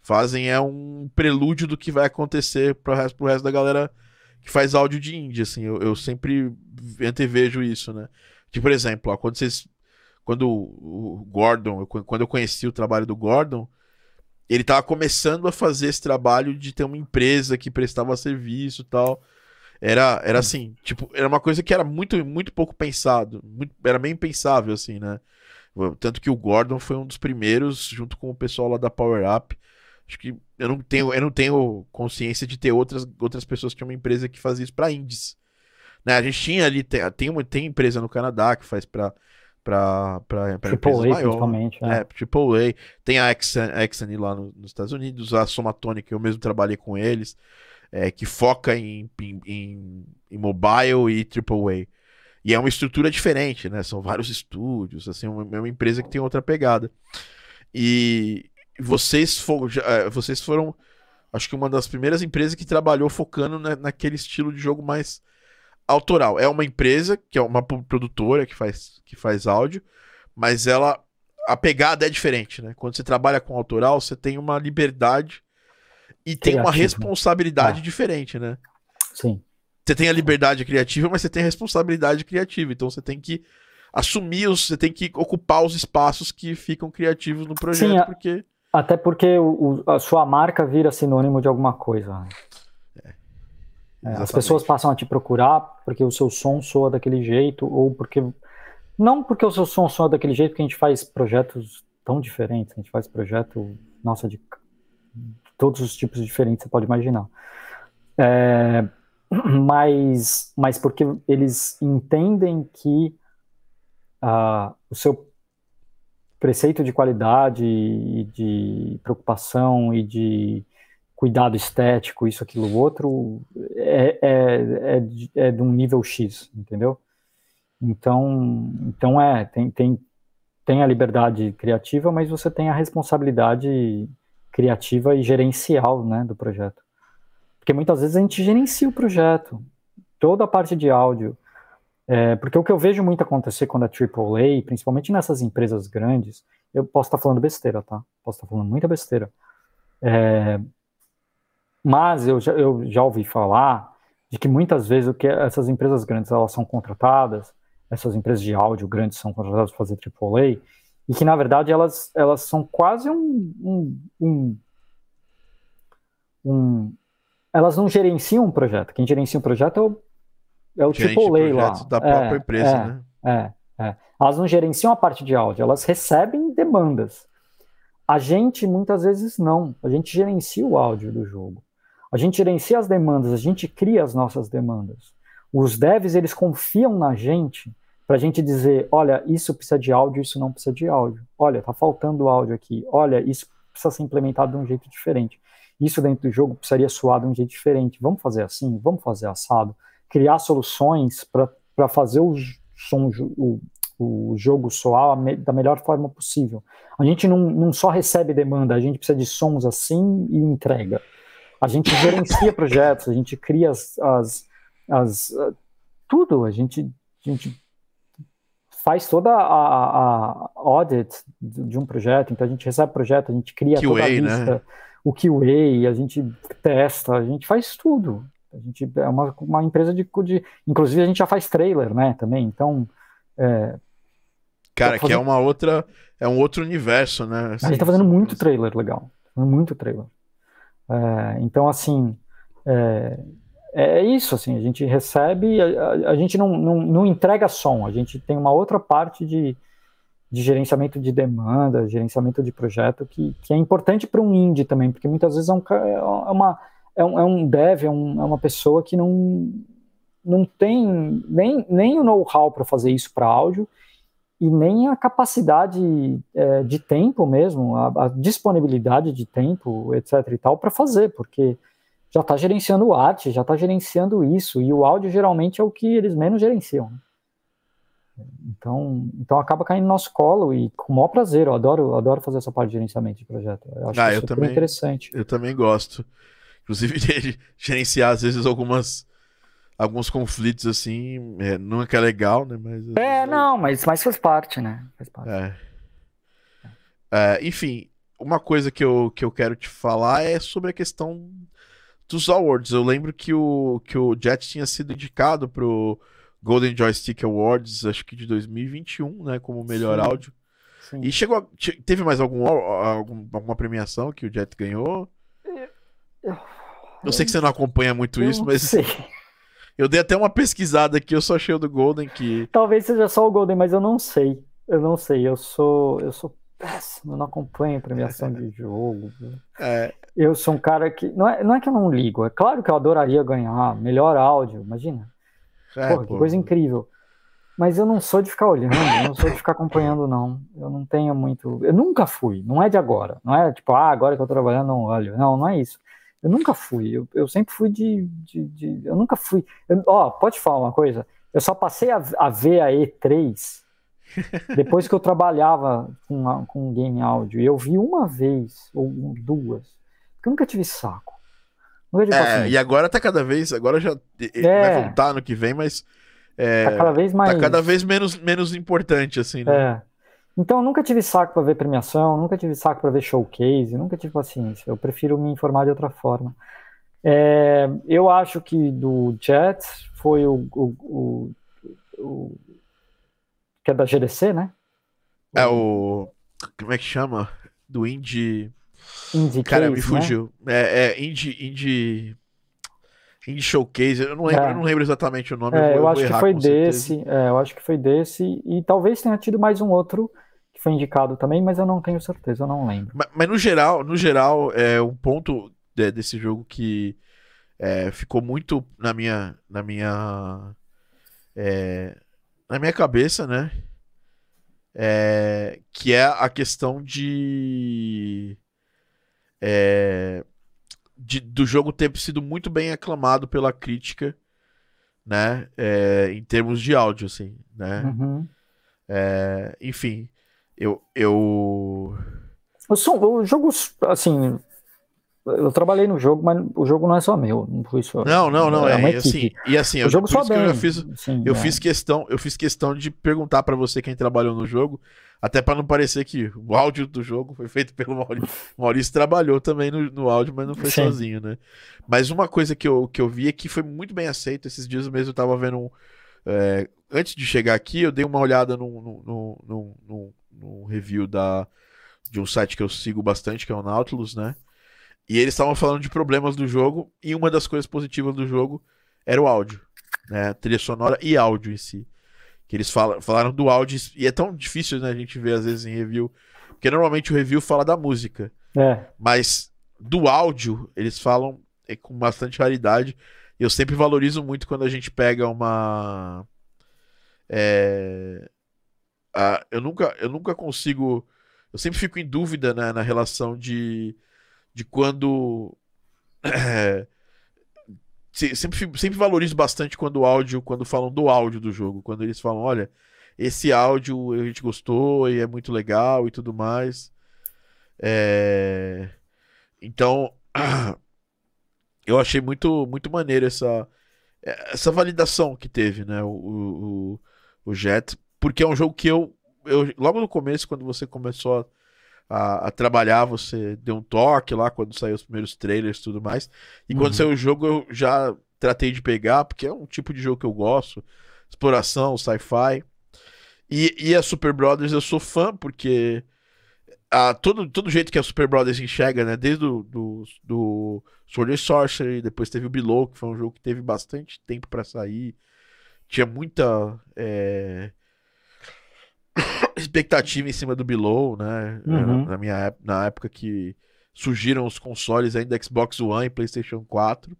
[0.00, 3.90] fazem é um prelúdio do que vai acontecer para o resto, resto da galera
[4.40, 5.62] que faz áudio de indie, assim.
[5.62, 6.52] Eu, eu sempre
[7.00, 8.08] antevejo isso, né?
[8.50, 9.68] Tipo, por exemplo, ó, quando vocês.
[10.24, 13.68] Quando o Gordon, quando eu conheci o trabalho do Gordon,
[14.50, 18.84] ele estava começando a fazer esse trabalho de ter uma empresa que prestava serviço e
[18.84, 19.22] tal.
[19.80, 23.40] Era, era assim, tipo, era uma coisa que era muito, muito pouco pensado.
[23.44, 25.20] Muito, era bem pensável, assim, né?
[26.00, 29.24] Tanto que o Gordon foi um dos primeiros, junto com o pessoal lá da Power
[29.24, 29.56] Up.
[30.08, 33.78] Acho que eu não tenho, eu não tenho consciência de ter outras, outras pessoas que
[33.78, 35.36] tinham uma empresa que fazia isso para indies.
[36.04, 36.14] Né?
[36.16, 39.14] A gente tinha ali, tem, tem, uma, tem empresa no Canadá que faz para
[39.62, 40.22] para
[40.74, 41.78] empresas maiores.
[41.82, 41.86] É.
[41.86, 42.74] é, AAA.
[43.04, 47.36] Tem a Exxon lá no, nos Estados Unidos, a Somatonic, eu mesmo trabalhei com eles,
[47.92, 51.86] é, que foca em, em, em mobile e AAA.
[52.44, 53.82] E é uma estrutura diferente, né?
[53.82, 56.90] São vários estúdios, assim, uma, é uma empresa que tem outra pegada.
[57.74, 60.74] E vocês, for, é, vocês foram,
[61.32, 65.22] acho que uma das primeiras empresas que trabalhou focando na, naquele estilo de jogo mais
[65.90, 66.38] autoral.
[66.38, 69.82] É uma empresa, que é uma produtora que faz, que faz áudio,
[70.34, 71.02] mas ela.
[71.48, 72.74] A pegada é diferente, né?
[72.76, 75.42] Quando você trabalha com autoral, você tem uma liberdade
[76.24, 77.82] e tem uma responsabilidade ah.
[77.82, 78.56] diferente, né?
[79.14, 79.42] Sim.
[79.84, 82.72] Você tem a liberdade criativa, mas você tem a responsabilidade criativa.
[82.72, 83.42] Então você tem que
[83.92, 84.66] assumir os.
[84.66, 88.44] Você tem que ocupar os espaços que ficam criativos no projeto, Sim, porque.
[88.72, 92.24] Até porque o, a sua marca vira sinônimo de alguma coisa.
[94.04, 97.94] É, as pessoas passam a te procurar porque o seu som soa daquele jeito ou
[97.94, 98.24] porque
[98.98, 102.72] Não porque o seu som soa daquele jeito, que a gente faz projetos tão diferentes,
[102.72, 104.40] a gente faz projeto, nossa, de
[105.58, 107.26] todos os tipos diferentes, você pode imaginar.
[108.16, 108.88] É,
[109.60, 113.14] mas, mas porque eles entendem que
[114.22, 115.28] uh, o seu
[116.38, 120.64] preceito de qualidade e de preocupação e de
[121.20, 123.42] cuidado estético, isso, aquilo, outro,
[123.76, 126.98] é, é, é, de, é de um nível X, entendeu?
[127.78, 130.00] Então, então é, tem, tem,
[130.64, 134.08] tem a liberdade criativa, mas você tem a responsabilidade
[134.50, 136.80] criativa e gerencial, né, do projeto.
[137.58, 139.62] Porque muitas vezes a gente gerencia o projeto,
[140.18, 141.36] toda a parte de áudio,
[142.08, 146.46] é, porque o que eu vejo muito acontecer quando é AAA, principalmente nessas empresas grandes,
[146.72, 148.02] eu posso estar falando besteira, tá?
[148.24, 149.30] Posso estar falando muita besteira.
[150.00, 150.58] É,
[151.84, 153.90] mas eu já, eu já ouvi falar
[154.30, 157.52] de que muitas vezes o que essas empresas grandes elas são contratadas,
[157.90, 160.60] essas empresas de áudio grandes são contratadas para fazer AAA,
[161.08, 164.56] e que na verdade elas, elas são quase um, um, um,
[166.44, 166.94] um
[167.52, 168.94] elas não gerenciam um projeto.
[168.94, 170.02] Quem gerencia um projeto é o
[170.78, 171.70] é o Gerente AAA lá.
[171.84, 173.54] da própria é, empresa, é, né?
[173.78, 173.96] É, é.
[174.20, 177.26] Elas não gerenciam a parte de áudio, elas recebem demandas.
[178.06, 179.74] A gente, muitas vezes, não.
[179.82, 181.62] A gente gerencia o áudio do jogo.
[182.12, 185.12] A gente gerencia as demandas, a gente cria as nossas demandas.
[185.52, 187.72] Os devs, eles confiam na gente
[188.06, 191.22] para a gente dizer, olha, isso precisa de áudio, isso não precisa de áudio.
[191.38, 192.84] Olha, tá faltando áudio aqui.
[192.90, 195.40] Olha, isso precisa ser implementado de um jeito diferente.
[195.80, 197.98] Isso dentro do jogo precisaria soar de um jeito diferente.
[198.00, 198.78] Vamos fazer assim?
[198.82, 199.74] Vamos fazer assado?
[200.10, 202.34] criar soluções para fazer o
[202.76, 203.60] som, o,
[203.98, 206.62] o jogo soar da melhor forma possível.
[206.98, 211.00] A gente não, não só recebe demanda, a gente precisa de sons assim e entrega.
[211.60, 214.48] A gente gerencia projetos, a gente cria as, as,
[214.88, 215.32] as
[216.08, 216.90] tudo, a gente,
[217.26, 217.62] a gente
[218.82, 223.54] faz toda a, a, audit de um projeto, então a gente recebe projeto, a gente
[223.54, 224.60] cria QA, toda a lista, né?
[225.04, 226.24] o QA, a gente
[226.62, 228.24] testa, a gente faz tudo.
[228.52, 230.44] A gente é uma, uma empresa de, de.
[230.66, 232.16] Inclusive, a gente já faz trailer, né?
[232.18, 232.44] Também.
[232.44, 232.88] Então.
[233.38, 233.76] É,
[234.74, 235.84] Cara, que é uma outra.
[236.18, 237.54] É um outro universo, né?
[237.54, 239.10] Assim, a gente tá fazendo muito trailer legal.
[239.36, 240.04] Muito trailer.
[240.90, 242.16] É, então, assim.
[242.66, 243.18] É,
[243.72, 247.92] é isso, assim, a gente recebe, a, a, gente não, não, não, entrega som, a
[247.92, 249.56] gente tem uma outra parte de,
[250.30, 254.90] de gerenciamento de demanda, gerenciamento de projeto, que, que é importante para um indie também,
[254.90, 256.58] porque muitas vezes é, um, é uma,
[256.96, 259.52] é um, é um dev, é, um, é uma pessoa que não,
[260.24, 263.68] não tem nem, nem o know-how para fazer isso para áudio
[264.40, 270.38] e nem a capacidade é, de tempo mesmo, a, a, disponibilidade de tempo, etc e
[270.38, 271.58] tal, para fazer, porque
[272.10, 275.86] já está gerenciando arte, já está gerenciando isso, e o áudio geralmente é o que
[275.86, 276.90] eles menos gerenciam.
[276.90, 276.98] Né?
[278.48, 282.20] Então, então acaba caindo no nosso colo e com o maior prazer, eu adoro, adoro
[282.20, 283.68] fazer essa parte de gerenciamento de projeto.
[283.74, 285.10] Eu acho ah, eu também, interessante.
[285.14, 286.04] Eu também gosto.
[286.62, 289.06] Inclusive, de gerenciar, às vezes, algumas
[289.80, 292.58] alguns conflitos assim, é, não é que é legal, né?
[292.62, 294.84] Mas, é, não, mas, mas faz parte, né?
[294.98, 295.30] Faz parte.
[295.30, 295.56] É.
[297.10, 297.88] É, enfim,
[298.18, 301.30] uma coisa que eu, que eu quero te falar é sobre a questão
[302.06, 302.72] dos awards.
[302.72, 305.98] Eu lembro que o, que o Jet tinha sido indicado pro
[306.42, 309.38] Golden Joystick Awards, acho que de 2021, né?
[309.38, 310.06] Como melhor Sim.
[310.06, 310.32] áudio.
[310.90, 311.00] Sim.
[311.02, 311.38] E chegou.
[311.38, 311.46] A,
[311.86, 315.10] teve mais algum, algum, alguma premiação que o Jet ganhou?
[316.22, 316.36] Eu,
[317.02, 318.60] eu sei que você não acompanha muito isso, mas.
[318.60, 318.84] Sei.
[319.76, 322.46] Eu dei até uma pesquisada aqui, eu só achei o do Golden que.
[322.52, 324.42] Talvez seja só o Golden, mas eu não sei.
[324.68, 325.26] Eu não sei.
[325.26, 326.00] Eu sou.
[326.00, 329.10] Eu sou péssimo, eu não acompanho premiação de jogo.
[329.62, 329.92] É.
[330.16, 331.06] Eu sou um cara que.
[331.10, 334.16] Não é, não é que eu não ligo, é claro que eu adoraria ganhar melhor
[334.16, 335.06] áudio, imagina.
[335.76, 336.88] É, Porra, que coisa incrível.
[337.58, 340.40] Mas eu não sou de ficar olhando, eu não sou de ficar acompanhando, não.
[340.56, 341.60] Eu não tenho muito.
[341.62, 343.18] Eu nunca fui, não é de agora.
[343.22, 345.16] Não é tipo, ah, agora que eu tô trabalhando, não olho.
[345.18, 345.78] Não, não é isso.
[346.22, 346.90] Eu nunca fui.
[346.90, 349.44] Eu, eu sempre fui de, de, de Eu nunca fui.
[349.68, 351.06] Eu, ó, pode falar uma coisa?
[351.32, 353.62] Eu só passei a, a ver a E3
[354.56, 357.40] depois que eu trabalhava com, a, com game áudio.
[357.40, 359.62] E eu vi uma vez, ou duas.
[360.16, 361.14] Porque eu nunca tive saco.
[361.92, 363.52] Nunca tive é, e agora tá cada vez.
[363.52, 365.84] Agora já é, vai voltar no que vem, mas.
[366.36, 367.32] É, tá cada vez mais.
[367.32, 369.52] Tá cada vez menos, menos importante, assim, né?
[369.52, 369.89] É.
[370.36, 373.96] Então, eu nunca tive saco para ver premiação, nunca tive saco para ver showcase, nunca
[373.96, 374.64] tive paciência.
[374.70, 376.34] Eu prefiro me informar de outra forma.
[377.02, 381.32] É, eu acho que do Jets foi o, o, o,
[381.98, 382.36] o,
[383.64, 384.52] que é da GDC, né?
[385.34, 386.08] É o
[386.58, 387.28] como é que chama?
[387.68, 388.52] Do Indie.
[389.14, 390.00] Indie Cara, Case, me né?
[390.00, 390.32] fugiu.
[390.40, 390.54] Né?
[390.54, 392.16] É, é Indie, Indie.
[393.28, 394.50] Indie Showcase, eu não lembro, é.
[394.50, 395.58] eu não lembro exatamente o nome.
[395.58, 399.02] É, eu, eu acho que foi desse, é, eu acho que foi desse, e talvez
[399.02, 400.10] tenha tido mais um outro
[400.54, 402.92] que foi indicado também, mas eu não tenho certeza, eu não lembro.
[402.94, 406.96] Mas, mas no geral, no geral, é um ponto de, desse jogo que
[407.58, 410.54] é, ficou muito na minha, na minha,
[411.36, 411.96] é,
[412.48, 413.50] na minha cabeça, né?
[414.74, 418.38] É, que é a questão de,
[419.40, 420.24] é,
[421.00, 424.14] de, do jogo ter sido muito bem aclamado pela crítica,
[425.04, 425.48] né?
[425.56, 427.82] É, em termos de áudio, assim, né?
[427.82, 428.28] Uhum.
[428.88, 430.08] É, enfim,
[430.56, 431.96] eu, eu...
[432.68, 433.48] O, som, o jogo,
[433.88, 434.38] assim,
[435.26, 437.46] eu trabalhei no jogo, mas o jogo não é só meu.
[437.50, 438.68] Não, foi só, não, não, não.
[438.68, 440.44] É, é assim, e assim, o eu, jogo só bem.
[440.44, 441.36] Eu, fiz, sim, eu é.
[441.36, 444.80] fiz questão, eu fiz questão de perguntar para você quem trabalhou no jogo,
[445.20, 448.28] até para não parecer que o áudio do jogo foi feito pelo Maurício.
[448.56, 450.82] O Maurício trabalhou também no, no áudio, mas não foi sim.
[450.82, 451.36] sozinho, né?
[451.86, 454.48] Mas uma coisa que eu, que eu vi é que foi muito bem aceito.
[454.48, 455.70] Esses dias mesmo eu tava vendo um.
[456.24, 461.06] É, antes de chegar aqui, eu dei uma olhada no, no, no, no, no review
[461.06, 461.46] da,
[462.10, 464.34] de um site que eu sigo bastante, que é o Nautilus, né?
[465.08, 468.62] E eles estavam falando de problemas do jogo, e uma das coisas positivas do jogo
[469.04, 469.60] era o áudio,
[470.08, 470.32] né?
[470.34, 471.86] Trilha sonora e áudio em si.
[472.50, 475.44] Que eles falam, falaram do áudio, e é tão difícil, né, a gente ver às
[475.44, 476.12] vezes em review,
[476.48, 478.32] porque normalmente o review fala da música.
[478.58, 478.86] É.
[478.98, 482.96] Mas do áudio, eles falam é, com bastante raridade.
[483.38, 486.26] Eu sempre valorizo muito quando a gente pega uma.
[487.28, 488.28] É,
[489.48, 491.06] eu, nunca, eu nunca consigo.
[491.52, 493.96] Eu sempre fico em dúvida né, na relação de
[494.52, 495.56] de quando.
[498.12, 502.18] Sempre, sempre valorizo bastante quando o áudio, quando falam do áudio do jogo, quando eles
[502.18, 502.70] falam, olha,
[503.16, 506.92] esse áudio a gente gostou e é muito legal e tudo mais.
[507.78, 508.90] É...
[509.60, 510.12] Então,
[511.86, 513.68] eu achei muito, muito maneiro essa,
[514.22, 517.00] essa validação que teve, né, o, o,
[517.44, 519.14] o Jet, porque é um jogo que eu,
[519.44, 521.46] eu logo no começo, quando você começou a
[522.10, 526.02] a, a, trabalhar, você deu um toque lá quando saiu os primeiros trailers e tudo
[526.02, 526.28] mais.
[526.68, 526.80] E uhum.
[526.80, 530.18] quando saiu o jogo, eu já tratei de pegar, porque é um tipo de jogo
[530.18, 530.84] que eu gosto.
[531.28, 532.64] Exploração, sci-fi.
[533.48, 536.02] E, e a Super Brothers eu sou fã, porque
[536.90, 539.16] a, todo, todo jeito que a Super Brothers enxerga, né?
[539.16, 543.32] Desde do, do, do Sword and Sorcery, depois teve o Below, que foi um jogo
[543.32, 545.14] que teve bastante tempo para sair.
[545.88, 546.80] Tinha muita.
[546.96, 547.70] É
[549.56, 551.62] expectativa em cima do Below, né?
[551.66, 552.04] Uhum.
[552.04, 553.56] Na, minha na época que
[553.92, 557.16] surgiram os consoles ainda Xbox One e PlayStation 4.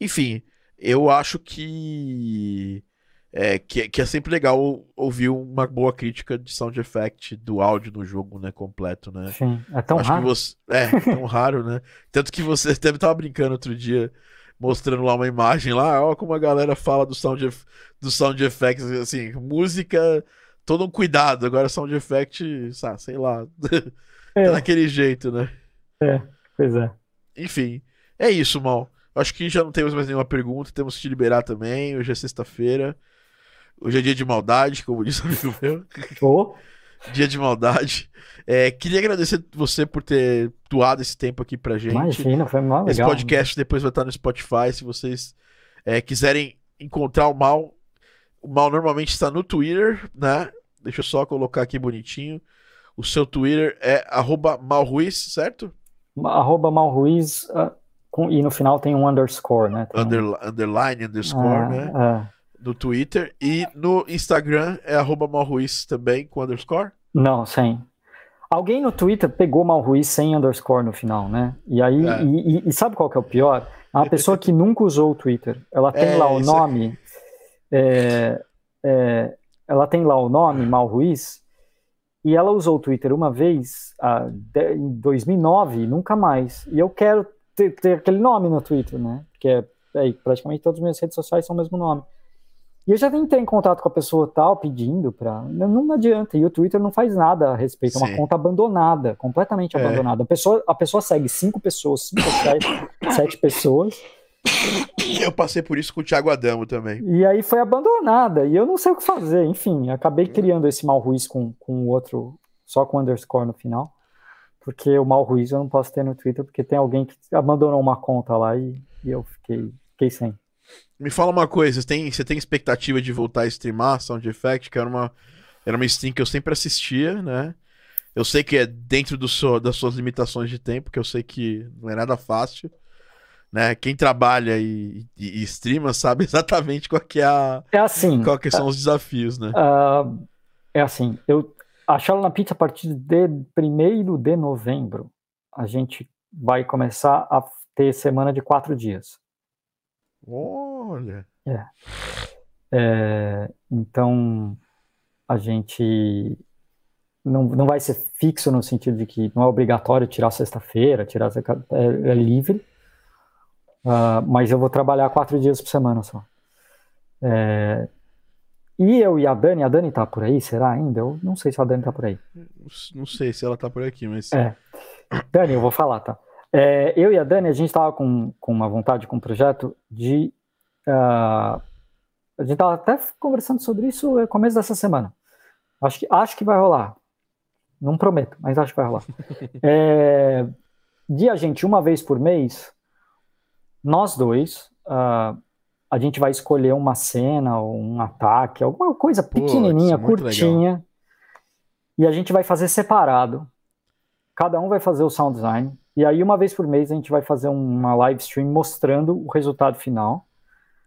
[0.00, 0.42] Enfim,
[0.78, 2.84] eu acho que
[3.32, 7.92] é, que, que, é sempre legal ouvir uma boa crítica de sound effect do áudio
[7.92, 9.30] no jogo, né, completo, né?
[9.32, 10.22] Sim, é tão acho raro.
[10.22, 11.82] Você, é, tão raro, né?
[12.10, 14.10] Tanto que você deve estar brincando outro dia
[14.58, 17.48] mostrando lá uma imagem lá, ó como a galera fala do sound,
[18.00, 20.24] do sound effects, assim, música,
[20.64, 22.44] todo um cuidado, agora sound effect,
[22.98, 23.46] sei lá,
[24.34, 24.44] é.
[24.44, 25.50] tá daquele jeito, né?
[26.02, 26.20] É,
[26.56, 26.90] pois é.
[27.36, 27.82] Enfim,
[28.18, 28.90] é isso, Mal.
[29.14, 32.14] Acho que já não temos mais nenhuma pergunta, temos que te liberar também, hoje é
[32.14, 32.94] sexta-feira,
[33.80, 35.86] hoje é dia de maldade, como disse o amigo meu.
[36.20, 36.54] Oh.
[37.12, 38.10] Dia de maldade.
[38.46, 41.92] É, queria agradecer você por ter doado esse tempo aqui pra gente.
[41.92, 42.90] Imagina, foi mal legal.
[42.90, 44.72] Esse podcast depois vai estar no Spotify.
[44.72, 45.34] Se vocês
[45.84, 47.74] é, quiserem encontrar o Mal,
[48.40, 50.50] o Mal normalmente está no Twitter, né?
[50.82, 52.40] Deixa eu só colocar aqui bonitinho.
[52.96, 54.04] O seu Twitter é
[54.62, 55.72] malruiz, certo?
[56.24, 57.72] Arroba malruiz, uh,
[58.10, 59.88] com, e no final tem um underscore, né?
[59.94, 60.34] Under, um...
[60.42, 61.92] Underline, underscore, ah, né?
[62.32, 63.34] É no Twitter.
[63.40, 66.90] E no Instagram é arroba Malruiz também, com underscore?
[67.14, 67.80] Não, sem.
[68.50, 71.56] Alguém no Twitter pegou Malruiz sem underscore no final, né?
[71.66, 72.22] E aí, é.
[72.22, 73.68] e, e, e, sabe qual que é o pior?
[73.92, 75.60] É uma pessoa que nunca usou o Twitter.
[75.72, 76.98] Ela tem é, lá o nome.
[77.72, 78.40] É,
[78.84, 81.42] é, ela tem lá o nome, Malruiz,
[82.24, 86.66] e ela usou o Twitter uma vez a, de, em 2009 e nunca mais.
[86.66, 89.24] E eu quero ter, ter, aquele nome no Twitter, né?
[89.32, 89.64] Porque é,
[89.94, 92.02] é, praticamente todas as minhas redes sociais são o mesmo nome.
[92.86, 95.42] E eu já tentei em contato com a pessoa tal, pedindo para.
[95.42, 96.38] Não, não, adianta.
[96.38, 97.98] E o Twitter não faz nada a respeito.
[97.98, 99.80] É uma conta abandonada, completamente é.
[99.84, 100.22] abandonada.
[100.22, 102.66] A pessoa, a pessoa segue cinco pessoas, cinco, sete,
[103.10, 104.00] sete pessoas.
[105.20, 107.02] Eu passei por isso com o Thiago Adamo também.
[107.04, 108.46] E aí foi abandonada.
[108.46, 109.44] E eu não sei o que fazer.
[109.44, 113.92] Enfim, acabei criando esse mal ruiz com, com o outro, só com underscore no final.
[114.60, 117.80] Porque o mal ruiz eu não posso ter no Twitter, porque tem alguém que abandonou
[117.80, 120.34] uma conta lá e, e eu fiquei, fiquei sem.
[120.98, 124.70] Me fala uma coisa, você tem, você tem expectativa de voltar a streamar Sound Effect,
[124.70, 125.12] que era uma,
[125.64, 127.54] era uma stream que eu sempre assistia, né?
[128.14, 131.22] Eu sei que é dentro do seu, das suas limitações de tempo, que eu sei
[131.22, 132.70] que não é nada fácil,
[133.52, 133.74] né?
[133.74, 137.62] Quem trabalha e, e, e streama sabe exatamente qual que é a.
[137.70, 138.22] É assim.
[138.22, 139.50] Qual que são os desafios, né?
[139.50, 140.26] Uh,
[140.72, 141.54] é assim, eu.
[141.86, 145.10] A Charla na Pizza, a partir de 1 de novembro,
[145.54, 147.44] a gente vai começar a
[147.76, 149.18] ter semana de quatro dias.
[150.26, 151.26] Olha!
[151.46, 151.64] É.
[152.72, 154.56] é então,
[155.28, 156.38] a gente
[157.24, 161.30] não, não vai ser fixo no sentido de que não é obrigatório tirar sexta-feira, tirar
[161.36, 162.64] é, é livre,
[163.84, 166.24] uh, mas eu vou trabalhar quatro dias por semana só.
[167.20, 167.88] É,
[168.78, 171.00] e eu e a Dani, a Dani tá por aí, será ainda?
[171.00, 172.18] Eu não sei se a Dani tá por aí.
[172.94, 174.30] Não sei se ela tá por aqui, mas.
[174.32, 174.54] É.
[175.32, 176.18] Dani, eu vou falar, tá?
[176.58, 179.76] É, eu e a Dani, a gente tava com, com uma vontade, com um projeto
[179.90, 180.32] de.
[180.88, 181.60] Uh,
[182.38, 185.12] a gente tava até conversando sobre isso no começo dessa semana.
[185.82, 186.96] Acho que, acho que vai rolar.
[187.78, 189.04] Não prometo, mas acho que vai rolar.
[189.62, 190.46] é,
[191.06, 192.72] de a gente, uma vez por mês,
[193.84, 195.36] nós dois, uh,
[195.90, 200.84] a gente vai escolher uma cena ou um ataque, alguma coisa pequenininha, Pô, curtinha, legal.
[201.98, 203.46] e a gente vai fazer separado.
[204.36, 207.10] Cada um vai fazer o sound design, e aí uma vez por mês a gente
[207.10, 210.28] vai fazer uma live stream mostrando o resultado final.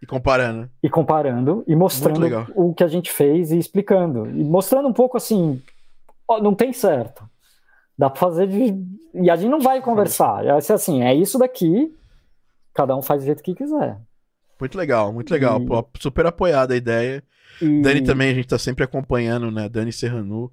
[0.01, 0.69] E comparando.
[0.83, 4.29] E comparando, e mostrando o que a gente fez e explicando.
[4.29, 5.61] E mostrando um pouco assim,
[6.27, 7.27] ó, não tem certo.
[7.97, 8.77] Dá para fazer de...
[9.13, 10.45] E a gente não vai conversar.
[10.45, 11.93] Vai ser assim, é isso daqui,
[12.73, 13.97] cada um faz do jeito que quiser.
[14.59, 15.59] Muito legal, muito legal.
[15.59, 15.65] E...
[15.65, 17.23] Pô, super apoiada a ideia.
[17.61, 17.81] E...
[17.81, 19.67] Dani também, a gente tá sempre acompanhando, né?
[19.67, 20.51] Dani Serranu,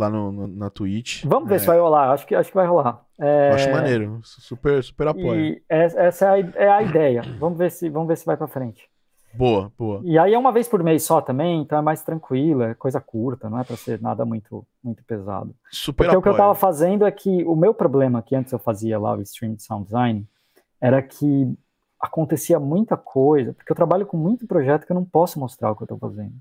[0.00, 1.24] lá no, no na Twitch.
[1.24, 1.58] Vamos ver é...
[1.58, 2.10] se vai rolar.
[2.10, 3.04] Acho que, acho que vai rolar.
[3.18, 3.50] É...
[3.50, 4.20] Acho maneiro.
[4.22, 5.40] Super, super apoio.
[5.40, 7.22] E essa é a, é a ideia.
[7.38, 8.88] Vamos ver se, vamos ver se vai para frente.
[9.32, 10.00] Boa, boa.
[10.02, 13.00] E aí é uma vez por mês só também, então é mais tranquilo, é coisa
[13.00, 15.54] curta, não é para ser nada muito muito pesado.
[15.70, 16.18] Super Porque apoio.
[16.18, 19.14] o que eu estava fazendo é que o meu problema que antes eu fazia lá
[19.14, 20.26] o stream de sound design
[20.80, 21.54] era que
[22.00, 25.76] acontecia muita coisa, porque eu trabalho com muito projeto que eu não posso mostrar o
[25.76, 26.32] que eu estou fazendo.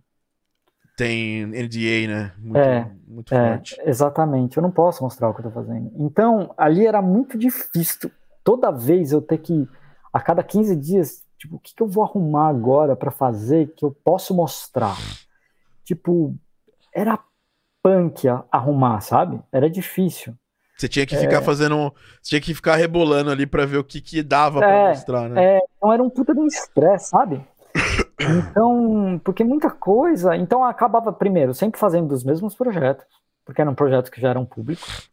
[0.99, 2.33] Tem NDA, né?
[2.37, 3.81] Muito, é, muito é, forte.
[3.85, 5.93] Exatamente, eu não posso mostrar o que eu estou fazendo.
[5.95, 8.11] Então, ali era muito difícil.
[8.43, 9.65] Toda vez eu ter que,
[10.11, 13.85] a cada 15 dias, tipo, o que, que eu vou arrumar agora para fazer que
[13.85, 14.97] eu posso mostrar?
[15.85, 16.35] Tipo,
[16.93, 17.17] era
[17.81, 19.41] punk arrumar, sabe?
[19.53, 20.35] Era difícil.
[20.77, 21.41] Você tinha que ficar é...
[21.41, 21.93] fazendo.
[22.21, 25.29] Você tinha que ficar rebolando ali para ver o que, que dava é, para mostrar,
[25.29, 25.55] né?
[25.55, 27.41] É, então era um puta de um estresse, sabe?
[28.19, 30.35] Então, porque muita coisa.
[30.35, 33.05] Então acabava, primeiro, sempre fazendo os mesmos projetos,
[33.45, 35.09] porque eram projetos que já eram públicos.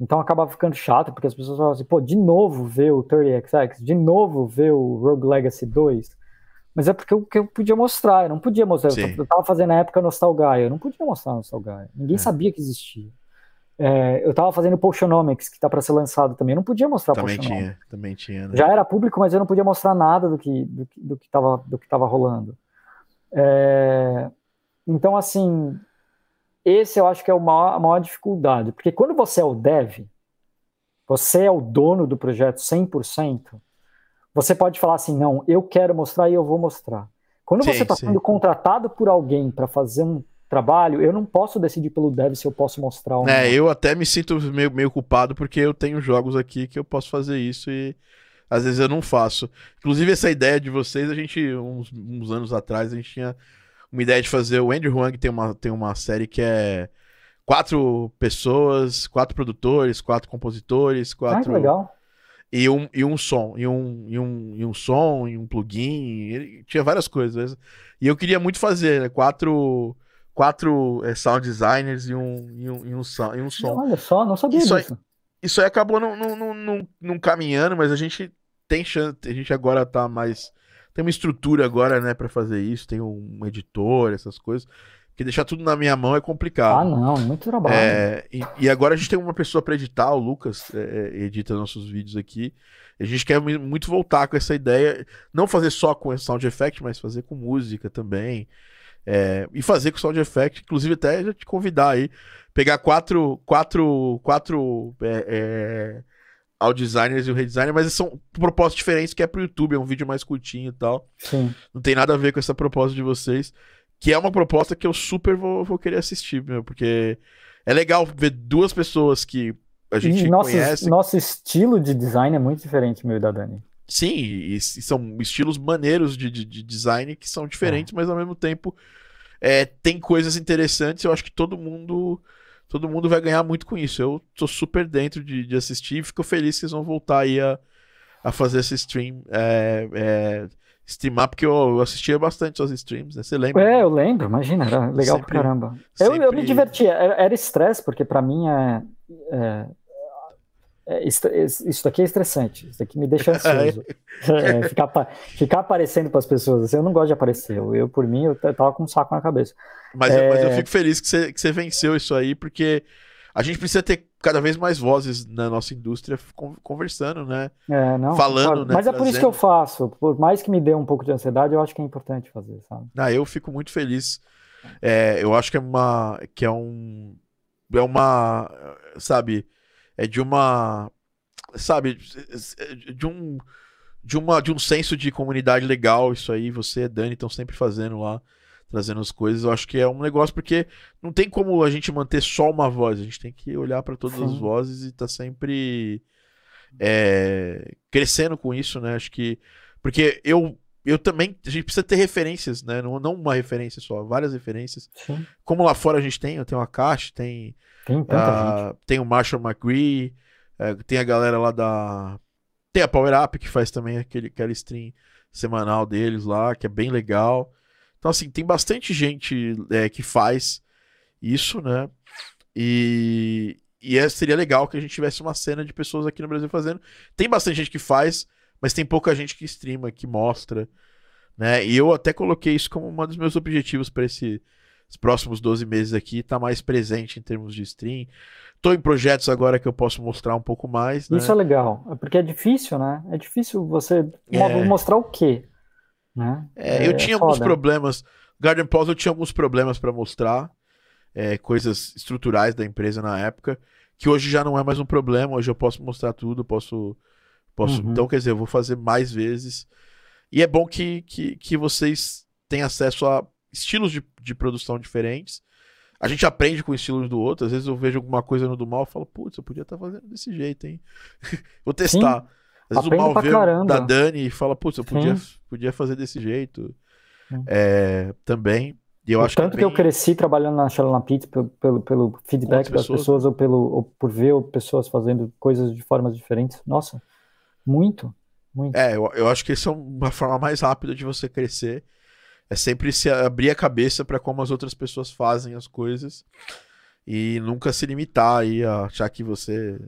[0.00, 3.82] Então acabava ficando chato, porque as pessoas falavam assim, pô, de novo ver o 30XX,
[3.82, 6.18] de novo ver o Rogue Legacy 2.
[6.74, 8.90] Mas é porque eu, que eu podia mostrar, eu não podia mostrar.
[8.90, 9.14] Sim.
[9.18, 11.90] Eu tava fazendo na época Nostalgaia, eu não podia mostrar Nostalgaia.
[11.94, 12.18] Ninguém é.
[12.18, 13.10] sabia que existia.
[13.82, 16.52] É, eu tava fazendo Potionomics, que tá para ser lançado também.
[16.52, 18.54] Eu não podia mostrar também Tinha, também tinha, né?
[18.54, 21.64] Já era público, mas eu não podia mostrar nada do que, do, do que, tava,
[21.66, 22.54] do que tava rolando.
[23.32, 24.30] É,
[24.86, 25.80] então, assim,
[26.62, 28.70] esse eu acho que é maior, a maior dificuldade.
[28.72, 30.06] Porque quando você é o dev,
[31.08, 33.58] você é o dono do projeto 100%,
[34.34, 37.08] você pode falar assim, não, eu quero mostrar e eu vou mostrar.
[37.46, 41.60] Quando sim, você está sendo contratado por alguém para fazer um trabalho, eu não posso
[41.60, 43.32] decidir pelo dev se eu posso mostrar ou é, não.
[43.34, 46.84] É, eu até me sinto meio, meio culpado porque eu tenho jogos aqui que eu
[46.84, 47.94] posso fazer isso e
[48.50, 49.48] às vezes eu não faço.
[49.78, 53.36] Inclusive, essa ideia de vocês, a gente, uns, uns anos atrás, a gente tinha
[53.92, 54.58] uma ideia de fazer.
[54.58, 56.88] O Andrew Huang tem uma, tem uma série que é
[57.46, 61.38] quatro pessoas, quatro produtores, quatro compositores, quatro.
[61.38, 61.96] Ah, que legal.
[62.52, 66.32] E um, e um som, e um, e, um, e um som, e um plugin,
[66.32, 67.56] ele tinha várias coisas.
[68.00, 69.08] E eu queria muito fazer, né?
[69.08, 69.96] Quatro
[70.40, 73.76] quatro é, sound designers e um, e um, e um, som, e um som.
[73.76, 74.94] Olha só, não sabia isso disso.
[74.94, 74.98] Aí,
[75.42, 78.32] isso aí acabou não, não, não, não, caminhando, mas a gente
[78.66, 80.50] tem chance, a gente agora tá mais.
[80.94, 84.66] Tem uma estrutura agora, né, para fazer isso, tem um editor, essas coisas.
[85.10, 86.80] Porque deixar tudo na minha mão é complicado.
[86.80, 87.74] Ah, não, muito trabalho.
[87.74, 90.78] É, e, e, agora a gente tem uma pessoa para editar, o Lucas é,
[91.18, 92.54] é, edita nossos vídeos aqui.
[92.98, 96.98] A gente quer muito voltar com essa ideia, não fazer só com sound effect, mas
[96.98, 98.48] fazer com música também.
[99.06, 102.10] É, e fazer com sound effect, inclusive até já te convidar aí,
[102.52, 106.02] pegar quatro, quatro, quatro é, é,
[106.58, 109.86] ao designers e o redesigner, mas são propostas diferentes que é pro YouTube, é um
[109.86, 111.08] vídeo mais curtinho e tal.
[111.18, 111.54] Sim.
[111.72, 113.52] Não tem nada a ver com essa proposta de vocês,
[113.98, 117.18] que é uma proposta que eu super vou, vou querer assistir, meu, porque
[117.64, 119.54] é legal ver duas pessoas que
[119.90, 120.88] a gente e nosso, conhece.
[120.88, 123.62] Nosso estilo de design é muito diferente, meu e da Dani.
[123.90, 127.96] Sim, e, e são estilos maneiros de, de, de, design que são diferentes, é.
[127.96, 128.74] mas ao mesmo tempo
[129.40, 131.02] é, tem coisas interessantes.
[131.02, 132.22] Eu acho que todo mundo
[132.68, 134.00] todo mundo vai ganhar muito com isso.
[134.00, 137.40] Eu tô super dentro de, de assistir e fico feliz que vocês vão voltar aí
[137.40, 137.58] a,
[138.22, 139.24] a fazer esse stream.
[139.28, 140.48] É, é,
[140.86, 143.24] streamar, porque eu, assistia bastante suas streams, né?
[143.24, 143.62] Você lembra?
[143.62, 145.76] É, eu lembro, imagina, era legal sempre, pra caramba.
[145.94, 146.18] Sempre...
[146.18, 148.82] Eu, eu me divertia, era estresse, porque para mim é,
[149.32, 149.66] é,
[150.90, 153.84] é, isso daqui é estressante, isso daqui me deixa ansioso.
[154.28, 155.06] é, ficar,
[155.36, 158.24] ficar aparecendo para as pessoas, assim, eu não gosto de aparecer, eu, eu por mim,
[158.24, 159.54] eu tava com um saco na cabeça.
[159.94, 160.56] Mas, eu, mas eu é.
[160.56, 162.82] fico feliz que você, que você venceu isso aí, porque
[163.32, 166.18] a gente precisa ter cada vez mais vozes na nossa indústria
[166.62, 167.50] conversando, né?
[167.70, 168.74] É, não, Falando, né?
[168.74, 169.88] Mas é por isso que eu faço.
[170.00, 172.60] Por mais que me dê um pouco de ansiedade, eu acho que é importante fazer,
[172.68, 172.86] sabe?
[172.96, 174.20] Ah, eu fico muito feliz.
[174.82, 176.20] É, eu acho que é uma.
[176.34, 177.16] que é um.
[177.72, 178.50] É uma.
[178.98, 179.46] Sabe?
[180.00, 180.90] É de uma.
[181.54, 181.98] Sabe?
[182.94, 183.36] De um.
[184.02, 187.54] De, uma, de um senso de comunidade legal, isso aí, você e Dani estão sempre
[187.54, 188.22] fazendo lá
[188.70, 189.44] trazendo as coisas.
[189.44, 190.66] Eu acho que é um negócio porque
[191.02, 192.98] não tem como a gente manter só uma voz.
[192.98, 194.24] A gente tem que olhar para todas Sim.
[194.24, 196.00] as vozes e tá sempre
[196.78, 198.94] é, crescendo com isso, né?
[198.94, 199.38] Acho que
[199.82, 202.80] porque eu eu também a gente precisa ter referências, né?
[202.80, 204.88] Não, não uma referência só, várias referências.
[204.94, 205.26] Sim.
[205.44, 207.54] Como lá fora a gente tem, eu tenho a Cash, tem
[207.86, 210.14] tem, uh, tem o Marshall McGree,
[210.58, 212.18] uh, tem a galera lá da
[212.72, 214.92] tem a Power Up que faz também aquele aquela stream
[215.32, 217.52] semanal deles lá, que é bem legal.
[217.98, 220.62] Então, assim, tem bastante gente é, que faz
[221.20, 221.88] isso, né?
[222.56, 226.28] E, e é, seria legal que a gente tivesse uma cena de pessoas aqui no
[226.28, 226.80] Brasil fazendo.
[227.14, 228.26] Tem bastante gente que faz,
[228.60, 230.68] mas tem pouca gente que streama, que mostra,
[231.36, 231.64] né?
[231.64, 234.42] E eu até coloquei isso como um dos meus objetivos para esse,
[234.86, 238.06] esses próximos 12 meses aqui, estar tá mais presente em termos de stream.
[238.56, 241.08] Estou em projetos agora que eu posso mostrar um pouco mais.
[241.08, 241.16] Né?
[241.16, 243.02] Isso é legal, porque é difícil, né?
[243.10, 244.64] É difícil você é...
[244.64, 245.48] mostrar o quê?
[246.14, 246.46] Né?
[246.56, 248.04] É, eu é tinha alguns problemas.
[248.38, 250.50] Garden Pause eu tinha alguns problemas para mostrar,
[251.14, 253.58] é, coisas estruturais da empresa na época,
[253.98, 255.36] que hoje já não é mais um problema.
[255.36, 256.96] Hoje eu posso mostrar tudo, posso.
[257.60, 257.92] Posso uhum.
[257.92, 259.66] Então, quer dizer, eu vou fazer mais vezes.
[260.32, 265.42] E é bom que, que, que vocês tenham acesso a estilos de, de produção diferentes.
[266.00, 267.44] A gente aprende com estilos do outro.
[267.44, 269.76] Às vezes eu vejo alguma coisa no do mal e falo, putz, eu podia estar
[269.76, 270.80] tá fazendo desse jeito, hein?
[271.64, 272.22] Vou testar.
[272.22, 272.26] Sim.
[272.70, 275.14] Às vezes Aprende o mal vê da Dani e fala, putz, eu podia,
[275.48, 276.74] podia fazer desse jeito
[277.46, 278.78] é, também.
[279.06, 279.66] E eu o acho tanto que, bem...
[279.66, 283.32] que, eu cresci trabalhando na Shalom Pizza pelo, pelo, pelo feedback das pessoas, pessoas ou,
[283.32, 286.62] pelo, ou por ver pessoas fazendo coisas de formas diferentes.
[286.66, 287.02] Nossa,
[287.66, 288.14] muito,
[288.54, 288.76] muito.
[288.76, 291.84] É, eu, eu acho que essa é uma forma mais rápida de você crescer.
[292.48, 296.24] É sempre se abrir a cabeça para como as outras pessoas fazem as coisas
[297.06, 299.78] e nunca se limitar aí a achar que você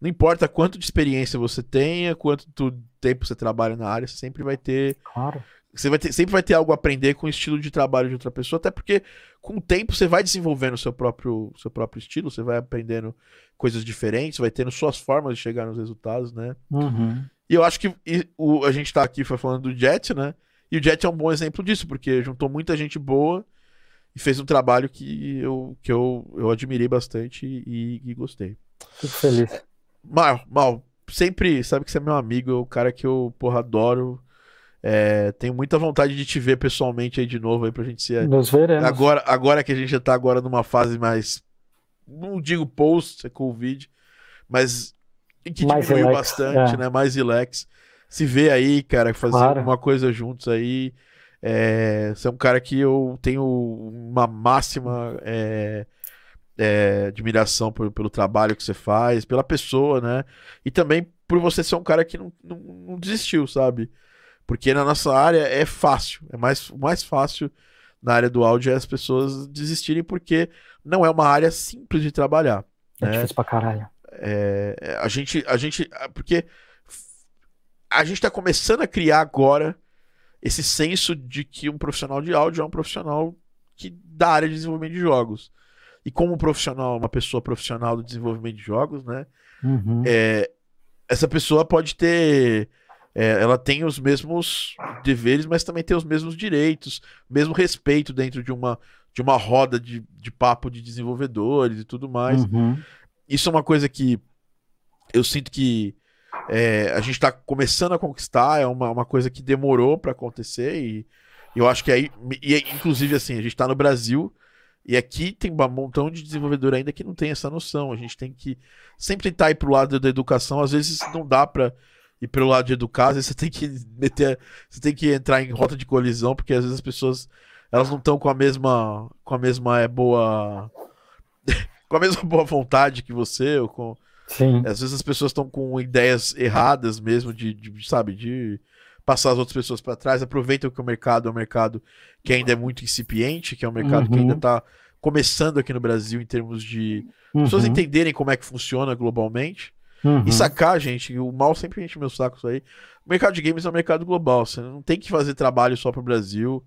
[0.00, 4.42] não importa quanto de experiência você tenha, quanto tempo você trabalha na área, você sempre
[4.42, 4.96] vai ter.
[5.04, 5.42] Claro.
[5.74, 8.14] Você vai ter, sempre vai ter algo a aprender com o estilo de trabalho de
[8.14, 9.02] outra pessoa, até porque
[9.40, 13.14] com o tempo você vai desenvolvendo o seu próprio, seu próprio estilo, você vai aprendendo
[13.56, 16.54] coisas diferentes, vai tendo suas formas de chegar nos resultados, né?
[16.70, 17.24] Uhum.
[17.48, 20.34] E eu acho que e, o, a gente tá aqui foi falando do Jet, né?
[20.70, 23.44] E o Jet é um bom exemplo disso, porque juntou muita gente boa
[24.14, 28.56] e fez um trabalho que eu, que eu, eu admirei bastante e, e gostei.
[28.94, 29.62] Fico feliz.
[30.02, 33.58] Mal, mal, sempre sabe que você é meu amigo, é o cara que eu, porra,
[33.60, 34.22] adoro.
[34.82, 38.26] É, tenho muita vontade de te ver pessoalmente aí de novo aí pra gente ser.
[38.26, 38.84] Nos veremos.
[38.84, 41.42] Agora, agora que a gente já tá agora numa fase mais.
[42.06, 43.88] Não digo post, é Covid,
[44.48, 44.94] mas
[45.54, 46.76] que mais diminuiu relax, bastante, é.
[46.76, 46.88] né?
[46.88, 47.68] Mais relax.
[48.08, 49.58] Se vê aí, cara, fazer claro.
[49.58, 50.92] alguma coisa juntos aí.
[51.42, 55.18] É, você é um cara que eu tenho uma máxima.
[55.22, 55.86] É,
[56.60, 60.24] é, admiração por, pelo trabalho que você faz, pela pessoa, né?
[60.62, 63.90] E também por você ser um cara que não, não, não desistiu, sabe?
[64.50, 67.48] Porque na nossa área é fácil, é mais, mais fácil
[68.02, 70.50] na área do áudio é as pessoas desistirem porque
[70.84, 72.64] não é uma área simples de trabalhar.
[73.00, 73.12] É né?
[73.12, 73.86] difícil pra caralho.
[74.10, 76.44] É, a gente, a gente, porque
[77.88, 79.78] a gente tá começando a criar agora
[80.42, 83.36] esse senso de que um profissional de áudio é um profissional
[83.76, 85.52] que da área de desenvolvimento de jogos
[86.04, 89.26] e como profissional, uma pessoa profissional do desenvolvimento de jogos, né?
[89.62, 90.02] Uhum.
[90.04, 90.50] É,
[91.08, 92.68] essa pessoa pode ter.
[93.20, 94.74] É, ela tem os mesmos
[95.04, 98.78] deveres, mas também tem os mesmos direitos, mesmo respeito dentro de uma,
[99.12, 102.42] de uma roda de, de papo de desenvolvedores e tudo mais.
[102.44, 102.78] Uhum.
[103.28, 104.18] Isso é uma coisa que
[105.12, 105.94] eu sinto que
[106.48, 110.82] é, a gente está começando a conquistar, é uma, uma coisa que demorou para acontecer
[110.82, 111.06] e
[111.54, 112.10] eu acho que aí,
[112.42, 114.34] e, inclusive assim, a gente está no Brasil,
[114.82, 117.92] e aqui tem um montão de desenvolvedor ainda que não tem essa noção.
[117.92, 118.56] A gente tem que
[118.96, 120.62] sempre tentar ir pro lado da educação.
[120.62, 121.74] Às vezes não dá para
[122.20, 123.68] ir pelo lado de educar, às vezes você tem que
[123.98, 124.38] meter,
[124.68, 127.28] você tem que entrar em rota de colisão, porque às vezes as pessoas
[127.72, 130.70] elas não estão com a mesma com a mesma é boa
[131.88, 133.96] com a mesma boa vontade que você ou com
[134.30, 134.62] Sim.
[134.64, 138.60] Às vezes as pessoas estão com ideias erradas mesmo, de, de sabe, de
[139.04, 141.82] passar as outras pessoas para trás, aproveitam que o mercado é um mercado
[142.22, 144.12] que ainda é muito incipiente, que é um mercado uhum.
[144.12, 144.62] que ainda está
[145.00, 147.42] começando aqui no Brasil em termos de uhum.
[147.42, 149.74] pessoas entenderem como é que funciona globalmente.
[150.04, 150.24] Uhum.
[150.26, 152.62] E sacar, gente, o mal sempre enche meu saco isso aí.
[153.04, 154.46] O mercado de games é um mercado global.
[154.46, 156.64] Você não tem que fazer trabalho só para o Brasil.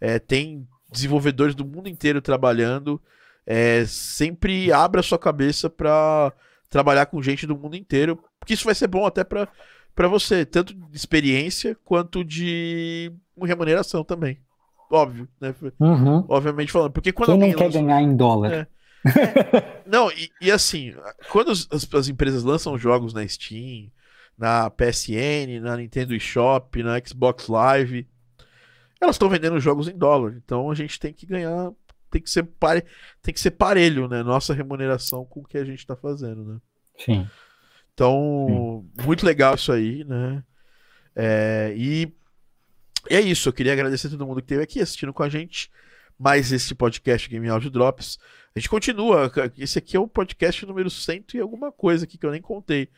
[0.00, 3.00] É, tem desenvolvedores do mundo inteiro trabalhando.
[3.46, 6.32] É, sempre abra sua cabeça para
[6.68, 10.72] trabalhar com gente do mundo inteiro, porque isso vai ser bom até para você, tanto
[10.72, 13.12] de experiência quanto de
[13.42, 14.38] remuneração também.
[14.90, 15.54] Óbvio, né?
[15.78, 16.24] Uhum.
[16.28, 16.92] Obviamente falando.
[16.92, 17.78] Porque quando Quem não quer lança...
[17.80, 18.52] ganhar em dólar?
[18.52, 18.66] É.
[19.06, 19.82] É.
[19.88, 20.94] não, e, e, assim,
[21.30, 23.90] quando as, as, empresas lançam jogos na Steam,
[24.36, 28.08] na PSN, na Nintendo eShop, na Xbox Live,
[29.00, 30.34] elas estão vendendo jogos em dólar.
[30.36, 31.70] Então a gente tem que ganhar,
[32.10, 32.84] tem que ser pare,
[33.22, 34.22] tem que ser parelho, né?
[34.22, 36.58] Nossa remuneração com o que a gente está fazendo, né?
[36.98, 37.28] Sim.
[37.94, 39.04] Então, Sim.
[39.04, 40.42] muito legal isso aí, né?
[41.14, 42.12] É, e
[43.08, 45.28] e é isso, eu queria agradecer a todo mundo que esteve aqui assistindo com a
[45.28, 45.70] gente.
[46.20, 48.18] Mais esse podcast Game Audio Drops.
[48.54, 49.32] A gente continua.
[49.56, 52.90] Esse aqui é o podcast número 100 e alguma coisa aqui que eu nem contei.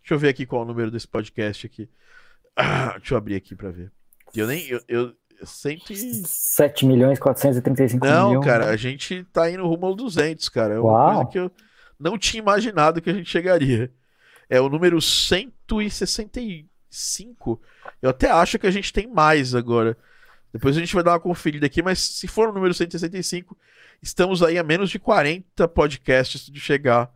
[0.00, 1.90] Deixa eu ver aqui qual é o número desse podcast aqui.
[2.54, 3.90] Ah, deixa eu abrir aqui para ver.
[4.32, 4.64] Eu nem.
[4.68, 5.96] Eu, eu, 100 e...
[6.24, 8.40] 7 milhões 435 Não, mil.
[8.40, 10.74] cara, a gente tá indo rumo ao 200, cara.
[10.74, 11.14] É uma Uau.
[11.14, 11.50] coisa que eu
[11.98, 13.92] não tinha imaginado que a gente chegaria.
[14.48, 17.60] É o número 165
[18.00, 19.96] eu até acho que a gente tem mais agora.
[20.52, 23.56] Depois a gente vai dar uma conferida aqui, mas se for o número 165,
[24.02, 27.10] estamos aí a menos de 40 podcasts de chegar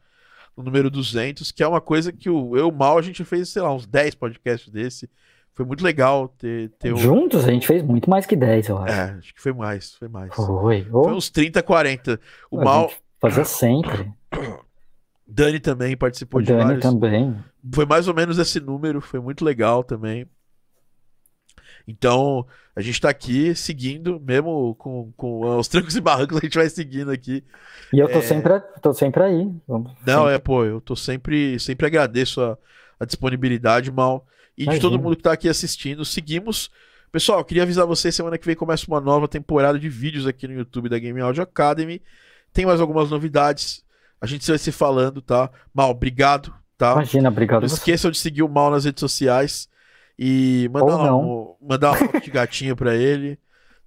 [0.56, 3.62] no número 200, que é uma coisa que o eu mal a gente fez, sei
[3.62, 5.08] lá, uns 10 podcasts desse.
[5.54, 8.94] Foi muito legal ter, ter Juntos a gente fez muito mais que 10, eu acho.
[8.94, 10.34] É, acho que foi mais, foi mais.
[10.34, 10.84] Foi.
[10.90, 12.20] Foi uns 30, 40.
[12.50, 12.90] O a mal
[13.20, 14.10] fazia sempre.
[15.26, 16.82] Dani também participou o de Dani vários.
[16.82, 17.36] também.
[17.74, 20.26] Foi mais ou menos esse número, foi muito legal também.
[21.86, 26.56] Então, a gente está aqui seguindo, mesmo com, com os trancos e barrancos, a gente
[26.56, 27.44] vai seguindo aqui.
[27.92, 28.22] E eu tô, é...
[28.22, 29.50] sempre, tô sempre aí.
[29.66, 30.34] Vamos, Não, sempre.
[30.34, 32.56] é, pô, eu tô sempre, sempre agradeço a,
[32.98, 34.26] a disponibilidade, Mal,
[34.56, 34.78] e Imagina.
[34.78, 36.04] de todo mundo que está aqui assistindo.
[36.04, 36.70] Seguimos.
[37.10, 40.54] Pessoal, queria avisar vocês, semana que vem começa uma nova temporada de vídeos aqui no
[40.54, 42.00] YouTube da Game Audio Academy.
[42.52, 43.84] Tem mais algumas novidades.
[44.20, 45.50] A gente vai se falando, tá?
[45.74, 46.92] Mal, obrigado, tá?
[46.92, 47.60] Imagina, obrigado.
[47.60, 49.68] Não esqueçam de seguir o Mal nas redes sociais.
[50.18, 53.38] E mandar, uma, mandar uma foto de gatinho pra ele.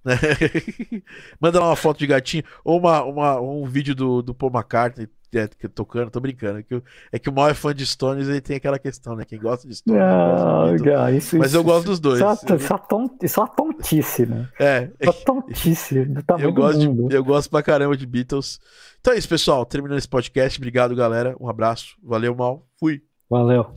[0.04, 0.14] Né?
[1.40, 2.44] Manda lá uma foto de gatinho.
[2.64, 6.60] Ou uma, uma, um vídeo do, do Paul McCartney é, tocando, tô brincando.
[6.60, 6.82] É que,
[7.12, 9.24] é que o mal é fã de Stones e tem aquela questão, né?
[9.24, 10.00] Quem gosta de Stones.
[10.00, 12.20] Não, gosta isso, Mas eu gosto dos dois.
[12.20, 14.48] Isso, isso, é, tont, isso é uma tontice, né?
[14.58, 14.90] É.
[15.00, 16.04] Isso é tontice.
[16.04, 18.60] Do eu, gosto de, eu gosto pra caramba de Beatles.
[19.00, 19.66] Então é isso, pessoal.
[19.66, 20.58] Terminando esse podcast.
[20.58, 21.36] Obrigado, galera.
[21.40, 21.96] Um abraço.
[22.02, 22.66] Valeu, mal.
[22.78, 23.02] Fui.
[23.28, 23.76] Valeu.